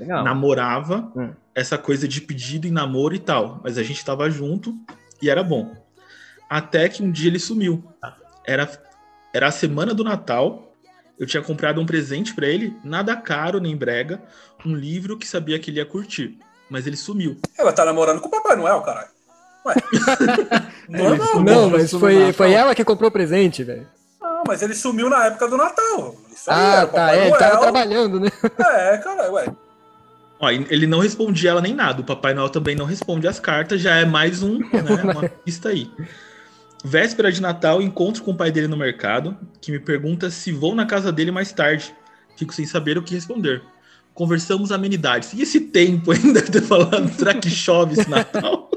Legal. 0.00 0.24
Namorava 0.24 1.12
Hum. 1.14 1.30
essa 1.54 1.76
coisa 1.78 2.08
de 2.08 2.20
pedido 2.20 2.66
em 2.66 2.70
namoro 2.70 3.14
e 3.14 3.18
tal. 3.18 3.60
Mas 3.62 3.76
a 3.78 3.82
gente 3.82 4.04
tava 4.04 4.30
junto 4.30 4.74
e 5.20 5.28
era 5.30 5.42
bom. 5.42 5.74
Até 6.48 6.88
que 6.88 7.02
um 7.02 7.10
dia 7.10 7.28
ele 7.28 7.38
sumiu. 7.38 7.84
Era, 8.46 8.68
era 9.32 9.48
a 9.48 9.52
semana 9.52 9.94
do 9.94 10.02
Natal. 10.02 10.72
Eu 11.18 11.26
tinha 11.26 11.42
comprado 11.42 11.80
um 11.80 11.86
presente 11.86 12.34
pra 12.34 12.46
ele, 12.46 12.74
nada 12.82 13.14
caro 13.14 13.60
nem 13.60 13.76
brega, 13.76 14.22
um 14.64 14.74
livro 14.74 15.18
que 15.18 15.28
sabia 15.28 15.58
que 15.58 15.70
ele 15.70 15.76
ia 15.78 15.84
curtir. 15.84 16.38
Mas 16.70 16.86
ele 16.86 16.96
sumiu. 16.96 17.36
Ela 17.58 17.72
tá 17.74 17.84
namorando 17.84 18.20
com 18.20 18.28
o 18.28 18.30
Papai 18.30 18.56
Noel, 18.56 18.80
caralho. 18.80 19.08
Ué. 19.66 19.74
Não, 20.88 21.16
pô. 21.18 21.68
mas 21.70 21.90
foi, 21.90 22.32
foi 22.32 22.52
ela 22.52 22.74
que 22.74 22.84
comprou 22.84 23.08
o 23.10 23.12
presente, 23.12 23.62
velho. 23.62 23.86
Não, 24.20 24.42
mas 24.46 24.62
ele 24.62 24.74
sumiu 24.74 25.10
na 25.10 25.26
época 25.26 25.46
do 25.46 25.56
Natal. 25.58 26.14
Ah, 26.48 26.80
tá. 26.80 26.86
Papai 26.86 27.18
É, 27.18 27.26
ele 27.26 27.36
tava 27.36 27.58
trabalhando, 27.58 28.18
né? 28.18 28.30
É, 28.58 28.96
cara, 28.98 29.30
ué. 29.30 29.44
Ó, 30.40 30.50
ele 30.50 30.86
não 30.86 31.00
respondia 31.00 31.50
ela 31.50 31.60
nem 31.60 31.74
nada. 31.74 32.00
O 32.00 32.04
Papai 32.04 32.32
Noel 32.32 32.48
também 32.48 32.74
não 32.74 32.86
responde 32.86 33.28
as 33.28 33.38
cartas, 33.38 33.80
já 33.80 33.96
é 33.96 34.06
mais 34.06 34.42
um, 34.42 34.58
né, 34.58 34.82
uma 35.04 35.28
pista 35.28 35.68
aí. 35.68 35.90
Véspera 36.82 37.30
de 37.30 37.42
Natal, 37.42 37.82
encontro 37.82 38.22
com 38.22 38.30
o 38.30 38.36
pai 38.36 38.50
dele 38.50 38.66
no 38.66 38.76
mercado, 38.76 39.36
que 39.60 39.70
me 39.70 39.78
pergunta 39.78 40.30
se 40.30 40.50
vou 40.50 40.74
na 40.74 40.86
casa 40.86 41.12
dele 41.12 41.30
mais 41.30 41.52
tarde. 41.52 41.94
Fico 42.38 42.54
sem 42.54 42.64
saber 42.64 42.96
o 42.96 43.02
que 43.02 43.14
responder. 43.14 43.62
Conversamos 44.14 44.72
amenidades. 44.72 45.34
E 45.34 45.42
esse 45.42 45.60
tempo 45.60 46.10
ainda 46.12 46.40
ter 46.40 46.62
falado, 46.62 47.12
será 47.12 47.34
que 47.34 47.50
chove 47.50 48.00
esse 48.00 48.08
Natal? 48.08 48.70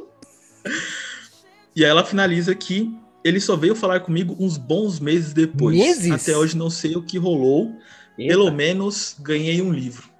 e 1.73 1.85
aí 1.85 1.89
ela 1.89 2.03
finaliza 2.03 2.53
que 2.53 2.93
ele 3.23 3.39
só 3.39 3.55
veio 3.55 3.73
falar 3.73 4.01
comigo 4.01 4.35
uns 4.37 4.57
bons 4.57 4.99
meses 4.99 5.31
depois. 5.31 5.77
Meses? 5.77 6.11
Até 6.11 6.37
hoje 6.37 6.57
não 6.57 6.69
sei 6.69 6.97
o 6.97 7.01
que 7.01 7.17
rolou. 7.17 7.73
Pelo 8.17 8.51
menos 8.51 9.15
ganhei 9.21 9.61
um 9.61 9.71
livro. 9.71 10.12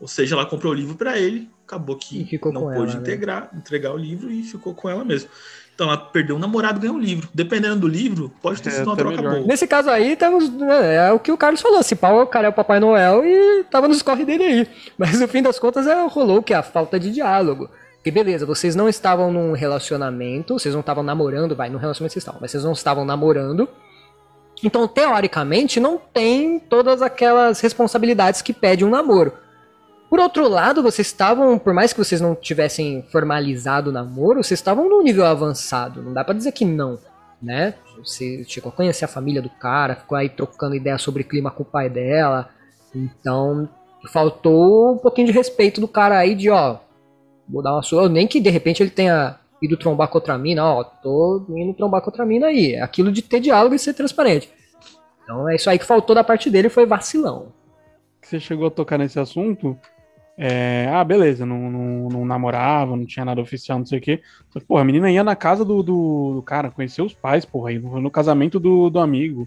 Ou 0.00 0.08
seja, 0.08 0.34
ela 0.34 0.46
comprou 0.46 0.72
o 0.72 0.74
livro 0.74 0.94
pra 0.94 1.18
ele, 1.18 1.50
acabou 1.66 1.96
que 1.96 2.24
ficou 2.24 2.52
não 2.52 2.62
pôde 2.62 2.76
ela, 2.76 2.86
né? 2.86 3.00
integrar, 3.00 3.50
entregar 3.54 3.92
o 3.92 3.96
livro 3.98 4.30
e 4.30 4.42
ficou 4.42 4.74
com 4.74 4.88
ela 4.88 5.04
mesmo. 5.04 5.28
Então 5.74 5.88
ela 5.88 5.96
perdeu 5.98 6.36
um 6.36 6.38
namorado 6.38 6.78
e 6.78 6.82
ganhou 6.82 6.96
um 6.96 7.00
livro. 7.00 7.28
Dependendo 7.34 7.80
do 7.80 7.88
livro, 7.88 8.30
pode 8.42 8.60
ter 8.62 8.70
É, 8.70 8.72
sido 8.72 8.84
uma 8.86 8.94
até 8.94 9.02
troca 9.02 9.16
melhor. 9.16 9.34
boa. 9.36 9.46
Nesse 9.46 9.66
caso 9.66 9.88
aí, 9.90 10.16
temos, 10.16 10.48
né, 10.50 10.96
é 11.08 11.12
o 11.12 11.18
que 11.18 11.30
o 11.32 11.36
Carlos 11.36 11.60
falou. 11.60 11.82
Se 11.82 11.94
pau, 11.94 12.22
o 12.22 12.26
cara 12.26 12.46
é 12.46 12.50
o 12.50 12.52
Papai 12.52 12.80
Noel 12.80 13.24
e 13.24 13.64
tava 13.64 13.88
nos 13.88 14.02
corre 14.02 14.24
dele 14.24 14.42
aí. 14.44 14.68
Mas 14.98 15.20
no 15.20 15.28
fim 15.28 15.42
das 15.42 15.58
contas, 15.58 15.86
é, 15.86 16.06
rolou 16.06 16.42
que 16.42 16.52
a 16.54 16.62
falta 16.62 16.98
de 16.98 17.10
diálogo. 17.10 17.68
Porque 17.96 18.10
beleza, 18.10 18.46
vocês 18.46 18.74
não 18.74 18.88
estavam 18.88 19.30
num 19.30 19.52
relacionamento, 19.52 20.58
vocês 20.58 20.74
não 20.74 20.80
estavam 20.80 21.02
namorando, 21.02 21.54
vai, 21.54 21.68
no 21.68 21.76
relacionamento 21.78 22.12
vocês 22.14 22.22
estavam, 22.22 22.40
mas 22.40 22.50
vocês 22.50 22.64
não 22.64 22.72
estavam 22.72 23.04
namorando. 23.04 23.68
Então, 24.62 24.86
teoricamente, 24.88 25.80
não 25.80 25.98
tem 26.12 26.58
todas 26.58 27.00
aquelas 27.02 27.60
responsabilidades 27.60 28.42
que 28.42 28.52
pede 28.52 28.84
um 28.84 28.90
namoro. 28.90 29.32
Por 30.10 30.18
outro 30.18 30.48
lado, 30.48 30.82
vocês 30.82 31.06
estavam, 31.06 31.56
por 31.56 31.72
mais 31.72 31.92
que 31.92 31.98
vocês 32.00 32.20
não 32.20 32.34
tivessem 32.34 33.00
formalizado 33.12 33.90
o 33.90 33.92
namoro, 33.92 34.42
vocês 34.42 34.58
estavam 34.58 34.88
num 34.88 35.04
nível 35.04 35.24
avançado. 35.24 36.02
Não 36.02 36.12
dá 36.12 36.24
pra 36.24 36.34
dizer 36.34 36.50
que 36.50 36.64
não, 36.64 36.98
né? 37.40 37.74
Você 37.96 38.44
chegou 38.44 38.72
a 38.72 38.74
conhecer 38.74 39.04
a 39.04 39.08
família 39.08 39.40
do 39.40 39.48
cara, 39.48 39.94
ficou 39.94 40.18
aí 40.18 40.28
trocando 40.28 40.74
ideia 40.74 40.98
sobre 40.98 41.22
clima 41.22 41.52
com 41.52 41.62
o 41.62 41.66
pai 41.66 41.88
dela. 41.88 42.50
Então, 42.92 43.68
faltou 44.12 44.94
um 44.94 44.98
pouquinho 44.98 45.28
de 45.28 45.32
respeito 45.32 45.80
do 45.80 45.86
cara 45.86 46.18
aí 46.18 46.34
de, 46.34 46.50
ó, 46.50 46.78
vou 47.48 47.62
dar 47.62 47.74
uma 47.74 47.82
sua. 47.82 48.08
Nem 48.08 48.26
que 48.26 48.40
de 48.40 48.50
repente 48.50 48.82
ele 48.82 48.90
tenha 48.90 49.38
ido 49.62 49.76
trombar 49.76 50.08
com 50.08 50.18
outra 50.18 50.36
mina, 50.36 50.64
ó, 50.64 50.82
tô 50.82 51.46
indo 51.50 51.72
trombar 51.72 52.00
com 52.00 52.10
outra 52.10 52.26
mina 52.26 52.48
aí. 52.48 52.74
É 52.74 52.82
aquilo 52.82 53.12
de 53.12 53.22
ter 53.22 53.38
diálogo 53.38 53.76
e 53.76 53.78
ser 53.78 53.94
transparente. 53.94 54.50
Então 55.22 55.48
é 55.48 55.54
isso 55.54 55.70
aí 55.70 55.78
que 55.78 55.86
faltou 55.86 56.16
da 56.16 56.24
parte 56.24 56.50
dele, 56.50 56.68
foi 56.68 56.84
vacilão. 56.84 57.52
Você 58.20 58.40
chegou 58.40 58.66
a 58.66 58.70
tocar 58.72 58.98
nesse 58.98 59.20
assunto. 59.20 59.78
É, 60.42 60.88
ah, 60.90 61.04
beleza, 61.04 61.44
não, 61.44 61.70
não, 61.70 62.08
não 62.08 62.24
namorava, 62.24 62.96
não 62.96 63.04
tinha 63.04 63.26
nada 63.26 63.42
oficial, 63.42 63.78
não 63.78 63.84
sei 63.84 63.98
o 63.98 64.00
quê. 64.00 64.22
Só 64.48 64.58
que, 64.58 64.64
porra, 64.64 64.80
a 64.80 64.84
menina 64.86 65.10
ia 65.10 65.22
na 65.22 65.36
casa 65.36 65.66
do, 65.66 65.82
do, 65.82 66.32
do 66.36 66.42
cara, 66.42 66.70
conheceu 66.70 67.04
os 67.04 67.12
pais, 67.12 67.44
porra, 67.44 67.68
aí 67.68 67.78
no, 67.78 68.10
casamento 68.10 68.58
do, 68.58 68.88
do 68.88 68.98
amigo. 68.98 69.46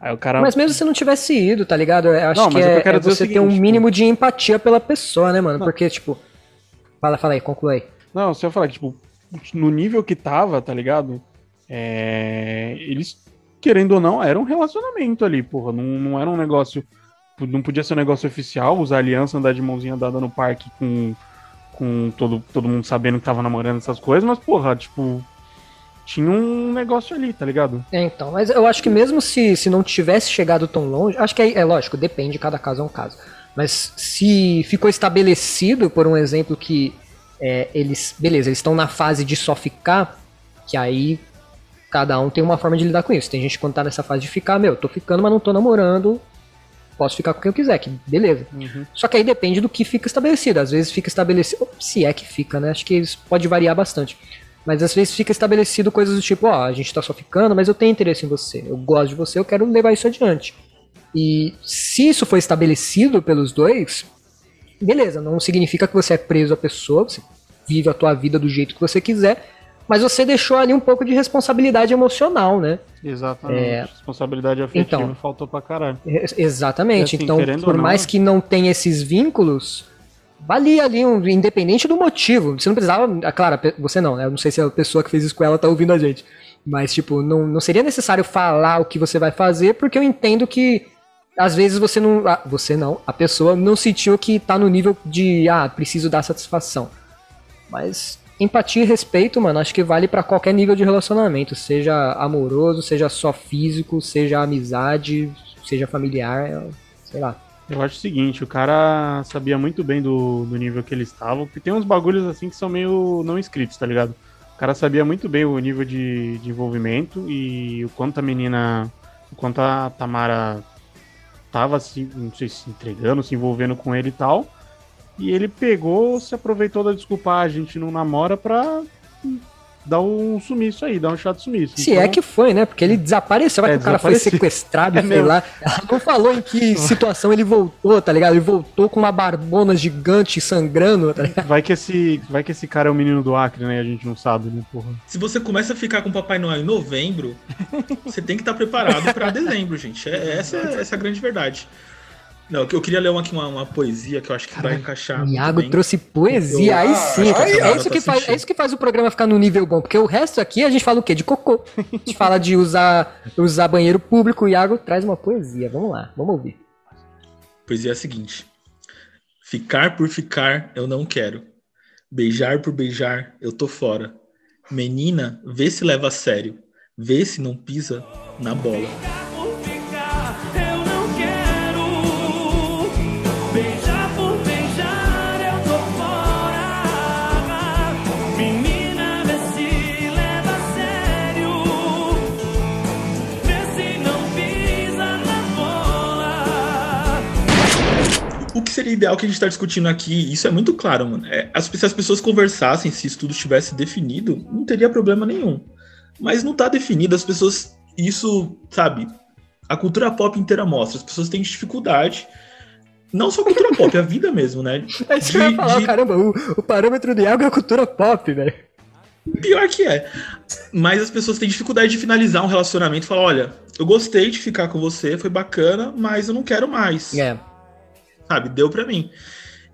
Aí 0.00 0.12
o 0.12 0.18
cara. 0.18 0.40
Mas 0.40 0.56
mesmo 0.56 0.74
se 0.74 0.84
não 0.84 0.92
tivesse 0.92 1.32
ido, 1.32 1.64
tá 1.64 1.76
ligado? 1.76 2.08
Eu 2.08 2.30
acho 2.30 2.40
Não, 2.40 2.48
que 2.48 2.56
o 2.56 2.58
que 2.58 2.64
é, 2.64 2.78
eu 2.78 2.82
quero 2.82 2.96
é 2.96 2.98
dizer 2.98 3.10
é 3.10 3.12
o 3.12 3.14
você 3.14 3.24
ter 3.24 3.34
seguinte, 3.34 3.46
um 3.46 3.50
tipo- 3.50 3.62
mínimo 3.62 3.88
de 3.88 4.04
empatia 4.04 4.58
pela 4.58 4.80
pessoa, 4.80 5.32
né, 5.32 5.40
mano? 5.40 5.60
Não. 5.60 5.64
Porque, 5.64 5.88
tipo. 5.88 6.18
Fala, 7.00 7.16
fala 7.16 7.34
aí, 7.34 7.40
conclui 7.40 7.76
aí. 7.76 7.84
Não, 8.12 8.34
você 8.34 8.44
ia 8.44 8.50
falar 8.50 8.66
que, 8.66 8.74
tipo, 8.74 8.96
no 9.54 9.70
nível 9.70 10.02
que 10.02 10.16
tava, 10.16 10.60
tá 10.60 10.74
ligado? 10.74 11.22
É, 11.68 12.76
Eles, 12.80 13.24
querendo 13.60 13.92
ou 13.92 14.00
não, 14.00 14.20
era 14.20 14.36
um 14.36 14.42
relacionamento 14.42 15.24
ali, 15.24 15.40
porra. 15.40 15.70
Não, 15.70 15.84
não 15.84 16.20
era 16.20 16.28
um 16.28 16.36
negócio. 16.36 16.82
Não 17.40 17.62
podia 17.62 17.82
ser 17.82 17.94
um 17.94 17.96
negócio 17.96 18.28
oficial, 18.28 18.78
usar 18.78 18.98
aliança, 18.98 19.38
andar 19.38 19.54
de 19.54 19.62
mãozinha 19.62 19.96
dada 19.96 20.20
no 20.20 20.30
parque 20.30 20.70
com, 20.78 21.14
com 21.72 22.12
todo, 22.16 22.42
todo 22.52 22.68
mundo 22.68 22.84
sabendo 22.84 23.18
que 23.18 23.24
tava 23.24 23.42
namorando 23.42 23.78
essas 23.78 23.98
coisas, 23.98 24.24
mas, 24.24 24.38
porra, 24.38 24.76
tipo. 24.76 25.22
Tinha 26.04 26.28
um 26.28 26.72
negócio 26.72 27.14
ali, 27.14 27.32
tá 27.32 27.46
ligado? 27.46 27.84
É, 27.92 28.02
então, 28.02 28.32
mas 28.32 28.50
eu 28.50 28.66
acho 28.66 28.82
que 28.82 28.90
mesmo 28.90 29.20
se, 29.20 29.56
se 29.56 29.70
não 29.70 29.84
tivesse 29.84 30.28
chegado 30.30 30.66
tão 30.66 30.86
longe, 30.86 31.16
acho 31.16 31.32
que 31.32 31.40
é, 31.40 31.60
é 31.60 31.64
lógico, 31.64 31.96
depende, 31.96 32.40
cada 32.40 32.58
caso 32.58 32.82
é 32.82 32.84
um 32.84 32.88
caso. 32.88 33.16
Mas 33.54 33.92
se 33.96 34.64
ficou 34.64 34.90
estabelecido, 34.90 35.88
por 35.88 36.08
um 36.08 36.16
exemplo, 36.16 36.56
que 36.56 36.92
é, 37.40 37.68
eles, 37.74 38.14
beleza, 38.18 38.48
eles 38.48 38.58
estão 38.58 38.74
na 38.74 38.88
fase 38.88 39.24
de 39.24 39.36
só 39.36 39.54
ficar, 39.54 40.18
que 40.66 40.76
aí 40.76 41.20
cada 41.90 42.18
um 42.18 42.30
tem 42.30 42.42
uma 42.42 42.56
forma 42.56 42.76
de 42.76 42.84
lidar 42.84 43.02
com 43.02 43.12
isso. 43.12 43.30
Tem 43.30 43.42
gente 43.42 43.52
que 43.52 43.58
quando 43.58 43.74
tá 43.74 43.84
nessa 43.84 44.02
fase 44.02 44.22
de 44.22 44.28
ficar, 44.28 44.58
meu, 44.58 44.74
tô 44.74 44.88
ficando, 44.88 45.22
mas 45.22 45.30
não 45.30 45.38
tô 45.38 45.52
namorando, 45.52 46.20
posso 46.96 47.16
ficar 47.16 47.34
com 47.34 47.40
quem 47.40 47.48
eu 47.48 47.54
quiser, 47.54 47.78
que 47.78 47.90
beleza. 48.06 48.46
Só 48.94 49.08
que 49.08 49.16
aí 49.16 49.24
depende 49.24 49.60
do 49.60 49.68
que 49.68 49.84
fica 49.84 50.06
estabelecido. 50.06 50.60
Às 50.60 50.70
vezes 50.70 50.92
fica 50.92 51.08
estabelecido, 51.08 51.68
se 51.80 52.04
é 52.04 52.12
que 52.12 52.26
fica, 52.26 52.60
né? 52.60 52.70
Acho 52.70 52.84
que 52.84 52.94
isso 52.94 53.18
pode 53.28 53.46
variar 53.48 53.74
bastante. 53.74 54.16
Mas 54.64 54.82
às 54.82 54.94
vezes 54.94 55.14
fica 55.14 55.32
estabelecido 55.32 55.90
coisas 55.90 56.14
do 56.14 56.22
tipo, 56.22 56.46
ó, 56.46 56.64
a 56.64 56.72
gente 56.72 56.94
tá 56.94 57.02
só 57.02 57.12
ficando, 57.12 57.54
mas 57.54 57.68
eu 57.68 57.74
tenho 57.74 57.90
interesse 57.90 58.24
em 58.24 58.28
você. 58.28 58.64
Eu 58.66 58.76
gosto 58.76 59.10
de 59.10 59.14
você, 59.14 59.38
eu 59.38 59.44
quero 59.44 59.64
levar 59.64 59.92
isso 59.92 60.06
adiante. 60.06 60.54
E 61.14 61.54
se 61.64 62.08
isso 62.08 62.24
foi 62.24 62.38
estabelecido 62.38 63.20
pelos 63.20 63.52
dois, 63.52 64.04
beleza, 64.80 65.20
não 65.20 65.38
significa 65.40 65.86
que 65.86 65.94
você 65.94 66.14
é 66.14 66.18
preso 66.18 66.54
à 66.54 66.56
pessoa, 66.56 67.04
você 67.04 67.20
vive 67.68 67.88
a 67.88 67.94
tua 67.94 68.14
vida 68.14 68.38
do 68.38 68.48
jeito 68.48 68.74
que 68.74 68.80
você 68.80 69.00
quiser, 69.00 69.48
mas 69.92 70.00
você 70.02 70.24
deixou 70.24 70.56
ali 70.56 70.72
um 70.72 70.80
pouco 70.80 71.04
de 71.04 71.12
responsabilidade 71.12 71.92
emocional, 71.92 72.58
né? 72.58 72.78
Exatamente. 73.04 73.60
É. 73.62 73.82
Responsabilidade 73.82 74.62
afetiva 74.62 75.02
Então. 75.02 75.14
faltou 75.16 75.46
pra 75.46 75.60
caralho. 75.60 75.98
Ex- 76.06 76.34
Exatamente. 76.38 77.14
Assim, 77.16 77.24
então, 77.24 77.36
por 77.62 77.74
não, 77.76 77.82
mais 77.82 78.06
que 78.06 78.18
não 78.18 78.40
tenha 78.40 78.70
esses 78.70 79.02
vínculos, 79.02 79.84
valia 80.40 80.84
ali, 80.84 81.04
um, 81.04 81.28
independente 81.28 81.86
do 81.86 81.94
motivo. 81.94 82.58
Você 82.58 82.70
não 82.70 82.74
precisava. 82.74 83.06
ah, 83.22 83.32
Claro, 83.32 83.60
você 83.78 84.00
não, 84.00 84.16
né? 84.16 84.24
Eu 84.24 84.30
não 84.30 84.38
sei 84.38 84.50
se 84.50 84.62
a 84.62 84.70
pessoa 84.70 85.04
que 85.04 85.10
fez 85.10 85.24
isso 85.24 85.34
com 85.34 85.44
ela 85.44 85.58
tá 85.58 85.68
ouvindo 85.68 85.92
a 85.92 85.98
gente. 85.98 86.24
Mas, 86.66 86.94
tipo, 86.94 87.20
não, 87.20 87.46
não 87.46 87.60
seria 87.60 87.82
necessário 87.82 88.24
falar 88.24 88.80
o 88.80 88.86
que 88.86 88.98
você 88.98 89.18
vai 89.18 89.30
fazer, 89.30 89.74
porque 89.74 89.98
eu 89.98 90.02
entendo 90.02 90.46
que 90.46 90.86
às 91.38 91.54
vezes 91.54 91.76
você 91.78 92.00
não. 92.00 92.24
Você 92.46 92.76
não, 92.78 92.98
a 93.06 93.12
pessoa 93.12 93.54
não 93.54 93.76
sentiu 93.76 94.16
que 94.16 94.38
tá 94.38 94.58
no 94.58 94.68
nível 94.68 94.96
de, 95.04 95.48
ah, 95.50 95.68
preciso 95.68 96.08
dar 96.08 96.22
satisfação. 96.22 96.88
Mas 97.68 98.18
empatia 98.42 98.82
e 98.82 98.86
respeito, 98.86 99.40
mano, 99.40 99.58
acho 99.58 99.74
que 99.74 99.82
vale 99.82 100.08
pra 100.08 100.22
qualquer 100.22 100.52
nível 100.52 100.74
de 100.74 100.84
relacionamento, 100.84 101.54
seja 101.54 102.12
amoroso, 102.12 102.82
seja 102.82 103.08
só 103.08 103.32
físico, 103.32 104.00
seja 104.00 104.42
amizade, 104.42 105.30
seja 105.64 105.86
familiar, 105.86 106.64
sei 107.04 107.20
lá. 107.20 107.36
Eu 107.70 107.80
acho 107.80 107.96
o 107.96 108.00
seguinte, 108.00 108.42
o 108.44 108.46
cara 108.46 109.22
sabia 109.24 109.56
muito 109.56 109.82
bem 109.84 110.02
do, 110.02 110.44
do 110.44 110.56
nível 110.56 110.82
que 110.82 110.92
ele 110.92 111.04
estava, 111.04 111.46
porque 111.46 111.60
tem 111.60 111.72
uns 111.72 111.84
bagulhos 111.84 112.26
assim 112.26 112.50
que 112.50 112.56
são 112.56 112.68
meio 112.68 113.22
não 113.24 113.38
escritos, 113.38 113.76
tá 113.76 113.86
ligado? 113.86 114.14
O 114.54 114.58
cara 114.58 114.74
sabia 114.74 115.04
muito 115.04 115.28
bem 115.28 115.44
o 115.44 115.58
nível 115.58 115.84
de, 115.84 116.38
de 116.38 116.50
envolvimento 116.50 117.30
e 117.30 117.84
o 117.84 117.88
quanto 117.90 118.18
a 118.18 118.22
menina, 118.22 118.92
o 119.30 119.36
quanto 119.36 119.60
a 119.60 119.90
Tamara 119.90 120.62
tava 121.50 121.78
se, 121.80 122.08
não 122.14 122.32
sei 122.32 122.48
se 122.48 122.68
entregando, 122.68 123.22
se 123.22 123.34
envolvendo 123.34 123.76
com 123.76 123.94
ele 123.94 124.08
e 124.08 124.12
tal. 124.12 124.46
E 125.18 125.30
ele 125.30 125.46
pegou, 125.48 126.18
se 126.20 126.34
aproveitou 126.34 126.82
da 126.82 126.92
desculpa, 126.92 127.32
"Ah, 127.32 127.40
a 127.42 127.48
gente 127.48 127.78
não 127.78 127.90
namora 127.90 128.36
pra 128.36 128.80
dar 129.84 130.00
um 130.00 130.40
sumiço 130.40 130.84
aí, 130.84 130.96
dar 131.00 131.08
um 131.10 131.16
chato 131.16 131.42
sumiço. 131.42 131.74
Se 131.76 131.90
Então, 131.90 132.02
é 132.04 132.06
que 132.08 132.22
foi, 132.22 132.54
né? 132.54 132.64
Porque 132.64 132.84
ele 132.84 132.96
desapareceu, 132.96 133.62
vai 133.62 133.72
É, 133.72 133.74
que 133.76 133.80
o 133.82 133.84
cara 133.84 133.98
foi 133.98 134.14
sequestrado, 134.14 134.96
É 134.98 135.00
sei 135.00 135.08
mesmo. 135.10 135.26
lá. 135.26 135.42
Ela 135.60 135.80
não 135.90 135.98
falou 135.98 136.32
em 136.34 136.40
que 136.40 136.76
situação 136.78 137.32
ele 137.32 137.42
voltou, 137.42 138.00
tá 138.00 138.12
ligado? 138.12 138.32
Ele 138.34 138.40
voltou 138.40 138.88
com 138.88 139.00
uma 139.00 139.10
barbona 139.10 139.74
gigante 139.74 140.40
sangrando, 140.40 141.12
tá 141.12 141.22
ligado? 141.24 141.46
Vai 141.48 141.60
que, 141.62 141.72
esse, 141.72 142.22
vai 142.30 142.44
que 142.44 142.52
esse 142.52 142.68
cara 142.68 142.88
é 142.88 142.92
o 142.92 142.94
menino 142.94 143.24
do 143.24 143.34
Acre, 143.34 143.64
né? 143.64 143.80
A 143.80 143.84
gente 143.84 144.06
não 144.06 144.14
sabe, 144.16 144.50
né, 144.50 144.62
porra. 144.72 144.86
Se 145.08 145.18
você 145.18 145.40
começa 145.40 145.72
a 145.72 145.76
ficar 145.76 146.00
com 146.02 146.10
o 146.10 146.12
Papai 146.12 146.38
Noel 146.38 146.60
em 146.60 146.64
novembro, 146.64 147.34
você 148.06 148.22
tem 148.22 148.36
que 148.36 148.42
estar 148.42 148.54
preparado 148.54 149.12
pra 149.12 149.30
dezembro, 149.30 149.76
gente. 149.76 150.08
É, 150.08 150.38
essa, 150.38 150.58
é- 150.58 150.80
essa 150.80 150.94
é 150.94 150.96
a 150.96 151.00
grande 151.00 151.20
verdade. 151.20 151.66
Não, 152.50 152.68
eu 152.70 152.80
queria 152.82 153.00
ler 153.00 153.08
uma, 153.08 153.22
uma, 153.22 153.46
uma 153.48 153.66
poesia 153.66 154.20
que 154.20 154.28
eu 154.30 154.36
acho 154.36 154.46
que 154.48 154.60
vai 154.60 154.74
encaixar. 154.74 155.26
Iago 155.26 155.70
trouxe 155.70 155.96
poesia, 155.96 156.78
aí 156.80 156.88
Eu- 156.90 156.94
sim. 156.94 157.32
Aí, 157.34 157.58
é, 157.58 157.70
ó, 157.70 157.76
isso 157.76 157.88
que 157.88 157.98
tá 158.00 158.04
faz, 158.12 158.18
sentindo. 158.18 158.32
é 158.32 158.36
isso 158.36 158.46
que 158.46 158.54
faz 158.54 158.72
o 158.72 158.76
programa 158.76 159.10
ficar 159.10 159.26
no 159.26 159.38
nível 159.38 159.64
bom, 159.64 159.80
porque 159.80 159.96
o 159.96 160.04
resto 160.04 160.40
aqui 160.40 160.62
a 160.62 160.68
gente 160.70 160.84
fala 160.84 161.00
o 161.00 161.02
quê? 161.02 161.14
De 161.14 161.24
cocô. 161.24 161.64
A 161.78 161.82
gente 161.96 162.14
fala 162.14 162.38
de 162.38 162.54
usar, 162.54 163.22
usar 163.38 163.68
banheiro 163.68 163.98
público, 163.98 164.44
o 164.44 164.48
Iago 164.48 164.76
traz 164.76 165.02
uma 165.04 165.16
poesia. 165.16 165.70
Vamos 165.70 165.92
lá, 165.92 166.12
vamos 166.16 166.34
ouvir. 166.34 166.56
Poesia 167.66 167.90
é 167.90 167.92
a 167.92 167.96
seguinte: 167.96 168.44
Ficar 169.42 169.96
por 169.96 170.08
ficar 170.08 170.70
eu 170.74 170.86
não 170.86 171.06
quero. 171.06 171.44
Beijar 172.10 172.60
por 172.60 172.72
beijar 172.72 173.34
eu 173.40 173.52
tô 173.52 173.66
fora. 173.66 174.14
Menina, 174.70 175.40
vê 175.46 175.70
se 175.70 175.84
leva 175.84 176.08
a 176.08 176.10
sério. 176.10 176.58
Vê 176.98 177.24
se 177.24 177.40
não 177.40 177.56
pisa 177.56 178.04
na 178.38 178.54
bola. 178.54 178.88
Ideal 198.92 199.16
que 199.16 199.26
a 199.26 199.28
gente 199.28 199.40
tá 199.40 199.48
discutindo 199.48 199.88
aqui, 199.88 200.32
isso 200.32 200.46
é 200.46 200.50
muito 200.50 200.74
claro, 200.74 201.06
mano. 201.06 201.26
É, 201.26 201.50
as, 201.52 201.66
se 201.66 201.86
as 201.86 201.92
pessoas 201.92 202.20
conversassem, 202.20 202.90
se 202.90 203.06
isso 203.06 203.18
tudo 203.18 203.32
estivesse 203.32 203.74
definido, 203.74 204.44
não 204.50 204.64
teria 204.64 204.88
problema 204.88 205.26
nenhum. 205.26 205.60
Mas 206.20 206.42
não 206.42 206.54
tá 206.54 206.68
definido, 206.68 207.14
as 207.14 207.24
pessoas. 207.24 207.76
Isso, 207.96 208.56
sabe? 208.70 209.06
A 209.68 209.76
cultura 209.76 210.10
pop 210.10 210.38
inteira 210.38 210.64
mostra. 210.64 210.98
As 210.98 211.04
pessoas 211.04 211.28
têm 211.28 211.42
dificuldade. 211.42 212.26
Não 213.12 213.30
só 213.30 213.42
a 213.42 213.44
cultura 213.44 213.70
pop, 213.76 213.96
a 213.96 214.02
vida 214.02 214.32
mesmo, 214.32 214.62
né? 214.62 214.84
É 215.08 215.18
isso 215.18 215.32
que 215.32 215.38
eu 215.38 215.50
ia 215.50 215.56
falar, 215.56 215.82
caramba, 215.82 216.16
o, 216.16 216.30
o 216.56 216.62
parâmetro 216.62 217.14
do 217.14 217.20
Iago 217.20 217.42
é 217.42 217.46
a 217.46 217.50
cultura 217.50 217.86
pop, 217.86 218.32
velho. 218.32 218.54
Pior 219.40 219.68
que 219.68 219.86
é. 219.86 220.10
Mas 220.72 221.00
as 221.00 221.10
pessoas 221.10 221.38
têm 221.38 221.48
dificuldade 221.48 221.92
de 221.92 221.98
finalizar 221.98 222.42
um 222.44 222.48
relacionamento 222.48 223.04
e 223.04 223.06
falar: 223.06 223.22
olha, 223.22 223.52
eu 223.78 223.86
gostei 223.86 224.30
de 224.30 224.38
ficar 224.38 224.68
com 224.68 224.80
você, 224.80 225.16
foi 225.16 225.30
bacana, 225.30 225.92
mas 225.96 226.28
eu 226.28 226.34
não 226.34 226.42
quero 226.42 226.66
mais. 226.66 227.16
É. 227.16 227.38
Sabe, 228.32 228.48
deu 228.48 228.70
pra 228.70 228.86
mim. 228.86 229.10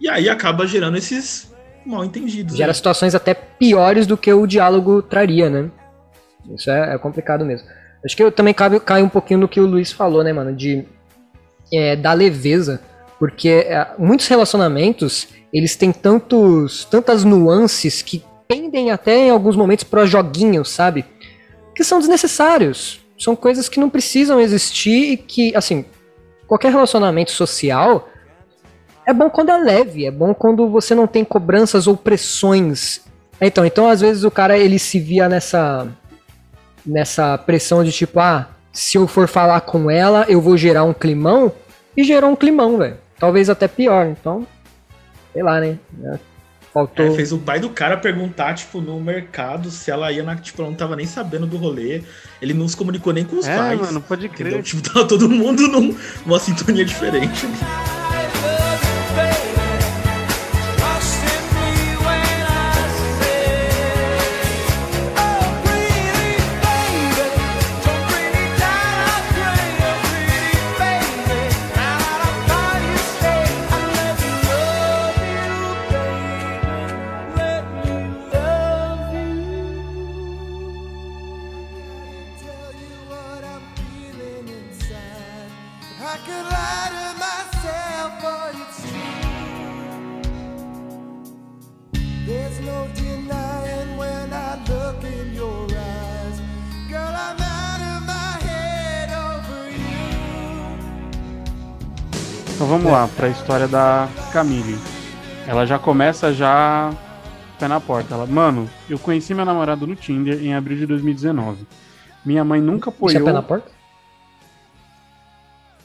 E 0.00 0.09
aí 0.09 0.28
acaba 0.28 0.66
gerando 0.66 0.96
esses 0.96 1.54
mal 1.86 2.04
entendidos. 2.04 2.56
Gera 2.56 2.68
né? 2.68 2.74
situações 2.74 3.14
até 3.14 3.32
piores 3.32 4.04
do 4.04 4.16
que 4.16 4.32
o 4.32 4.46
diálogo 4.48 5.00
traria, 5.00 5.48
né? 5.48 5.70
Isso 6.56 6.68
é, 6.68 6.94
é 6.94 6.98
complicado 6.98 7.44
mesmo. 7.44 7.68
Acho 8.04 8.16
que 8.16 8.22
eu 8.22 8.32
também 8.32 8.52
cabe, 8.52 8.80
cai 8.80 9.00
um 9.00 9.09
pouquinho 9.09 9.38
no 9.40 9.48
que 9.48 9.61
o 9.61 9.66
Luiz 9.66 9.92
falou, 9.92 10.24
né, 10.24 10.32
mano? 10.32 10.52
De 10.52 10.84
é, 11.72 11.94
da 11.94 12.12
leveza. 12.12 12.80
Porque 13.16 13.48
é, 13.48 13.86
muitos 13.96 14.26
relacionamentos, 14.26 15.28
eles 15.52 15.76
têm 15.76 15.92
tantos, 15.92 16.84
tantas 16.84 17.22
nuances 17.22 18.02
que 18.02 18.24
pendem 18.48 18.90
até 18.90 19.26
em 19.26 19.30
alguns 19.30 19.54
momentos 19.54 19.84
para 19.84 20.04
joguinhos, 20.04 20.68
sabe? 20.68 21.04
Que 21.76 21.84
são 21.84 22.00
desnecessários. 22.00 23.00
São 23.16 23.36
coisas 23.36 23.68
que 23.68 23.78
não 23.78 23.88
precisam 23.88 24.40
existir 24.40 25.12
e 25.12 25.16
que, 25.16 25.54
assim, 25.54 25.84
qualquer 26.48 26.72
relacionamento 26.72 27.30
social 27.30 28.09
é 29.09 29.12
bom 29.14 29.30
quando 29.30 29.50
é 29.50 29.56
leve, 29.56 30.04
é 30.06 30.11
bom 30.11 30.34
quando 30.34 30.68
você 30.68 30.94
não 30.94 31.06
tem 31.06 31.24
cobranças 31.24 31.86
ou 31.86 31.96
pressões. 31.96 33.00
Então, 33.40 33.64
então 33.64 33.88
às 33.88 34.00
vezes 34.00 34.22
o 34.24 34.30
cara 34.30 34.59
ele 34.59 34.78
se 34.78 35.00
via 35.00 35.28
nessa 35.28 35.86
nessa 36.84 37.36
pressão 37.38 37.82
de 37.84 37.92
tipo, 37.92 38.18
ah, 38.20 38.48
se 38.72 38.96
eu 38.98 39.06
for 39.06 39.28
falar 39.28 39.61
com 39.62 39.90
ela, 39.90 40.24
eu 40.28 40.40
vou 40.40 40.56
gerar 40.56 40.84
um 40.84 40.92
climão 40.94 41.52
e 41.96 42.04
gerou 42.04 42.30
um 42.30 42.36
climão, 42.36 42.78
velho. 42.78 42.96
Talvez 43.18 43.50
até 43.50 43.66
pior, 43.66 44.06
então, 44.06 44.46
sei 45.32 45.42
lá, 45.42 45.61
né? 45.61 45.78
É, 46.04 46.18
Faltou 46.72 47.06
É, 47.06 47.11
fez 47.12 47.32
o 47.32 47.38
pai 47.38 47.59
do 47.59 47.70
cara 47.70 47.96
perguntar, 47.96 48.54
tipo, 48.54 48.80
no 48.80 49.00
mercado 49.00 49.70
se 49.70 49.90
ela 49.90 50.12
ia 50.12 50.22
na. 50.22 50.36
Tipo, 50.36 50.61
ela 50.62 50.70
não 50.70 50.76
tava 50.76 50.94
nem 50.94 51.06
sabendo 51.06 51.46
do 51.46 51.56
rolê. 51.56 52.02
Ele 52.42 52.52
não 52.52 52.68
se 52.68 52.76
comunicou 52.76 53.11
nem 53.12 53.24
com 53.24 53.36
os 53.36 53.48
É, 53.48 53.56
pais. 53.56 53.80
mano, 53.80 54.00
pode 54.02 54.26
entendeu? 54.26 54.52
crer. 54.52 54.62
Tipo, 54.62 54.82
tava 54.82 55.06
todo 55.09 55.28
mundo 55.30 55.66
num- 55.66 55.96
numa 56.26 56.38
sintonia 56.38 56.84
diferente. 56.84 57.46
vamos 102.89 102.93
lá, 102.93 103.09
pra 103.09 103.28
história 103.28 103.68
da 103.68 104.09
Camille. 104.32 104.78
Ela 105.47 105.66
já 105.66 105.78
começa 105.78 106.32
já 106.32 106.91
pé 107.59 107.68
na 107.68 107.80
porta. 107.80 108.14
Ela, 108.14 108.26
mano, 108.26 108.68
eu 108.89 108.99
conheci 108.99 109.34
meu 109.34 109.45
namorado 109.45 109.86
no 109.86 109.95
Tinder 109.95 110.43
em 110.43 110.55
abril 110.55 110.78
de 110.78 110.86
2019. 110.86 111.66
Minha 112.24 112.45
mãe 112.45 112.61
nunca 112.61 112.89
apoiou. 112.91 113.11
Isso 113.11 113.18
é 113.18 113.24
pé 113.24 113.32
na 113.32 113.43
porta? 113.43 113.70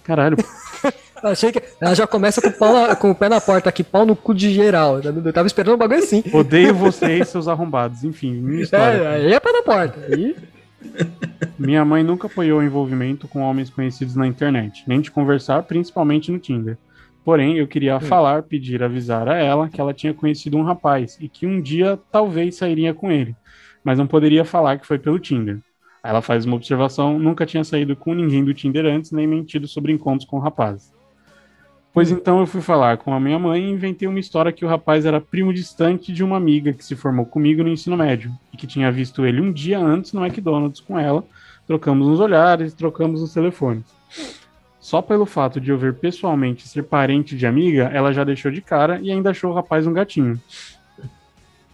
Caralho. 0.03 0.37
Achei 1.23 1.53
que 1.53 1.61
ela 1.79 1.95
já 1.95 2.05
começa 2.05 2.41
com 2.41 2.49
o, 2.49 2.53
pau 2.53 2.73
na- 2.73 2.95
com 2.95 3.11
o 3.11 3.15
pé 3.15 3.29
na 3.29 3.39
porta 3.39 3.69
aqui, 3.69 3.81
pau 3.83 4.05
no 4.05 4.13
cu 4.15 4.33
de 4.33 4.53
geral. 4.53 4.99
Eu 4.99 5.33
tava 5.33 5.47
esperando 5.47 5.75
um 5.75 5.77
bagulho 5.77 5.99
assim. 5.99 6.21
Odeio 6.33 6.73
vocês, 6.73 7.29
seus 7.29 7.47
arrombados. 7.47 8.03
Enfim, 8.03 8.33
minha 8.33 8.63
história. 8.63 8.97
É, 9.03 9.15
aí 9.15 9.33
é 9.33 9.39
pé 9.39 9.51
na 9.51 9.61
porta. 9.61 10.05
Aí... 10.11 10.35
Minha 11.57 11.85
mãe 11.85 12.03
nunca 12.03 12.27
apoiou 12.27 12.59
o 12.59 12.63
envolvimento 12.63 13.25
com 13.25 13.39
homens 13.41 13.69
conhecidos 13.69 14.15
na 14.17 14.27
internet, 14.27 14.83
nem 14.85 14.99
de 14.99 15.09
conversar, 15.09 15.63
principalmente 15.63 16.29
no 16.29 16.39
Tinder. 16.39 16.77
Porém, 17.23 17.57
eu 17.57 17.67
queria 17.67 17.99
falar, 18.01 18.43
pedir, 18.43 18.83
avisar 18.83 19.29
a 19.29 19.37
ela 19.37 19.69
que 19.69 19.79
ela 19.79 19.93
tinha 19.93 20.13
conhecido 20.13 20.57
um 20.57 20.63
rapaz 20.63 21.17
e 21.21 21.29
que 21.29 21.47
um 21.47 21.61
dia 21.61 21.97
talvez 22.11 22.55
sairia 22.55 22.93
com 22.93 23.09
ele, 23.11 23.35
mas 23.83 23.97
não 23.97 24.05
poderia 24.05 24.43
falar 24.43 24.77
que 24.77 24.85
foi 24.85 24.99
pelo 24.99 25.19
Tinder. 25.19 25.59
Aí 26.03 26.09
ela 26.09 26.21
faz 26.21 26.45
uma 26.45 26.57
observação: 26.57 27.17
nunca 27.17 27.45
tinha 27.45 27.63
saído 27.63 27.95
com 27.95 28.13
ninguém 28.13 28.43
do 28.43 28.53
Tinder 28.53 28.85
antes, 28.85 29.11
nem 29.11 29.25
mentido 29.25 29.67
sobre 29.67 29.93
encontros 29.93 30.29
com 30.29 30.37
rapazes. 30.37 30.91
Pois 31.93 32.09
então 32.09 32.39
eu 32.39 32.47
fui 32.47 32.59
falar 32.59 32.97
com 32.97 33.13
a 33.13 33.19
minha 33.19 33.37
mãe 33.37 33.63
e 33.63 33.71
inventei 33.71 34.07
uma 34.07 34.19
história 34.19 34.51
que 34.51 34.65
o 34.65 34.67
rapaz 34.67 35.05
era 35.05 35.21
primo 35.21 35.53
distante 35.53 36.11
de 36.11 36.23
uma 36.23 36.35
amiga 36.35 36.73
que 36.73 36.83
se 36.83 36.95
formou 36.95 37.23
comigo 37.23 37.63
no 37.63 37.69
ensino 37.69 37.95
médio 37.95 38.31
e 38.51 38.57
que 38.57 38.65
tinha 38.65 38.91
visto 38.91 39.23
ele 39.25 39.39
um 39.39 39.51
dia 39.51 39.79
antes 39.79 40.11
no 40.11 40.25
McDonald's 40.25 40.81
com 40.81 40.97
ela. 40.97 41.23
Trocamos 41.67 42.07
uns 42.07 42.19
olhares, 42.19 42.73
trocamos 42.73 43.21
os 43.21 43.31
telefones. 43.31 43.85
Só 44.83 45.01
pelo 45.01 45.25
fato 45.25 45.61
de 45.61 45.71
eu 45.71 45.77
ver 45.77 45.93
pessoalmente 45.93 46.67
ser 46.67 46.83
parente 46.83 47.37
de 47.37 47.47
amiga, 47.47 47.89
ela 47.93 48.11
já 48.11 48.25
deixou 48.25 48.51
de 48.51 48.61
cara 48.61 48.99
e 49.01 49.09
ainda 49.09 49.29
achou 49.29 49.49
o 49.49 49.53
rapaz 49.53 49.87
um 49.87 49.93
gatinho. 49.93 50.37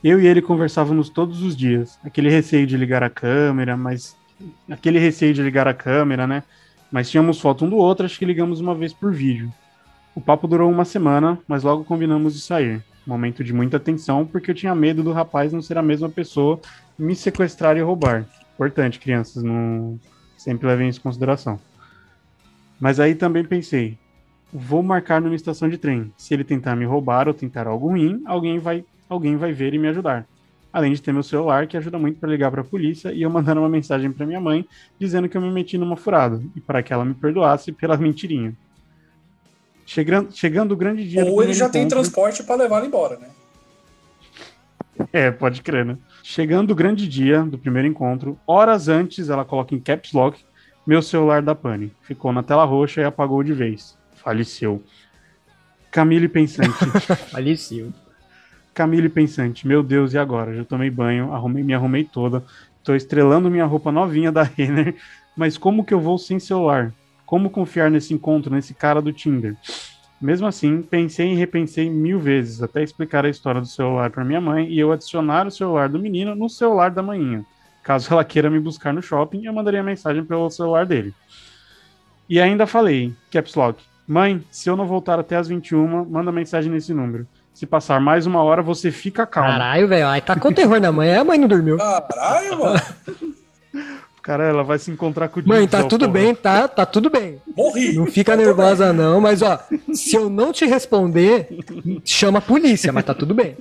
Eu 0.04 0.22
e 0.22 0.28
ele 0.28 0.44
conversávamos 0.44 1.10
todos 1.10 1.42
os 1.42 1.58
dias. 1.58 1.98
Aquele 2.04 2.30
receio 2.30 2.68
de 2.68 2.78
ligar 2.78 3.02
a 3.02 3.10
câmera, 3.10 3.76
mas. 3.76 4.16
Aquele 4.70 5.00
receio 5.00 5.34
de 5.34 5.42
ligar 5.42 5.68
a 5.68 5.74
câmera, 5.74 6.28
né? 6.28 6.44
Mas 6.92 7.10
tínhamos 7.10 7.42
foto 7.42 7.66
um 7.66 7.70
do 7.72 7.78
outro, 7.78 8.06
acho 8.06 8.20
que 8.20 8.26
ligamos 8.26 8.60
uma 8.60 8.76
vez 8.76 8.94
por 8.94 9.12
vídeo. 9.12 9.52
O 10.14 10.22
papo 10.22 10.48
durou 10.48 10.70
uma 10.70 10.86
semana, 10.86 11.40
mas 11.48 11.64
logo 11.64 11.84
combinamos 11.84 12.36
de 12.36 12.42
sair. 12.42 12.84
Momento 13.08 13.44
de 13.44 13.52
muita 13.52 13.80
tensão, 13.80 14.24
porque 14.24 14.52
eu 14.52 14.56
tinha 14.56 14.76
medo 14.76 15.02
do 15.02 15.12
rapaz 15.12 15.52
não 15.52 15.64
ser 15.64 15.80
a 15.80 15.82
mesma 15.82 16.10
pessoa, 16.10 16.60
me 16.96 17.16
sequestrar 17.16 17.76
e 17.76 17.82
roubar. 17.82 18.28
Importante, 18.54 19.00
crianças, 19.00 19.42
não 19.42 20.00
sempre 20.38 20.68
levem 20.68 20.90
isso 20.90 21.00
em 21.00 21.04
consideração. 21.04 21.60
Mas 22.80 23.00
aí 23.00 23.14
também 23.14 23.44
pensei, 23.44 23.98
vou 24.54 24.82
marcar 24.82 25.20
numa 25.22 25.36
estação 25.36 25.68
de 25.68 25.78
trem. 25.78 26.12
Se 26.18 26.34
ele 26.34 26.44
tentar 26.44 26.76
me 26.76 26.86
roubar 26.86 27.28
ou 27.28 27.34
tentar 27.34 27.68
algo 27.68 27.90
ruim, 27.90 28.22
alguém 28.26 28.58
vai, 28.58 28.84
alguém 29.10 29.36
vai 29.36 29.52
ver 29.52 29.74
e 29.74 29.78
me 29.78 29.88
ajudar. 29.90 30.26
Além 30.72 30.94
de 30.94 31.02
ter 31.02 31.12
meu 31.12 31.24
celular, 31.24 31.68
que 31.68 31.76
ajuda 31.76 31.98
muito 31.98 32.20
para 32.20 32.30
ligar 32.30 32.52
para 32.52 32.62
a 32.62 32.64
polícia, 32.64 33.12
e 33.12 33.24
eu 33.24 33.30
mandar 33.30 33.58
uma 33.58 33.68
mensagem 33.68 34.12
para 34.12 34.26
minha 34.26 34.40
mãe 34.40 34.66
dizendo 35.00 35.28
que 35.28 35.36
eu 35.36 35.42
me 35.42 35.52
meti 35.52 35.78
numa 35.78 35.98
furada 35.98 36.40
e 36.56 36.62
para 36.62 36.82
que 36.84 36.94
ela 36.94 37.04
me 37.04 37.14
perdoasse 37.14 37.72
pela 37.72 37.98
mentirinha. 37.98 38.54
Chegando, 39.86 40.32
chegando 40.32 40.72
o 40.72 40.78
grande 40.78 41.08
dia 41.08 41.26
Ou 41.26 41.42
ele 41.42 41.54
já 41.54 41.68
tem 41.68 41.82
encontro- 41.82 41.98
transporte 41.98 42.44
pra 42.44 42.56
levar 42.56 42.86
embora, 42.86 43.18
né? 43.18 43.30
É, 45.12 45.32
pode 45.32 45.64
crer, 45.64 45.84
né? 45.84 45.98
Chegando 46.24 46.72
o 46.72 46.76
grande 46.76 47.08
dia 47.08 47.42
do 47.44 47.58
primeiro 47.58 47.88
encontro, 47.88 48.38
horas 48.46 48.88
antes 48.88 49.30
ela 49.30 49.44
coloca 49.44 49.74
em 49.74 49.80
caps 49.80 50.12
lock 50.12 50.40
meu 50.90 51.04
celular 51.04 51.44
da 51.44 51.54
pane. 51.54 51.94
Ficou 52.02 52.34
na 52.34 52.42
tela 52.42 52.66
roxa 52.66 53.00
e 53.00 53.04
apagou 53.04 53.44
de 53.44 53.54
vez. 53.54 53.96
Faleceu. 54.16 54.82
Camille 55.92 56.28
pensante. 56.28 56.84
Faleceu. 57.30 57.94
Camille 58.74 59.08
pensante. 59.08 59.68
Meu 59.68 59.84
Deus, 59.84 60.16
e 60.16 60.18
agora? 60.18 60.56
Já 60.56 60.66
tomei 60.66 60.90
banho, 60.90 61.32
arrumei, 61.32 61.62
me 61.62 61.76
arrumei 61.76 62.04
toda. 62.04 62.44
Tô 62.84 62.96
estrelando 62.96 63.52
minha 63.52 63.68
roupa 63.68 63.92
novinha 63.92 64.32
da 64.32 64.42
Renner. 64.42 64.96
Mas 65.38 65.60
como 65.60 65.86
que 65.86 65.94
eu 65.94 66.00
vou 66.00 66.18
sem 66.18 66.40
celular? 66.40 66.92
Como 67.24 67.52
confiar 67.52 67.92
nesse 67.92 68.16
encontro, 68.16 68.52
nesse 68.52 68.74
cara 68.74 69.00
do 69.00 69.14
Tinder? 69.14 69.56
Mesmo 70.20 70.48
assim, 70.48 70.82
pensei 70.82 71.34
e 71.34 71.36
repensei 71.36 71.88
mil 71.88 72.20
vezes 72.20 72.64
até 72.64 72.82
explicar 72.82 73.26
a 73.26 73.30
história 73.30 73.62
do 73.62 73.68
celular 73.68 74.10
para 74.10 74.26
minha 74.26 74.42
mãe 74.42 74.68
e 74.68 74.80
eu 74.80 74.92
adicionar 74.92 75.46
o 75.46 75.52
celular 75.52 75.88
do 75.88 76.00
menino 76.00 76.34
no 76.34 76.50
celular 76.50 76.90
da 76.90 77.04
manhinha. 77.04 77.46
Caso 77.90 78.14
ela 78.14 78.24
queira 78.24 78.52
me 78.52 78.60
buscar 78.60 78.94
no 78.94 79.02
shopping, 79.02 79.48
eu 79.48 79.52
mandaria 79.52 79.82
mensagem 79.82 80.24
pelo 80.24 80.48
celular 80.52 80.86
dele. 80.86 81.12
E 82.30 82.40
ainda 82.40 82.68
falei, 82.68 83.16
Caps 83.32 83.56
Lock, 83.56 83.84
mãe, 84.08 84.44
se 84.52 84.70
eu 84.70 84.76
não 84.76 84.86
voltar 84.86 85.18
até 85.18 85.36
as 85.36 85.48
21, 85.48 86.06
manda 86.06 86.32
mensagem 86.32 86.72
nesse 86.72 86.94
número. 86.94 87.26
Se 87.52 87.66
passar 87.66 88.00
mais 88.00 88.28
uma 88.28 88.44
hora, 88.44 88.62
você 88.62 88.92
fica 88.92 89.26
calmo. 89.26 89.50
Caralho, 89.50 89.88
velho. 89.88 90.08
Aí 90.08 90.22
tá 90.22 90.36
com 90.36 90.54
terror 90.54 90.80
na 90.80 90.92
mãe. 90.92 91.16
A 91.16 91.24
mãe 91.24 91.40
não 91.40 91.48
dormiu. 91.48 91.78
Caralho, 91.78 92.60
mano. 92.60 92.82
Cara, 94.22 94.44
ela 94.44 94.64
vai 94.64 94.78
se 94.78 94.92
encontrar 94.92 95.28
com 95.28 95.40
o 95.40 95.48
Mãe, 95.48 95.68
tá 95.68 95.84
tudo 95.84 96.02
porra. 96.02 96.12
bem, 96.12 96.36
tá? 96.36 96.68
Tá 96.68 96.86
tudo 96.86 97.10
bem. 97.10 97.42
Morri. 97.58 97.94
Não 97.94 98.06
fica 98.06 98.36
nervosa, 98.36 98.94
não. 98.94 99.20
Mas, 99.20 99.42
ó, 99.42 99.60
se 99.92 100.16
eu 100.16 100.30
não 100.30 100.54
te 100.54 100.68
responder, 100.68 101.48
chama 102.06 102.38
a 102.38 102.42
polícia, 102.42 102.94
mas 102.94 103.04
tá 103.04 103.16
tudo 103.16 103.34
bem. 103.34 103.58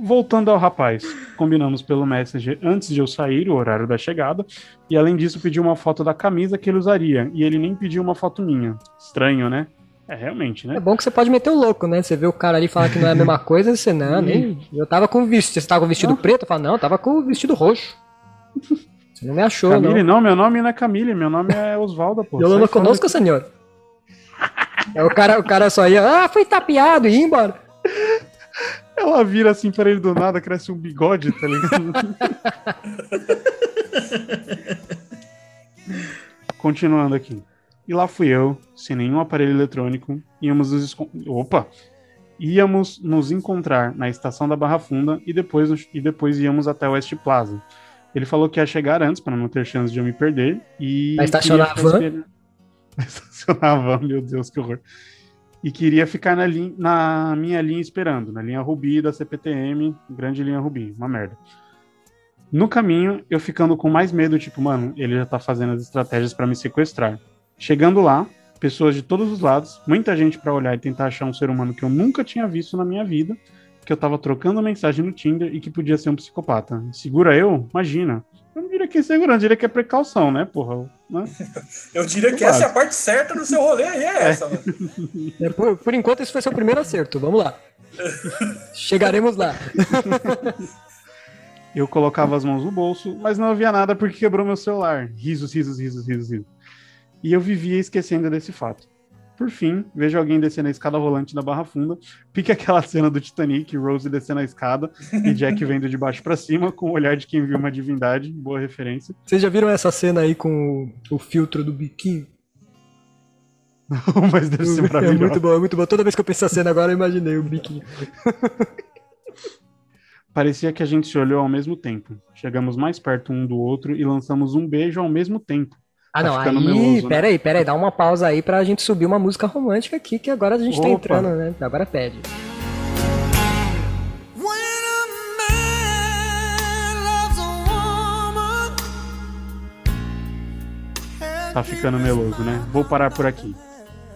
Voltando 0.00 0.50
ao 0.50 0.58
rapaz, 0.58 1.04
combinamos 1.36 1.82
pelo 1.82 2.06
Messenger 2.06 2.58
antes 2.62 2.88
de 2.88 3.00
eu 3.00 3.06
sair, 3.06 3.50
o 3.50 3.54
horário 3.54 3.86
da 3.86 3.98
chegada, 3.98 4.46
e 4.88 4.96
além 4.96 5.16
disso 5.16 5.40
pediu 5.40 5.62
uma 5.62 5.74
foto 5.74 6.04
da 6.04 6.14
camisa 6.14 6.56
que 6.56 6.70
ele 6.70 6.78
usaria, 6.78 7.28
e 7.34 7.42
ele 7.42 7.58
nem 7.58 7.74
pediu 7.74 8.00
uma 8.02 8.14
foto 8.14 8.40
minha. 8.40 8.76
Estranho, 8.98 9.50
né? 9.50 9.66
É, 10.08 10.14
realmente, 10.14 10.66
né? 10.66 10.76
É 10.76 10.80
bom 10.80 10.96
que 10.96 11.02
você 11.02 11.10
pode 11.10 11.28
meter 11.28 11.50
o 11.50 11.54
louco, 11.54 11.86
né? 11.86 12.00
Você 12.00 12.16
vê 12.16 12.26
o 12.26 12.32
cara 12.32 12.56
ali 12.56 12.66
e 12.66 12.68
fala 12.68 12.88
que 12.88 12.98
não 12.98 13.08
é 13.08 13.10
a 13.10 13.14
mesma 13.14 13.38
coisa, 13.38 13.76
você 13.76 13.92
não, 13.92 14.22
nem. 14.22 14.58
Eu 14.72 14.86
tava 14.86 15.06
com 15.06 15.26
vestido. 15.26 15.60
Você 15.60 15.68
tava 15.68 15.82
com 15.82 15.88
vestido 15.88 16.16
preto? 16.16 16.42
Eu 16.42 16.48
falo, 16.48 16.62
não, 16.62 16.72
eu 16.72 16.78
tava 16.78 16.96
com 16.96 17.18
o 17.18 17.22
vestido 17.22 17.52
roxo. 17.52 17.94
Você 19.12 19.26
não 19.26 19.34
me 19.34 19.42
achou, 19.42 19.70
Camille, 19.70 20.02
não. 20.02 20.14
não, 20.14 20.20
meu 20.20 20.36
nome 20.36 20.62
não 20.62 20.70
é 20.70 20.72
Camille, 20.72 21.12
meu 21.12 21.28
nome 21.28 21.52
é 21.52 21.76
Osvaldo, 21.76 22.24
pô. 22.24 22.40
Eu 22.40 22.56
não 22.56 22.68
conosco, 22.68 23.08
senhor. 23.08 23.44
É, 24.94 25.02
o, 25.02 25.10
cara, 25.10 25.38
o 25.38 25.44
cara 25.44 25.68
só 25.68 25.86
ia, 25.88 26.24
ah, 26.24 26.28
foi 26.28 26.44
tapeado 26.44 27.08
e 27.08 27.10
ia 27.10 27.26
embora. 27.26 27.54
Ela 28.98 29.22
vira 29.24 29.50
assim 29.52 29.70
pra 29.70 29.88
ele 29.90 30.00
do 30.00 30.12
nada, 30.14 30.40
cresce 30.40 30.72
um 30.72 30.76
bigode, 30.76 31.30
tá 31.32 31.46
ligado? 31.46 31.92
Continuando 36.58 37.14
aqui. 37.14 37.42
E 37.86 37.94
lá 37.94 38.06
fui 38.06 38.28
eu, 38.28 38.58
sem 38.76 38.94
nenhum 38.96 39.20
aparelho 39.20 39.52
eletrônico, 39.52 40.20
íamos 40.42 40.72
nos 40.72 40.94
Opa! 41.26 41.66
Íamos 42.38 43.00
nos 43.02 43.32
encontrar 43.32 43.94
na 43.96 44.08
estação 44.08 44.48
da 44.48 44.54
Barra 44.54 44.78
Funda 44.78 45.20
e 45.26 45.32
depois, 45.32 45.88
e 45.92 46.00
depois 46.00 46.38
íamos 46.38 46.68
até 46.68 46.88
o 46.88 46.92
West 46.92 47.12
Plaza. 47.16 47.60
Ele 48.14 48.24
falou 48.26 48.48
que 48.48 48.60
ia 48.60 48.66
chegar 48.66 49.02
antes 49.02 49.20
para 49.20 49.36
não 49.36 49.48
ter 49.48 49.64
chance 49.66 49.92
de 49.92 49.98
eu 49.98 50.04
me 50.04 50.12
perder 50.12 50.60
e 50.78 51.16
Vai 51.16 51.24
estacionar 51.24 51.74
queria 51.74 51.88
a 51.88 51.92
van? 51.92 51.98
ficar 51.98 52.06
esper- 52.06 52.24
Vai 52.96 53.06
estacionar 53.06 53.64
a 53.64 53.76
van, 53.96 54.06
meu 54.06 54.22
Deus, 54.22 54.50
que 54.50 54.60
horror. 54.60 54.78
E 55.62 55.72
queria 55.72 56.06
ficar 56.06 56.36
na, 56.36 56.46
lin- 56.46 56.74
na 56.78 57.34
minha 57.36 57.60
linha 57.60 57.80
esperando, 57.80 58.32
na 58.32 58.40
linha 58.40 58.60
Rubi 58.60 59.02
da 59.02 59.12
CPTM, 59.12 59.94
grande 60.08 60.42
linha 60.44 60.60
Rubi, 60.60 60.94
uma 60.96 61.08
merda. 61.08 61.36
No 62.50 62.68
caminho, 62.68 63.24
eu 63.28 63.38
ficando 63.38 63.76
com 63.76 63.90
mais 63.90 64.10
medo, 64.12 64.38
tipo, 64.38 64.60
mano, 64.62 64.94
ele 64.96 65.16
já 65.16 65.26
tá 65.26 65.38
fazendo 65.38 65.72
as 65.74 65.82
estratégias 65.82 66.32
para 66.32 66.46
me 66.46 66.56
sequestrar. 66.56 67.18
Chegando 67.58 68.00
lá, 68.00 68.26
pessoas 68.58 68.94
de 68.94 69.02
todos 69.02 69.30
os 69.30 69.40
lados, 69.40 69.80
muita 69.86 70.16
gente 70.16 70.38
para 70.38 70.54
olhar 70.54 70.74
e 70.74 70.78
tentar 70.78 71.06
achar 71.06 71.26
um 71.26 71.32
ser 71.34 71.50
humano 71.50 71.74
que 71.74 71.82
eu 71.82 71.88
nunca 71.90 72.24
tinha 72.24 72.46
visto 72.46 72.76
na 72.76 72.84
minha 72.84 73.04
vida, 73.04 73.36
que 73.84 73.92
eu 73.92 73.96
tava 73.96 74.16
trocando 74.18 74.62
mensagem 74.62 75.04
no 75.04 75.12
Tinder 75.12 75.54
e 75.54 75.60
que 75.60 75.70
podia 75.70 75.98
ser 75.98 76.10
um 76.10 76.16
psicopata. 76.16 76.82
Segura 76.92 77.36
eu? 77.36 77.66
Imagina. 77.70 78.24
Eu 78.58 78.62
não 78.62 78.68
diria 78.68 78.88
que 78.88 78.98
é 78.98 79.02
segurança, 79.02 79.36
eu 79.36 79.40
diria 79.40 79.56
que 79.56 79.64
é 79.64 79.68
precaução, 79.68 80.32
né, 80.32 80.44
porra? 80.44 80.90
Né? 81.08 81.24
Eu 81.94 82.04
diria 82.04 82.34
que 82.34 82.44
essa 82.44 82.64
é 82.64 82.66
a 82.66 82.70
parte 82.70 82.94
certa 82.94 83.34
do 83.34 83.46
seu 83.46 83.60
rolê 83.60 83.84
aí, 83.84 84.02
é 84.02 84.28
essa, 84.28 84.48
mano. 84.48 84.60
É, 85.40 85.48
por, 85.48 85.76
por 85.76 85.94
enquanto, 85.94 86.20
esse 86.20 86.32
foi 86.32 86.42
seu 86.42 86.52
primeiro 86.52 86.80
acerto. 86.80 87.20
Vamos 87.20 87.42
lá. 87.42 87.56
Chegaremos 88.74 89.36
lá. 89.36 89.54
Eu 91.74 91.86
colocava 91.86 92.36
as 92.36 92.44
mãos 92.44 92.64
no 92.64 92.72
bolso, 92.72 93.16
mas 93.16 93.38
não 93.38 93.46
havia 93.46 93.70
nada 93.70 93.94
porque 93.94 94.18
quebrou 94.18 94.44
meu 94.44 94.56
celular. 94.56 95.08
Risos, 95.16 95.54
risos, 95.54 95.78
risos, 95.78 96.06
risos, 96.06 96.30
risos. 96.30 96.46
E 97.22 97.32
eu 97.32 97.40
vivia 97.40 97.78
esquecendo 97.78 98.28
desse 98.28 98.52
fato. 98.52 98.88
Por 99.38 99.50
fim, 99.50 99.84
vejo 99.94 100.18
alguém 100.18 100.40
descendo 100.40 100.66
a 100.66 100.70
escada 100.70 100.98
rolante 100.98 101.32
da 101.32 101.40
Barra 101.40 101.64
Funda, 101.64 101.96
pique 102.32 102.50
aquela 102.50 102.82
cena 102.82 103.08
do 103.08 103.20
Titanic, 103.20 103.76
Rose 103.76 104.10
descendo 104.10 104.40
a 104.40 104.44
escada 104.44 104.90
e 105.12 105.32
Jack 105.32 105.64
vendo 105.64 105.88
de 105.88 105.96
baixo 105.96 106.24
pra 106.24 106.36
cima 106.36 106.72
com 106.72 106.90
o 106.90 106.94
olhar 106.94 107.16
de 107.16 107.24
quem 107.24 107.46
viu 107.46 107.56
uma 107.56 107.70
divindade, 107.70 108.32
boa 108.32 108.58
referência. 108.58 109.14
Vocês 109.24 109.40
já 109.40 109.48
viram 109.48 109.68
essa 109.68 109.92
cena 109.92 110.22
aí 110.22 110.34
com 110.34 110.92
o, 111.08 111.14
o 111.14 111.18
filtro 111.20 111.62
do 111.62 111.72
biquinho? 111.72 112.26
Mas 114.32 114.48
deve 114.48 114.66
ser 114.66 114.80
É 114.80 114.82
maravilhoso. 114.82 115.18
muito 115.20 115.40
bom, 115.40 115.54
é 115.54 115.58
muito 115.58 115.76
bom. 115.76 115.86
Toda 115.86 116.02
vez 116.02 116.16
que 116.16 116.20
eu 116.20 116.24
penso 116.24 116.44
essa 116.44 116.56
cena 116.56 116.70
agora, 116.70 116.90
eu 116.90 116.96
imaginei 116.96 117.36
o 117.36 117.42
biquinho. 117.42 117.84
Parecia 120.34 120.72
que 120.72 120.82
a 120.82 120.86
gente 120.86 121.06
se 121.06 121.16
olhou 121.16 121.40
ao 121.40 121.48
mesmo 121.48 121.76
tempo. 121.76 122.16
Chegamos 122.34 122.76
mais 122.76 122.98
perto 122.98 123.32
um 123.32 123.46
do 123.46 123.56
outro 123.56 123.96
e 123.96 124.04
lançamos 124.04 124.54
um 124.54 124.66
beijo 124.66 125.00
ao 125.00 125.08
mesmo 125.08 125.40
tempo. 125.40 125.74
Ah, 126.18 126.22
Tá 126.22 126.28
não, 126.28 126.38
ficando 126.38 126.58
aí, 126.58 126.64
meloso, 126.66 127.02
né? 127.02 127.08
pera 127.08 127.26
aí, 127.28 127.38
pera 127.38 127.58
aí, 127.60 127.64
dá 127.64 127.74
uma 127.74 127.92
pausa 127.92 128.26
aí 128.26 128.42
pra 128.42 128.64
gente 128.64 128.82
subir 128.82 129.06
uma 129.06 129.18
música 129.18 129.46
romântica 129.46 129.96
aqui, 129.96 130.18
que 130.18 130.30
agora 130.30 130.56
a 130.56 130.58
gente 130.58 130.76
tá 130.80 130.88
Opa. 130.88 130.96
entrando, 130.96 131.28
né? 131.36 131.54
Agora 131.60 131.86
pede. 131.86 132.18
Tá 141.52 141.62
ficando 141.62 141.98
meloso, 141.98 142.42
né? 142.42 142.62
Vou 142.72 142.84
parar 142.84 143.10
por 143.12 143.26
aqui. 143.26 143.54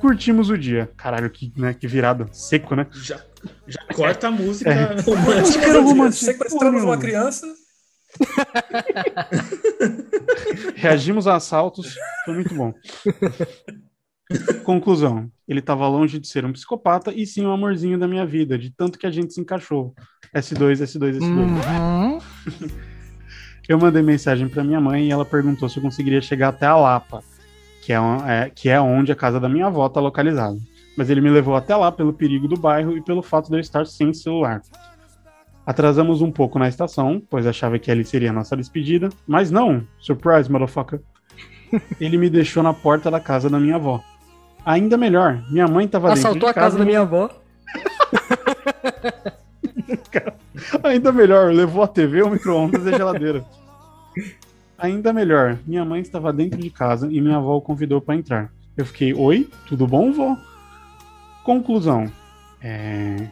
Curtimos 0.01 0.51
o 0.51 0.59
dia. 0.59 0.91
Caralho, 0.97 1.31
que, 1.31 1.53
né, 1.57 1.75
que 1.75 1.87
virada. 1.87 2.27
Seco, 2.33 2.75
né? 2.75 2.87
Já, 2.93 3.19
já 3.67 3.81
corta 3.95 4.29
a 4.29 4.31
música 4.31 4.71
É. 4.71 5.01
romântica. 5.01 5.61
Quero 5.61 5.83
romântico. 5.85 6.25
Sequestramos 6.25 6.83
uma 6.83 6.99
criança. 6.99 7.47
Reagimos 10.77 11.27
a 11.27 11.37
assaltos. 11.37 11.95
Foi 12.25 12.35
muito 12.35 12.55
bom. 12.55 12.73
Conclusão. 14.65 15.31
Ele 15.47 15.61
estava 15.61 15.87
longe 15.89 16.19
de 16.19 16.27
ser 16.27 16.45
um 16.45 16.53
psicopata 16.53 17.13
e 17.13 17.27
sim 17.27 17.45
um 17.45 17.53
amorzinho 17.53 17.99
da 17.99 18.09
minha 18.09 18.25
vida, 18.25 18.59
de 18.59 18.71
tanto 18.71 18.99
que 18.99 19.07
a 19.07 19.11
gente 19.11 19.35
se 19.35 19.41
encaixou. 19.41 19.95
S2, 20.35 20.81
S2, 20.83 21.19
S2. 21.19 21.23
Uhum. 21.23 22.19
Eu 23.69 23.79
mandei 23.79 24.03
mensagem 24.03 24.49
para 24.49 24.65
minha 24.65 24.81
mãe 24.81 25.09
e 25.09 25.13
ela 25.13 25.25
perguntou 25.25 25.69
se 25.69 25.79
eu 25.79 25.83
conseguiria 25.83 26.21
chegar 26.21 26.49
até 26.49 26.67
a 26.67 26.77
Lapa. 26.77 27.23
que 27.85 27.93
é, 27.93 27.97
é- 28.29 28.51
que 28.51 28.69
é 28.69 28.81
onde 28.81 29.11
a 29.13 29.17
casa 29.17 29.41
da 29.41 29.49
minha 29.49 29.67
avó 29.67 29.87
está 29.87 30.01
localizada. 30.01 30.57
Mas 30.97 31.11
ele 31.11 31.21
me 31.21 31.31
levou 31.31 31.57
até 31.57 31.75
lá 31.75 31.91
pelo 31.91 32.13
perigo 32.13 32.47
do 32.47 32.57
bairro 32.57 32.97
e 32.97 33.03
pelo 33.03 33.23
fato 33.23 33.49
de 33.51 33.57
eu 33.57 33.61
estar 33.61 33.85
sem 33.87 34.13
celular. 34.15 34.63
Atrasamos 35.65 36.21
um 36.21 36.31
pouco 36.31 36.59
na 36.59 36.69
estação, 36.69 37.23
pois 37.31 37.47
achava 37.47 37.79
que 37.79 37.91
ali 37.91 38.05
seria 38.05 38.31
a 38.31 38.33
nossa 38.33 38.57
despedida, 38.57 39.11
mas 39.27 39.51
não, 39.51 39.87
surprise, 39.99 40.51
motherfucker. 40.51 41.01
Ele 42.01 42.17
me 42.17 42.29
deixou 42.29 42.63
na 42.63 42.75
porta 42.75 43.11
da 43.11 43.21
casa 43.21 43.49
da 43.49 43.59
minha 43.59 43.77
avó. 43.77 44.03
Ainda 44.65 44.97
melhor, 44.97 45.43
minha 45.51 45.67
mãe 45.67 45.87
estava 45.87 46.09
dentro 46.09 46.21
Assaltou 46.21 46.49
de 46.49 46.51
a 46.51 46.55
casa 46.55 46.79
da 46.79 46.85
minha 46.85 47.01
avó. 47.01 47.31
Ainda 50.83 51.13
melhor, 51.13 51.53
levou 51.53 51.83
a 51.83 51.89
TV, 51.89 52.23
o 52.23 52.31
micro-ondas 52.31 52.85
e 52.85 52.89
a 52.95 52.97
geladeira. 52.97 53.45
Ainda 54.79 55.13
melhor, 55.13 55.59
minha 55.67 55.85
mãe 55.85 56.01
estava 56.01 56.33
dentro 56.33 56.59
de 56.61 56.71
casa 56.71 57.09
e 57.11 57.21
minha 57.21 57.37
avó 57.37 57.57
o 57.57 57.61
convidou 57.61 58.01
para 58.01 58.17
entrar. 58.17 58.53
Eu 58.77 58.85
fiquei, 58.87 59.15
oi, 59.15 59.49
tudo 59.67 59.87
bom, 59.87 60.13
vó? 60.13 60.37
Conclusão. 61.45 62.11
é, 62.61 63.29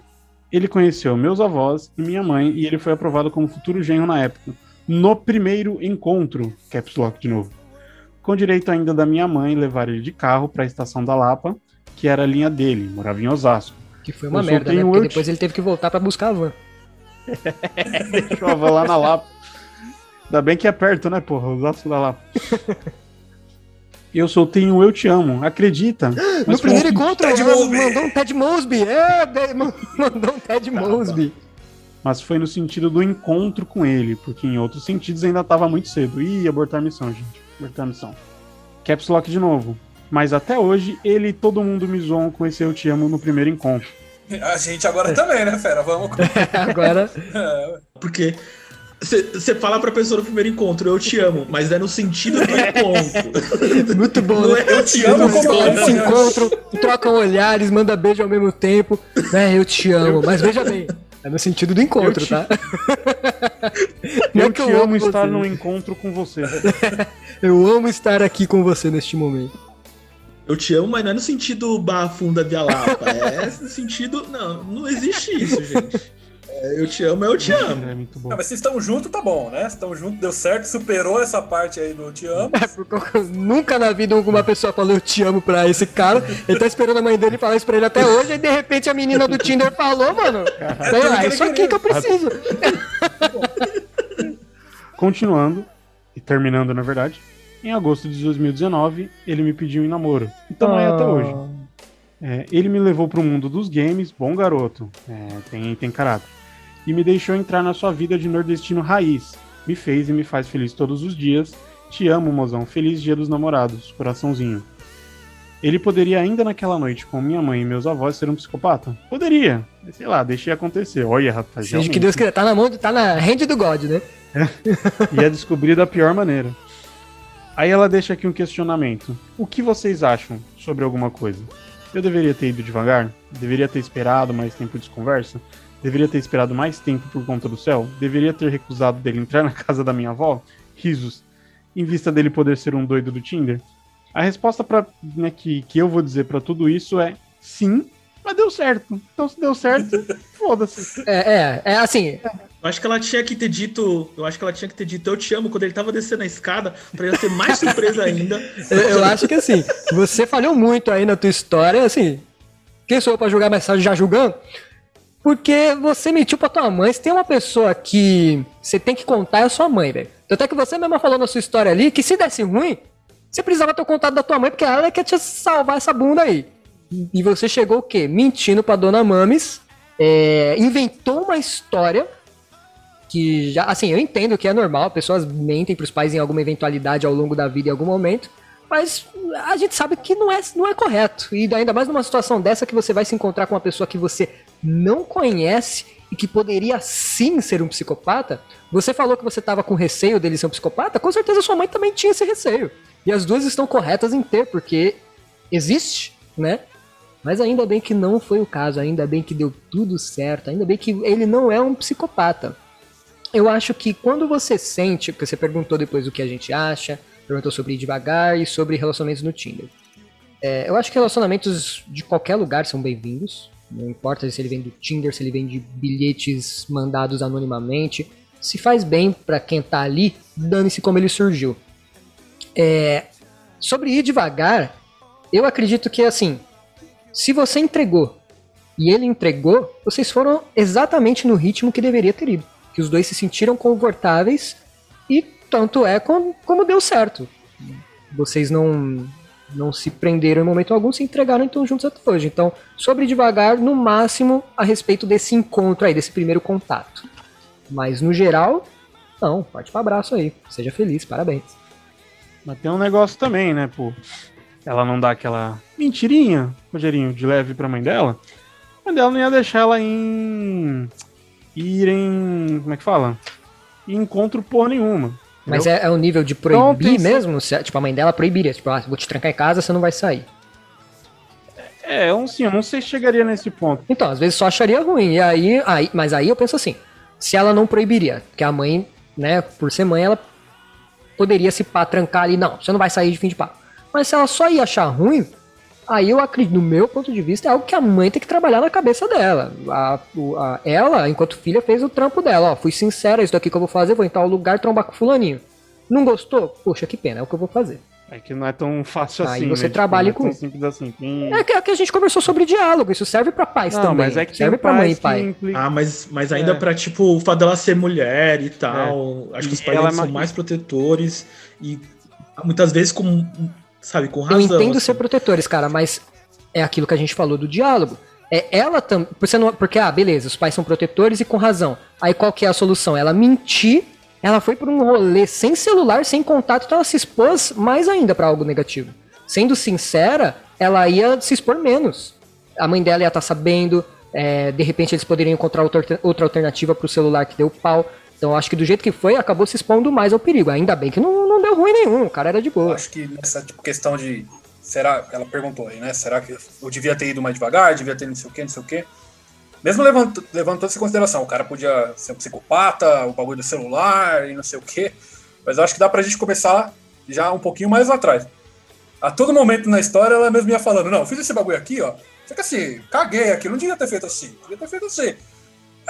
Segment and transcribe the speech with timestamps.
[0.52, 4.20] Ele conheceu meus avós e minha mãe e ele foi aprovado como futuro genro na
[4.22, 4.52] época.
[4.86, 7.50] No primeiro encontro, caps lock de novo.
[8.22, 11.56] Com direito ainda da minha mãe levar ele de carro para a estação da Lapa,
[11.94, 13.76] que era a linha dele, morava em Osasco.
[14.02, 14.82] Que foi uma Eu merda, né?
[14.82, 16.52] Porque depois ele teve que voltar pra buscar a van.
[18.10, 19.26] Deixou a van lá na Lapa.
[20.24, 21.48] Ainda bem que é perto, né, porra?
[21.48, 22.20] Osasco da Lapa.
[24.14, 26.10] Eu soltei Eu Te Amo, acredita?
[26.46, 27.76] No primeiro um- encontro, Ted Mosby.
[27.76, 28.82] mandou um Ted Mosby.
[28.82, 31.32] É, mandou um Ted Mosby.
[32.02, 35.88] Mas foi no sentido do encontro com ele, porque em outros sentidos ainda tava muito
[35.88, 36.20] cedo.
[36.20, 37.24] Ih, abortar a missão, gente.
[37.58, 38.14] Abortar a missão.
[38.84, 39.76] Caps Lock de novo.
[40.10, 43.18] Mas até hoje, ele e todo mundo me zoam com esse Eu Te Amo no
[43.18, 43.86] primeiro encontro.
[44.42, 45.82] A gente agora também, né, fera?
[45.82, 46.10] Vamos.
[46.54, 47.10] Agora.
[47.34, 48.34] É, Porque
[49.02, 52.42] você fala pra pessoa no primeiro encontro, eu te amo, mas é no sentido do
[52.44, 53.96] encontro.
[53.96, 54.64] Muito bom, Não né?
[54.66, 58.98] é eu te amo Eles como se encontram, trocam olhares, mandam beijo ao mesmo tempo.
[59.32, 60.22] Né, eu te amo.
[60.24, 60.86] Mas veja bem,
[61.24, 62.46] é no sentido do encontro, Eu te- tá?
[64.34, 65.30] Não é Eu que te eu amo amo estar você.
[65.30, 66.42] num encontro com você.
[67.42, 69.58] Eu amo estar aqui com você neste momento.
[70.46, 73.08] Eu te amo, mas não é no sentido barra funda via Lapa.
[73.10, 74.26] É no sentido.
[74.30, 76.12] Não, não existe isso, gente.
[76.52, 77.88] É, eu te amo, é eu te amo.
[77.88, 78.28] É muito bom.
[78.28, 79.66] Não, mas vocês estão juntos, tá bom, né?
[79.66, 82.50] Estão juntos, deu certo, superou essa parte aí do te amo.
[82.54, 86.22] É, porque eu- nunca na vida alguma pessoa falou eu te amo pra esse cara.
[86.48, 88.90] Ele tá esperando a mãe dele falar isso pra ele até hoje, e de repente
[88.90, 90.44] a menina do Tinder falou, mano.
[90.90, 92.28] Sei lá, é isso aqui que eu preciso.
[94.96, 95.64] Continuando,
[96.14, 97.20] e terminando na verdade,
[97.64, 100.30] em agosto de 2019, ele me pediu em namoro.
[100.50, 101.34] E tamo aí até hoje.
[102.22, 106.28] É, ele me levou pro mundo dos games, bom garoto, é, tem, tem caráter.
[106.86, 109.34] E me deixou entrar na sua vida de nordestino raiz.
[109.66, 111.52] Me fez e me faz feliz todos os dias.
[111.90, 112.64] Te amo, mozão.
[112.64, 113.92] Feliz dia dos namorados.
[113.92, 114.62] Coraçãozinho.
[115.62, 118.96] Ele poderia ainda naquela noite, com minha mãe e meus avós, ser um psicopata?
[119.10, 119.66] Poderia.
[119.92, 121.04] Sei lá, deixei acontecer.
[121.04, 121.66] Olha, rapaz.
[121.66, 122.00] Seja o que realmente.
[122.00, 122.32] Deus quiser.
[122.32, 124.00] Tá na mão, tá na hand do God, né?
[125.12, 126.54] e é descobrir da pior maneira.
[127.56, 129.16] Aí ela deixa aqui um questionamento.
[129.36, 131.42] O que vocês acham sobre alguma coisa?
[131.92, 133.12] Eu deveria ter ido devagar?
[133.30, 135.38] Deveria ter esperado mais tempo de conversa?
[135.82, 137.88] Deveria ter esperado mais tempo por conta do céu?
[137.98, 140.42] Deveria ter recusado dele entrar na casa da minha avó?
[140.76, 141.22] Risos.
[141.74, 143.60] Em vista dele poder ser um doido do Tinder?
[144.12, 147.88] A resposta pra, né, que, que eu vou dizer pra tudo isso é sim,
[148.24, 149.00] mas deu certo.
[149.14, 150.04] Então se deu certo,
[150.34, 151.02] foda-se.
[151.06, 152.18] É, é, é assim.
[152.62, 154.10] Eu acho que ela tinha que ter dito.
[154.16, 156.22] Eu acho que ela tinha que ter dito eu te amo quando ele tava descendo
[156.22, 158.38] a escada, pra ela ser mais surpresa ainda.
[158.70, 162.20] Eu, eu acho que assim, você falhou muito aí na tua história, assim.
[162.86, 164.34] Quem sou eu pra julgar mensagem já julgando?
[165.22, 166.92] Porque você mentiu pra tua mãe.
[166.92, 170.08] Se tem uma pessoa que você tem que contar, é a sua mãe, velho.
[170.26, 172.78] Tanto é que você mesma falou na sua história ali que se desse ruim,
[173.30, 175.76] você precisava ter o contato da tua mãe, porque ela é que ia te salvar
[175.76, 176.46] essa bunda aí.
[177.12, 178.08] E você chegou o quê?
[178.08, 179.60] Mentindo pra dona Mames,
[179.98, 182.08] é, inventou uma história
[183.08, 187.06] que já, assim, eu entendo que é normal, pessoas mentem pros pais em alguma eventualidade
[187.06, 188.30] ao longo da vida em algum momento,
[188.68, 189.04] mas
[189.46, 191.34] a gente sabe que não é, não é correto.
[191.34, 193.98] E ainda mais numa situação dessa que você vai se encontrar com uma pessoa que
[193.98, 194.28] você
[194.62, 198.40] não conhece e que poderia sim ser um psicopata.
[198.72, 201.68] Você falou que você estava com receio dele ser um psicopata, com certeza sua mãe
[201.68, 202.70] também tinha esse receio.
[203.06, 204.96] E as duas estão corretas em ter, porque
[205.50, 206.60] existe, né?
[207.22, 210.64] Mas ainda bem que não foi o caso, ainda bem que deu tudo certo, ainda
[210.64, 212.56] bem que ele não é um psicopata.
[213.32, 216.98] Eu acho que quando você sente, porque você perguntou depois o que a gente acha,
[217.26, 219.66] perguntou sobre ir devagar e sobre relacionamentos no Tinder.
[220.42, 223.50] É, eu acho que relacionamentos de qualquer lugar são bem-vindos.
[223.70, 228.10] Não importa se ele vem do Tinder, se ele vem de bilhetes mandados anonimamente.
[228.40, 231.56] Se faz bem pra quem tá ali, dane-se como ele surgiu.
[232.56, 233.06] É,
[233.60, 234.76] sobre ir devagar,
[235.32, 236.40] eu acredito que assim,
[237.12, 238.18] se você entregou
[238.76, 242.44] e ele entregou, vocês foram exatamente no ritmo que deveria ter ido.
[242.74, 244.56] Que os dois se sentiram confortáveis
[245.08, 247.28] e tanto é como, como deu certo.
[248.12, 249.06] Vocês não
[249.54, 252.26] não se prenderam em momento algum, se entregaram então juntos até hoje.
[252.26, 257.08] Então, sobre devagar, no máximo, a respeito desse encontro aí, desse primeiro contato.
[257.70, 258.64] Mas no geral,
[259.20, 260.32] não, parte para abraço aí.
[260.48, 261.42] Seja feliz, parabéns.
[262.44, 263.92] Mas tem um negócio também, né, pô?
[264.64, 268.18] ela não dá aquela mentirinha, Rogerinho, de leve pra mãe dela,
[268.82, 270.88] a mãe dela não ia deixar ela em.
[271.56, 272.60] ir em.
[272.60, 273.18] como é que fala?
[273.88, 275.18] Em encontro porra nenhuma.
[275.50, 277.38] Mas é, é o nível de Então, proibir mesmo?
[277.38, 278.54] Tipo, a mãe dela proibiria.
[278.54, 280.24] Tipo, ah, vou te trancar em casa, você não vai sair.
[281.82, 283.82] É, eu, sim, eu não sei se chegaria nesse ponto.
[283.88, 285.14] Então, às vezes só acharia ruim.
[285.14, 286.76] E aí, aí, mas aí eu penso assim:
[287.18, 288.86] se ela não proibiria, porque a mãe,
[289.16, 290.18] né, por ser mãe, ela
[291.16, 293.58] poderia se pá, trancar ali, não, você não vai sair de fim de papo.
[293.92, 295.26] Mas se ela só ia achar ruim,
[295.90, 298.26] aí eu acredito, no meu ponto de vista, é algo que a mãe tem que
[298.28, 299.52] trabalhar na cabeça dela.
[299.68, 299.98] A,
[300.38, 302.52] a- ela, enquanto filha, fez o trampo dela.
[302.52, 304.92] Ó, fui sincera, isso daqui que eu vou fazer, vou em tal lugar trombar com
[304.92, 305.40] fulaninho.
[305.88, 306.48] Não gostou?
[306.64, 307.80] Poxa, que pena, é o que eu vou fazer.
[308.12, 309.48] É que não é tão fácil Aí assim.
[309.48, 309.68] você né?
[309.68, 310.40] Tipo, trabalha não é com isso.
[310.40, 310.92] simples assim.
[310.98, 313.82] Quem- É que, é que a gente conversou sobre diálogo, isso serve pra pais Não,
[313.82, 314.06] também.
[314.06, 315.20] mas é que serve pra mãe e pai.
[315.20, 316.54] impli- Ah, mas, mas ainda É.
[316.54, 319.28] pra, tipo, o fato dela ser mulher e tal.
[319.32, 321.24] Acho que os pais é são ma- mais protetores
[321.62, 321.78] e
[322.44, 323.24] muitas vezes com,
[323.80, 324.40] sabe, com Eu razão.
[324.40, 324.86] entendo assim.
[324.86, 326.00] ser protetores, cara, mas
[326.52, 327.96] é aquilo que a gente falou do diálogo.
[328.32, 329.08] É ela também.
[329.58, 331.76] Porque, ah, beleza, os pais são protetores e com razão.
[332.00, 332.96] Aí qual que é a solução?
[332.96, 333.84] Ela mentir,
[334.22, 338.14] ela foi por um rolê sem celular, sem contato, então ela se expôs mais ainda
[338.14, 338.94] pra algo negativo.
[339.26, 342.14] Sendo sincera, ela ia se expor menos.
[342.58, 346.74] A mãe dela ia estar sabendo, é, de repente eles poderiam encontrar outra, outra alternativa
[346.74, 347.90] pro celular que deu pau.
[348.20, 350.50] Então acho que do jeito que foi, acabou se expondo mais ao perigo.
[350.50, 352.74] Ainda bem que não, não deu ruim nenhum, o cara era de boa.
[352.74, 354.26] Acho que nessa tipo, questão de.
[354.60, 355.08] Será.
[355.10, 355.94] Ela perguntou aí, né?
[355.94, 357.74] Será que eu devia ter ido mais devagar?
[357.74, 358.84] Devia ter não sei o quê, não sei o quê.
[359.64, 364.28] Mesmo levando, toda essa consideração, o cara podia ser um psicopata, o bagulho do celular
[364.28, 364.92] e não sei o quê.
[365.46, 366.74] Mas acho que dá pra gente começar
[367.08, 368.26] já um pouquinho mais atrás.
[369.00, 371.94] A todo momento na história ela mesmo ia falando: Não, fiz esse bagulho aqui, ó.
[372.26, 375.16] Que assim, caguei aqui, não devia ter feito assim, devia ter feito assim.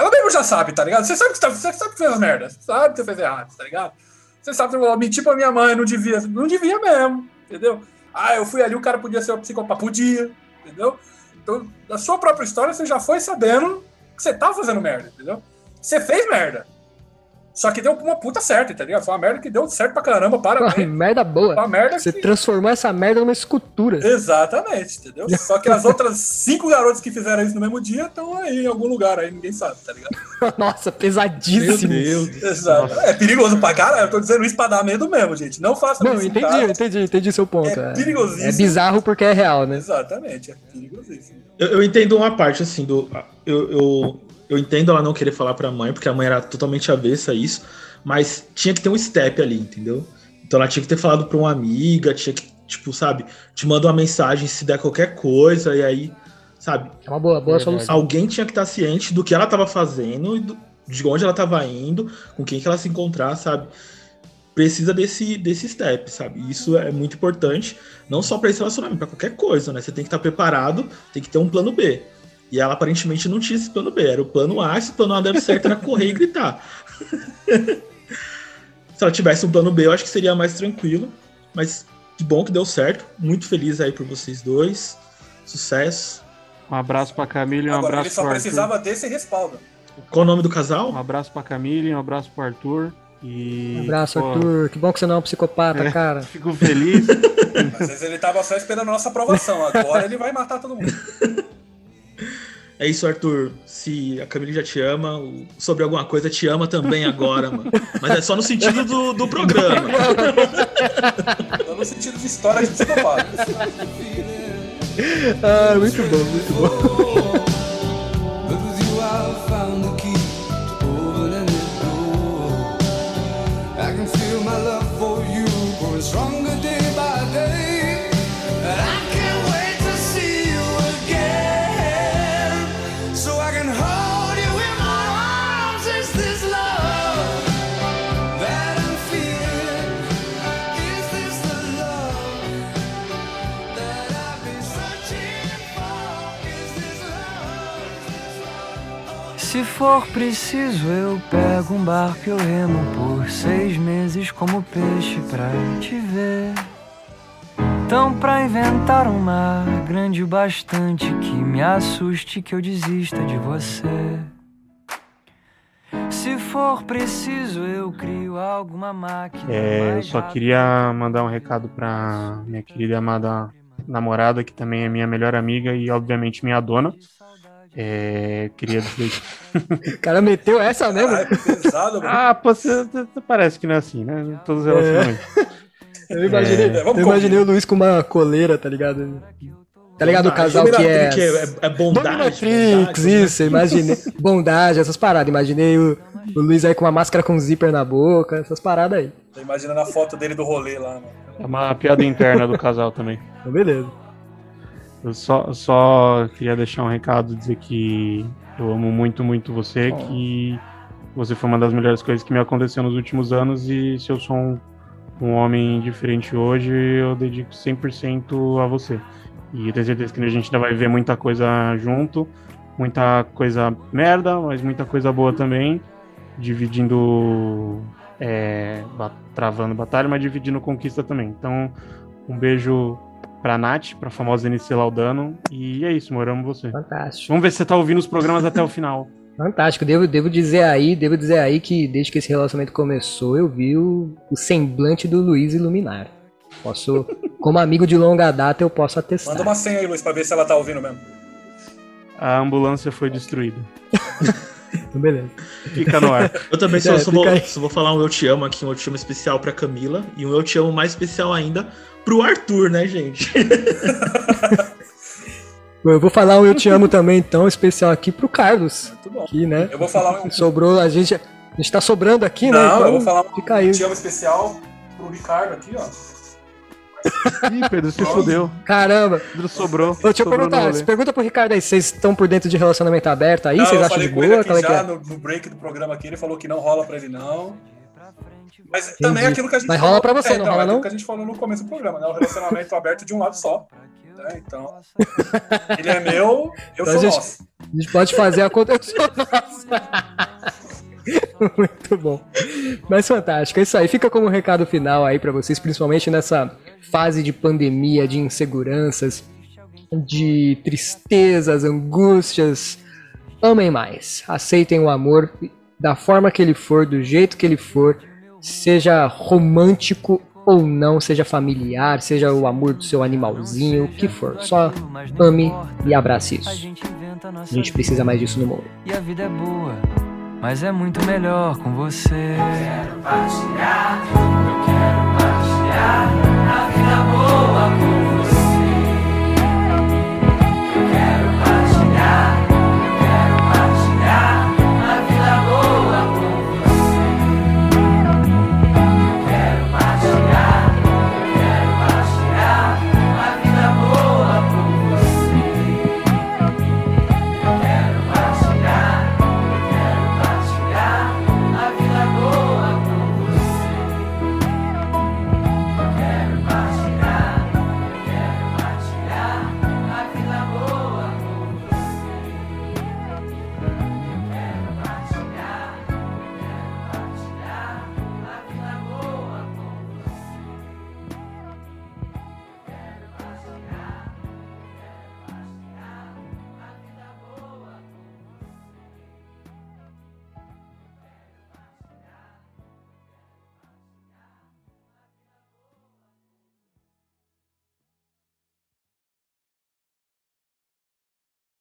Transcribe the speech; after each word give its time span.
Ela 0.01 0.11
mesmo 0.11 0.30
já 0.30 0.42
sabe, 0.42 0.72
tá 0.72 0.82
ligado? 0.82 1.05
Você 1.05 1.14
sabe 1.14 1.34
que, 1.34 1.38
você 1.38 1.51
você 1.51 1.72
sabe 1.74 1.90
que 1.90 1.98
fez 1.98 2.11
as 2.11 2.18
merdas, 2.18 2.55
você 2.55 2.62
sabe 2.62 2.94
que 2.94 2.96
você 2.96 3.05
fez 3.05 3.18
errado, 3.18 3.55
tá 3.55 3.64
ligado? 3.64 3.92
Você 4.40 4.55
sabe 4.55 4.70
que 4.70 4.82
eu 4.82 4.98
menti 4.98 5.20
pra 5.20 5.36
minha 5.36 5.53
mãe, 5.53 5.76
não 5.76 5.84
devia, 5.84 6.18
não 6.22 6.46
devia 6.46 6.80
mesmo, 6.80 7.28
entendeu? 7.44 7.82
Ah, 8.14 8.34
eu 8.34 8.46
fui 8.46 8.62
ali, 8.62 8.74
o 8.74 8.80
cara 8.80 8.98
podia 8.98 9.20
ser 9.20 9.32
um 9.32 9.40
psicopata, 9.40 9.78
podia, 9.78 10.30
entendeu? 10.64 10.98
Então, 11.36 11.70
da 11.86 11.98
sua 11.98 12.16
própria 12.16 12.44
história, 12.44 12.72
você 12.72 12.86
já 12.86 12.98
foi 12.98 13.20
sabendo 13.20 13.84
que 14.16 14.22
você 14.22 14.32
tá 14.32 14.55
fazendo 14.55 14.80
merda, 14.80 15.12
entendeu? 15.14 15.42
Você 15.82 16.01
fez 16.01 16.28
merda. 16.30 16.66
Só 17.53 17.70
que 17.72 17.82
deu 17.82 17.92
uma 17.94 18.14
puta 18.16 18.40
certa, 18.40 18.72
tá 18.72 18.84
ligado? 18.84 19.05
Foi 19.05 19.12
uma 19.12 19.20
merda 19.20 19.40
que 19.40 19.51
deu 19.51 19.68
certo 19.68 19.92
pra 19.92 20.01
caramba, 20.03 20.36
Uma 20.36 20.42
parabéns. 20.42 20.88
merda 20.88 21.22
boa. 21.24 21.53
Uma 21.55 21.66
merda 21.68 21.98
Você 21.98 22.12
que- 22.12 22.20
transformou 22.22 22.70
essa 22.70 22.92
merda 22.92 23.20
numa 23.20 23.32
escultura. 23.32 23.98
Exatamente, 24.07 24.98
entendeu? 24.98 25.26
Só 25.36 25.59
que 25.59 25.68
as 25.68 25.84
outras 25.84 26.16
cinco 26.18 26.68
garotas 26.68 27.01
que 27.01 27.11
fizeram 27.11 27.42
isso 27.42 27.55
no 27.55 27.61
mesmo 27.61 27.80
dia 27.80 28.07
estão 28.07 28.36
aí 28.38 28.61
em 28.64 28.66
algum 28.66 28.86
lugar, 28.86 29.18
aí 29.18 29.30
ninguém 29.30 29.53
sabe, 29.53 29.76
tá 29.84 29.92
ligado? 29.92 30.11
Nossa, 30.57 30.90
pesadíssimo. 30.92 31.92
Exato. 31.92 32.98
É 33.01 33.12
perigoso 33.12 33.59
pra 33.59 33.74
caralho, 33.74 34.03
eu 34.07 34.11
tô 34.11 34.20
dizendo 34.20 34.44
isso 34.44 34.57
pra 34.57 34.68
dar 34.68 34.84
medo 34.84 35.09
mesmo, 35.11 35.36
gente. 35.36 35.61
Não 35.61 35.74
faça 35.76 36.03
Não, 36.05 36.14
isso. 36.14 36.26
entendi, 36.26 36.46
casa. 36.46 36.64
entendi, 36.64 36.98
entendi 37.03 37.32
seu 37.32 37.46
ponto. 37.46 37.68
É 37.68 37.90
É, 37.90 37.92
perigosíssimo. 37.94 38.48
é 38.48 38.53
bizarro 38.53 39.03
porque 39.03 39.24
é 39.24 39.32
real, 39.32 39.66
né? 39.66 39.76
Exatamente, 39.76 40.53
é 40.53 40.55
perigosíssimo. 40.72 41.40
Eu, 41.59 41.68
eu 41.68 41.82
entendo 41.82 42.16
uma 42.16 42.36
parte, 42.36 42.62
assim, 42.62 42.84
do. 42.84 43.11
Eu, 43.44 43.70
eu, 43.72 44.20
eu 44.51 44.59
entendo 44.59 44.90
ela 44.90 45.01
não 45.01 45.12
querer 45.14 45.32
falar 45.32 45.55
pra 45.55 45.70
mãe, 45.70 45.92
porque 45.92 46.09
a 46.09 46.12
mãe 46.12 46.26
era 46.26 46.40
totalmente 46.42 46.90
avessa 46.90 47.30
a 47.30 47.34
isso, 47.34 47.62
mas 48.05 48.46
tinha 48.55 48.74
que 48.74 48.80
ter 48.82 48.88
um 48.88 48.98
step 48.98 49.40
ali, 49.40 49.59
entendeu? 49.61 50.05
Então 50.44 50.59
ela 50.61 50.68
tinha 50.68 50.82
que 50.82 50.88
ter 50.88 50.96
falado 50.96 51.26
pra 51.26 51.38
uma 51.38 51.53
amiga, 51.53 52.12
tinha 52.12 52.34
que, 52.34 52.51
tipo, 52.66 52.92
sabe, 52.92 53.24
te 53.55 53.66
manda 53.66 53.86
uma 53.86 53.92
mensagem 53.94 54.48
se 54.48 54.64
der 54.64 54.78
qualquer 54.78 55.14
coisa, 55.14 55.76
e 55.76 55.82
aí, 55.84 56.12
sabe? 56.59 56.90
É 57.07 57.11
uma 57.11 57.20
boa, 57.20 57.40
boa 57.40 57.61
solução. 57.61 57.94
Alguém 57.94 58.26
tinha 58.26 58.44
que 58.44 58.51
estar 58.51 58.66
ciente 58.66 59.14
do 59.14 59.22
que 59.22 59.32
ela 59.32 59.46
tava 59.46 59.66
fazendo 59.66 60.36
e 60.36 60.40
do- 60.40 60.59
de 60.88 61.07
onde 61.07 61.22
ela 61.22 61.32
tava 61.32 61.64
indo, 61.64 62.11
com 62.36 62.44
quem 62.44 62.61
que 62.61 62.66
ela 62.66 62.76
se 62.76 62.88
encontrar, 62.88 63.36
sabe? 63.36 63.68
Precisa 64.55 64.92
desse, 64.92 65.38
desse 65.38 65.68
step, 65.68 66.11
sabe? 66.11 66.40
Isso 66.51 66.76
é 66.76 66.90
muito 66.90 67.14
importante, 67.14 67.76
não 68.09 68.20
só 68.20 68.36
para 68.36 68.51
esse 68.51 68.59
relacionamento, 68.59 68.98
para 68.98 69.07
qualquer 69.07 69.36
coisa, 69.36 69.72
né? 69.72 69.80
Você 69.80 69.92
tem 69.92 70.03
que 70.03 70.09
estar 70.09 70.18
preparado, 70.18 70.88
tem 71.12 71.22
que 71.22 71.30
ter 71.30 71.38
um 71.38 71.48
plano 71.48 71.70
B. 71.70 72.03
E 72.53 72.61
ela 72.61 72.74
aparentemente 72.74 73.28
não 73.28 73.38
tinha 73.38 73.57
esse 73.57 73.70
plano 73.70 73.90
B, 73.90 74.07
era 74.09 74.20
o 74.20 74.24
plano 74.24 74.61
A, 74.61 74.76
esse 74.76 74.90
plano 74.92 75.14
A 75.14 75.20
deve 75.20 75.40
certo 75.40 75.66
era 75.66 75.76
correr 75.76 76.07
e 76.09 76.12
gritar. 76.12 76.61
Se 78.96 79.05
ela 79.05 79.11
tivesse 79.12 79.46
um 79.46 79.51
plano 79.51 79.70
B, 79.70 79.86
eu 79.86 79.92
acho 79.92 80.05
que 80.05 80.11
seria 80.11 80.34
mais 80.34 80.55
tranquilo, 80.55 81.09
mas 81.55 81.86
que 82.18 82.24
bom 82.24 82.44
que 82.44 82.53
deu 82.53 82.64
certo. 82.66 83.05
Muito 83.18 83.46
feliz 83.46 83.80
aí 83.80 83.92
por 83.92 84.05
vocês 84.05 84.42
dois. 84.42 84.98
Sucesso. 85.46 86.22
Um 86.70 86.74
abraço 86.74 87.14
pra 87.14 87.26
Camila 87.26 87.68
e 87.68 87.70
um 87.70 87.74
Agora, 87.74 87.86
ele 87.94 87.98
abraço 88.01 88.14
só 88.16 88.22
pro 88.22 88.30
precisava 88.32 88.74
Arthur. 88.74 88.84
desse 88.90 89.09
respaldo. 89.09 89.59
Qual 90.11 90.22
o 90.22 90.26
nome 90.26 90.42
do 90.42 90.48
casal? 90.48 90.92
Um 90.92 90.98
abraço 90.98 91.32
pra 91.32 91.42
Camila 91.42 91.88
e 91.88 91.94
um 91.94 91.98
abraço 91.98 92.30
pro 92.34 92.44
Arthur. 92.44 92.92
E, 93.22 93.76
Um 93.78 93.82
abraço, 93.84 94.20
pô, 94.20 94.32
Arthur. 94.32 94.68
Que 94.70 94.78
bom 94.78 94.92
que 94.92 94.98
você 95.01 95.07
não 95.07 95.14
é 95.16 95.18
um 95.18 95.22
psicopata, 95.22 95.82
É. 95.84 95.90
cara. 95.90 96.22
Fico 96.30 96.53
feliz. 96.53 97.07
Às 97.80 97.88
vezes 97.88 98.03
ele 98.03 98.18
tava 98.18 98.42
só 98.42 98.57
esperando 98.57 98.88
a 98.88 98.92
nossa 98.92 99.09
aprovação. 99.09 99.66
Agora 99.66 100.05
ele 100.05 100.16
vai 100.16 100.30
matar 100.32 100.59
todo 100.61 100.74
mundo. 100.76 100.92
É 102.81 102.87
isso, 102.87 103.07
Arthur. 103.07 103.53
Se 103.66 104.18
a 104.22 104.26
Camila 104.26 104.55
já 104.55 104.62
te 104.62 104.81
ama, 104.81 105.22
sobre 105.59 105.85
alguma 105.85 106.03
coisa 106.07 106.31
te 106.31 106.49
ama 106.49 106.66
também 106.66 107.05
agora, 107.05 107.51
mano. 107.51 107.70
Mas 108.01 108.11
é 108.12 108.22
só 108.22 108.35
no 108.35 108.41
sentido 108.41 108.87
do, 108.87 109.12
do 109.12 109.28
programa. 109.28 109.87
Tô 111.66 111.74
no 111.74 111.85
sentido 111.85 112.18
de 112.18 112.26
história 112.26 112.66
de 112.66 112.72
psicopata. 112.72 113.26
Ah, 115.43 115.78
muito 115.78 116.03
bom, 116.05 116.24
muito 116.24 116.53
bom. 116.55 117.45
for 149.81 150.07
preciso, 150.09 150.87
eu 150.89 151.18
pego 151.31 151.72
um 151.72 151.83
barco 151.83 152.20
e 152.26 152.28
eu 152.28 152.37
remo 152.37 152.78
por 152.95 153.31
seis 153.31 153.78
meses 153.78 154.31
como 154.31 154.62
peixe 154.62 155.18
pra 155.31 155.49
te 155.81 155.99
ver. 155.99 156.53
Então, 157.87 158.12
pra 158.18 158.43
inventar 158.43 159.07
um 159.07 159.18
mar 159.18 159.64
grande 159.89 160.22
o 160.22 160.26
bastante 160.26 161.07
que 161.07 161.33
me 161.33 161.62
assuste, 161.62 162.43
que 162.43 162.55
eu 162.55 162.61
desista 162.61 163.24
de 163.24 163.39
você. 163.39 164.20
Se 166.11 166.37
for 166.37 166.83
preciso, 166.83 167.61
eu 167.61 167.91
crio 167.91 168.37
alguma 168.37 168.93
máquina. 168.93 169.51
É, 169.51 169.97
eu 169.97 170.03
só 170.03 170.20
queria 170.20 170.93
mandar 170.93 171.24
um 171.24 171.28
recado 171.28 171.70
pra 171.70 172.43
minha 172.47 172.62
querida 172.62 172.99
amada 172.99 173.49
namorada, 173.89 174.45
que 174.45 174.53
também 174.53 174.85
é 174.85 174.91
minha 174.91 175.07
melhor 175.07 175.35
amiga 175.35 175.74
e, 175.74 175.91
obviamente, 175.91 176.45
minha 176.45 176.61
dona. 176.61 176.95
É, 177.76 178.50
queria 178.56 178.80
dizer. 178.80 179.12
O 179.94 179.98
cara 180.00 180.20
meteu 180.20 180.60
essa 180.60 180.92
mesmo? 180.92 181.16
Pesado, 181.60 182.00
mano. 182.00 182.08
ah, 182.08 182.34
pô, 182.34 182.54
você, 182.54 182.86
parece 183.26 183.58
que 183.58 183.66
não 183.66 183.74
é 183.74 183.78
assim, 183.78 184.04
né? 184.04 184.38
Todos 184.44 184.62
os 184.62 184.66
relacionamentos. 184.66 185.20
Eu 186.08 186.24
imaginei, 186.24 186.66
É, 186.70 186.82
eu 186.82 187.00
imaginei 187.00 187.38
o 187.38 187.44
Luiz 187.44 187.64
com 187.64 187.74
uma 187.74 188.02
coleira, 188.02 188.56
tá 188.58 188.68
ligado? 188.68 189.22
Tá 189.98 190.06
ligado 190.06 190.28
o 190.28 190.32
casal 190.32 190.64
que 190.64 190.82
é. 190.82 191.08
Que 191.10 191.20
é, 191.20 191.44
é 191.62 191.68
bondade. 191.68 192.08
Dominatrix, 192.08 192.76
bondade, 192.76 193.22
isso, 193.24 193.42
imaginei. 193.42 193.96
Bondade, 194.18 194.80
essas 194.80 194.96
paradas. 194.96 195.28
Imaginei 195.28 195.76
o, 195.76 195.98
o 196.34 196.40
Luiz 196.40 196.64
aí 196.64 196.74
com 196.74 196.84
uma 196.84 196.92
máscara 196.92 197.22
com 197.22 197.38
zíper 197.38 197.70
na 197.70 197.84
boca, 197.84 198.36
essas 198.36 198.58
paradas 198.58 198.98
aí. 198.98 199.12
Tô 199.32 199.40
imaginando 199.40 199.80
a 199.80 199.86
foto 199.86 200.16
dele 200.16 200.34
do 200.34 200.42
rolê 200.42 200.78
lá, 200.78 200.94
mano. 200.94 201.06
É 201.38 201.46
uma 201.46 201.74
piada 201.74 202.04
interna 202.04 202.46
do 202.46 202.56
casal 202.58 202.90
também. 202.90 203.18
Então, 203.40 203.52
beleza. 203.52 203.88
Eu 205.03 205.14
só, 205.14 205.53
só 205.53 206.28
queria 206.36 206.55
deixar 206.55 206.84
um 206.84 206.88
recado, 206.88 207.34
dizer 207.34 207.57
que 207.57 208.26
eu 208.59 208.70
amo 208.70 208.92
muito, 208.92 209.24
muito 209.24 209.53
você, 209.53 209.92
que 209.92 210.59
você 211.16 211.34
foi 211.34 211.48
uma 211.48 211.59
das 211.59 211.72
melhores 211.72 212.03
coisas 212.03 212.22
que 212.22 212.32
me 212.32 212.38
aconteceu 212.38 212.82
nos 212.82 212.94
últimos 212.94 213.32
anos 213.32 213.68
e 213.68 213.98
se 213.98 214.11
eu 214.11 214.20
sou 214.20 214.36
um, 214.36 214.59
um 215.20 215.32
homem 215.32 215.80
diferente 215.80 216.36
hoje, 216.36 216.70
eu 216.70 217.16
dedico 217.16 217.51
100% 217.51 218.62
a 218.62 218.66
você. 218.66 219.01
E 219.53 219.68
eu 219.68 219.72
tenho 219.72 219.86
certeza 219.86 220.12
que 220.12 220.22
a 220.22 220.28
gente 220.28 220.46
ainda 220.46 220.59
vai 220.59 220.74
ver 220.74 220.88
muita 220.88 221.16
coisa 221.16 221.76
junto, 221.78 222.28
muita 222.78 223.24
coisa 223.34 223.74
merda, 223.92 224.38
mas 224.38 224.62
muita 224.62 224.84
coisa 224.84 225.11
boa 225.11 225.32
também, 225.32 225.80
dividindo, 226.38 227.80
é, 228.20 228.84
travando 229.34 229.74
batalha, 229.74 230.09
mas 230.09 230.20
dividindo 230.20 230.61
conquista 230.61 231.03
também. 231.03 231.28
Então, 231.28 231.72
um 232.28 232.36
beijo 232.36 232.98
pra 233.43 233.59
Nath, 233.59 233.95
pra 233.99 234.11
famosa 234.11 234.49
NC 234.49 234.74
Laudano, 234.74 235.38
e 235.51 235.84
é 235.84 235.93
isso, 235.93 236.12
amor, 236.12 236.28
amo 236.28 236.45
você. 236.45 236.70
Fantástico. 236.70 237.28
Vamos 237.28 237.43
ver 237.43 237.51
se 237.51 237.59
você 237.59 237.64
tá 237.64 237.76
ouvindo 237.76 237.99
os 237.99 238.07
programas 238.07 238.45
até 238.45 238.62
o 238.62 238.68
final. 238.68 239.09
Fantástico. 239.36 239.84
Devo, 239.84 240.07
devo 240.07 240.28
dizer 240.28 240.64
aí, 240.64 240.95
devo 240.95 241.16
dizer 241.16 241.38
aí 241.38 241.61
que 241.61 241.88
desde 241.88 242.12
que 242.12 242.18
esse 242.18 242.28
relacionamento 242.28 242.72
começou, 242.72 243.38
eu 243.38 243.49
vi 243.49 243.76
o, 243.76 244.14
o 244.30 244.36
semblante 244.36 245.09
do 245.09 245.20
Luiz 245.20 245.55
iluminar. 245.55 246.09
Posso, 246.62 247.07
como 247.41 247.59
amigo 247.59 247.86
de 247.86 247.97
longa 247.97 248.30
data, 248.30 248.62
eu 248.62 248.68
posso 248.68 248.99
atestar. 248.99 249.34
Manda 249.34 249.49
uma 249.49 249.55
senha 249.55 249.78
aí, 249.78 249.86
Luiz, 249.86 250.03
pra 250.03 250.12
ver 250.12 250.24
se 250.24 250.32
ela 250.32 250.45
tá 250.45 250.55
ouvindo 250.57 250.82
mesmo. 250.82 250.99
A 252.18 252.38
ambulância 252.38 252.93
foi 252.93 253.09
destruída. 253.09 253.57
Então, 254.72 255.00
beleza. 255.00 255.28
Fica 255.74 256.00
no 256.00 256.12
ar. 256.12 256.30
Eu 256.50 256.58
também 256.58 256.80
só, 256.80 256.94
É, 256.94 256.98
só 256.98 257.10
vou, 257.10 257.24
só 257.44 257.60
vou 257.60 257.68
falar 257.70 257.92
um 257.94 258.00
Eu 258.00 258.08
Te 258.08 258.26
Amo 258.26 258.44
aqui, 258.44 258.64
um 258.64 258.68
Eu 258.68 258.74
Te 258.74 258.88
Amo 258.88 258.96
especial 258.96 259.38
pra 259.40 259.52
Camila 259.52 260.04
e 260.16 260.24
um 260.24 260.32
Eu 260.32 260.42
Te 260.42 260.58
Amo 260.58 260.72
mais 260.72 260.92
especial 260.92 261.32
ainda 261.32 261.68
pro 262.04 262.22
Arthur, 262.22 262.70
né, 262.70 262.86
gente? 262.86 263.30
Bom, 265.82 265.90
Eu 265.92 266.00
vou 266.00 266.10
falar 266.10 266.38
um 266.40 266.46
Eu 266.46 266.54
Te 266.54 266.68
Amo 266.68 266.88
também, 266.88 267.18
então, 267.18 267.48
especial 267.48 267.90
aqui 267.90 268.12
pro 268.12 268.28
Carlos. 268.28 268.90
Muito 268.90 269.10
bom. 269.10 269.24
Aqui, 269.24 269.46
né? 269.46 269.68
Eu 269.72 269.78
vou 269.78 269.88
falar 269.88 270.20
um. 270.22 270.30
Sobrou, 270.30 270.78
a 270.78 270.88
gente, 270.88 271.14
a 271.14 271.20
gente 271.56 271.72
tá 271.72 271.80
sobrando 271.80 272.24
aqui, 272.24 272.46
né? 272.46 272.52
Não, 272.52 272.66
Então, 272.76 272.86
eu 272.86 272.92
vou 272.92 273.00
falar 273.00 273.22
um 273.22 273.52
aí. 273.54 273.70
te 273.72 273.82
amo 273.82 273.94
especial 273.94 274.60
pro 274.96 275.08
Ricardo 275.08 275.54
aqui, 275.54 275.70
ó. 275.76 276.09
Ih, 277.53 277.68
Pedro, 277.70 277.90
se 277.90 278.05
fudeu. 278.05 278.51
Caramba. 278.64 279.20
Pedro 279.32 279.48
sobrou. 279.48 279.92
Ô, 279.92 280.03
deixa 280.05 280.22
eu 280.22 280.28
perguntar, 280.30 280.72
pergunta 280.84 281.12
pro 281.12 281.22
Ricardo 281.22 281.53
aí, 281.53 281.61
vocês 281.61 281.86
estão 281.86 282.14
por 282.14 282.28
dentro 282.28 282.48
de 282.48 282.57
relacionamento 282.57 283.09
aberto 283.09 283.46
aí? 283.46 283.57
Não, 283.57 283.66
vocês 283.66 283.80
eu 283.80 283.86
acham 283.86 283.98
de 283.98 284.09
boa? 284.09 284.40
aqui 284.40 284.51
é 284.53 284.55
que 284.55 284.61
já 284.62 284.74
é? 284.78 284.82
no, 284.82 285.01
no 285.01 285.18
break 285.18 285.48
do 285.48 285.57
programa 285.57 285.94
aqui, 285.94 286.07
ele 286.07 286.16
falou 286.16 286.36
que 286.36 286.46
não 286.48 286.59
rola 286.61 286.84
pra 286.84 286.96
ele, 286.96 287.09
não. 287.09 287.57
Mas 288.72 288.94
também 288.98 289.24
é 289.24 289.26
Entendi. 289.26 289.32
aquilo 289.32 289.48
que 289.48 289.57
a 289.57 289.59
gente 289.59 289.68
Mas 289.68 289.78
falou. 289.78 289.90
rola 289.94 290.01
pra 290.03 290.12
você, 290.12 290.28
é, 290.28 290.32
não 290.38 290.42
então, 290.44 290.53
rola 290.53 290.62
é 290.62 290.64
aquilo 290.64 290.74
não? 290.76 290.80
que 290.82 290.88
a 290.88 290.90
gente 290.90 291.05
falou 291.05 291.26
no 291.26 291.36
começo 291.36 291.64
do 291.64 291.68
programa, 291.68 291.98
né? 291.98 292.07
O 292.07 292.12
relacionamento 292.12 292.74
aberto 292.76 293.05
de 293.05 293.12
um 293.14 293.18
lado 293.18 293.36
só. 293.36 293.66
né? 294.16 294.42
Então. 294.46 294.76
Ele 295.78 295.88
é 295.88 295.98
meu, 295.98 296.53
eu 296.76 296.84
Então, 296.84 296.86
sou 296.86 296.94
a 296.94 296.98
gente- 296.98 297.14
nosso. 297.16 297.42
A 297.61 297.76
gente 297.80 297.92
pode 297.92 298.14
fazer 298.14 298.42
a 298.42 298.51
conta. 298.51 298.72
Eu 298.72 298.82
sou 298.82 298.96
nossa. 299.16 300.30
Muito 301.57 301.97
bom. 301.97 302.20
Mas 302.88 303.09
fantástico. 303.09 303.59
É 303.59 303.62
isso 303.62 303.76
aí. 303.76 303.88
Fica 303.88 304.11
como 304.11 304.26
um 304.26 304.30
recado 304.30 304.66
final 304.66 305.05
aí 305.05 305.18
pra 305.18 305.32
vocês, 305.32 305.59
principalmente 305.59 306.11
nessa 306.11 306.57
fase 306.91 307.22
de 307.22 307.32
pandemia, 307.32 308.07
de 308.07 308.18
inseguranças, 308.18 309.24
de 310.07 310.59
tristezas, 310.64 311.64
angústias. 311.64 312.78
Amem 313.43 313.70
mais. 313.70 314.22
Aceitem 314.28 314.80
o 314.80 314.91
amor 314.91 315.32
da 315.78 315.97
forma 315.97 316.30
que 316.30 316.43
ele 316.43 316.55
for, 316.55 316.84
do 316.84 317.03
jeito 317.03 317.38
que 317.38 317.47
ele 317.47 317.57
for, 317.57 317.99
seja 318.41 319.07
romântico 319.07 320.20
ou 320.45 320.66
não, 320.66 321.01
seja 321.01 321.24
familiar, 321.24 322.03
seja 322.03 322.32
o 322.32 322.47
amor 322.47 322.74
do 322.74 322.84
seu 322.84 323.03
animalzinho, 323.03 323.84
o 323.84 323.88
que 323.88 324.09
for. 324.09 324.36
Só 324.41 324.72
ame 325.18 325.53
e 325.86 325.95
abrace 325.95 326.36
isso. 326.36 326.51
A 326.51 327.45
gente 327.45 327.72
precisa 327.72 328.05
mais 328.05 328.20
disso 328.20 328.38
no 328.38 328.47
mundo. 328.47 328.64
E 328.84 328.93
a 328.93 329.01
vida 329.01 329.22
é 329.22 329.28
boa, 329.28 329.74
mas 330.41 330.62
é 330.62 330.72
muito 330.72 331.05
melhor 331.05 331.57
com 331.59 331.74
você. 331.74 332.36
Partilhar, 333.03 334.03
eu 334.12 334.64
quero 334.64 335.03
partilhar 335.18 336.09
a 336.49 336.68
vida 336.68 336.97
boa. 337.12 337.49